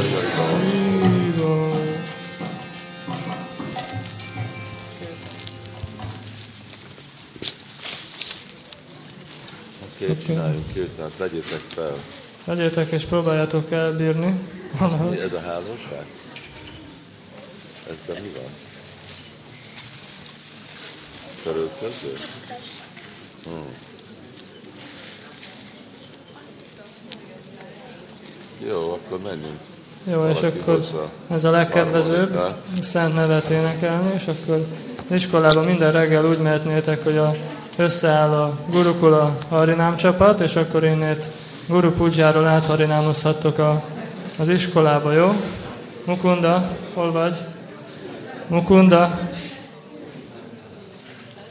Oké, 9.98 10.16
csináljuk 10.26 10.72
kirtát, 10.72 11.10
vegyétek 11.18 11.60
fel. 11.74 11.96
Legyetek 12.44 12.90
és 12.90 13.04
próbáljátok 13.04 13.70
elbírni. 13.70 14.40
Ez 15.24 15.32
a 15.32 15.40
házasság? 15.40 16.06
Ezben 17.90 18.22
mi 18.22 18.28
van? 18.34 18.65
Törődköző? 21.46 22.12
Hmm. 23.44 23.64
Jó, 28.68 28.92
akkor 28.92 29.18
menjünk. 29.22 29.58
Jó, 30.04 30.26
és 30.26 30.42
akkor 30.42 31.08
ez 31.30 31.44
a 31.44 31.50
legkedvezőbb, 31.50 32.38
szent 32.80 33.14
nevet 33.14 33.48
énekelni, 33.48 34.12
és 34.14 34.26
akkor 34.26 34.66
iskolában 35.10 35.64
minden 35.64 35.92
reggel 35.92 36.24
úgy 36.24 36.38
mehetnétek, 36.38 37.04
hogy 37.04 37.16
a, 37.16 37.34
összeáll 37.76 38.30
a 38.30 38.58
Gurukula 38.70 39.36
Harinám 39.48 39.96
csapat, 39.96 40.40
és 40.40 40.56
akkor 40.56 40.84
innét 40.84 41.24
Guru 41.68 41.90
Pujáról 41.90 42.46
átharinámozhattok 42.46 43.58
a, 43.58 43.82
az 44.38 44.48
iskolába, 44.48 45.12
jó? 45.12 45.32
Mukunda, 46.04 46.68
hol 46.94 47.12
vagy? 47.12 47.36
Mukunda, 48.46 49.18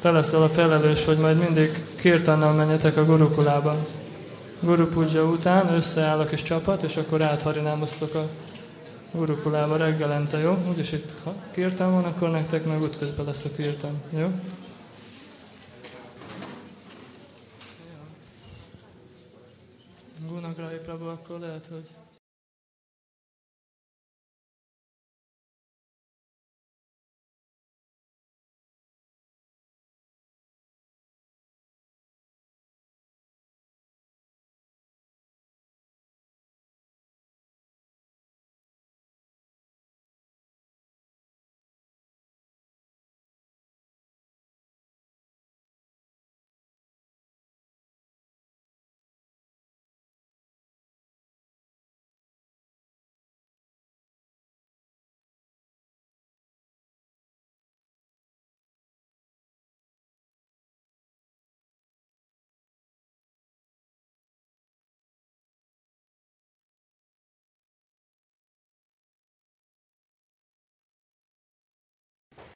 te 0.06 0.11
leszel 0.11 0.44
a 0.44 0.49
felelős, 0.49 1.06
hogy 1.06 1.18
majd 1.18 1.38
mindig 1.38 1.84
kirtannal 1.95 2.53
menjetek 2.53 2.98
a 2.98 3.06
Gurukulába. 3.06 3.86
Guru 4.60 5.03
után 5.32 5.73
összeáll 5.73 6.19
a 6.19 6.26
kis 6.26 6.44
csapat, 6.44 6.84
és 6.84 6.98
akkor 6.98 7.22
átharinámoztok 7.22 8.15
a 8.15 8.30
Gurukulába 9.11 9.77
reggelente, 9.77 10.38
jó? 10.38 10.57
Úgyis 10.69 10.91
itt 10.91 11.11
ha 11.23 11.34
kirtan 11.52 11.91
van, 11.91 12.03
akkor 12.03 12.32
nektek 12.32 12.65
meg 12.65 12.82
útközben 12.82 13.26
lesz 13.26 13.45
a 13.45 13.49
kirtan, 13.56 14.02
jó? 14.10 14.32
Gunagrahi 20.27 20.77
Prabhu, 20.77 21.07
akkor 21.07 21.40
lehet, 21.40 21.65
hogy 21.69 22.05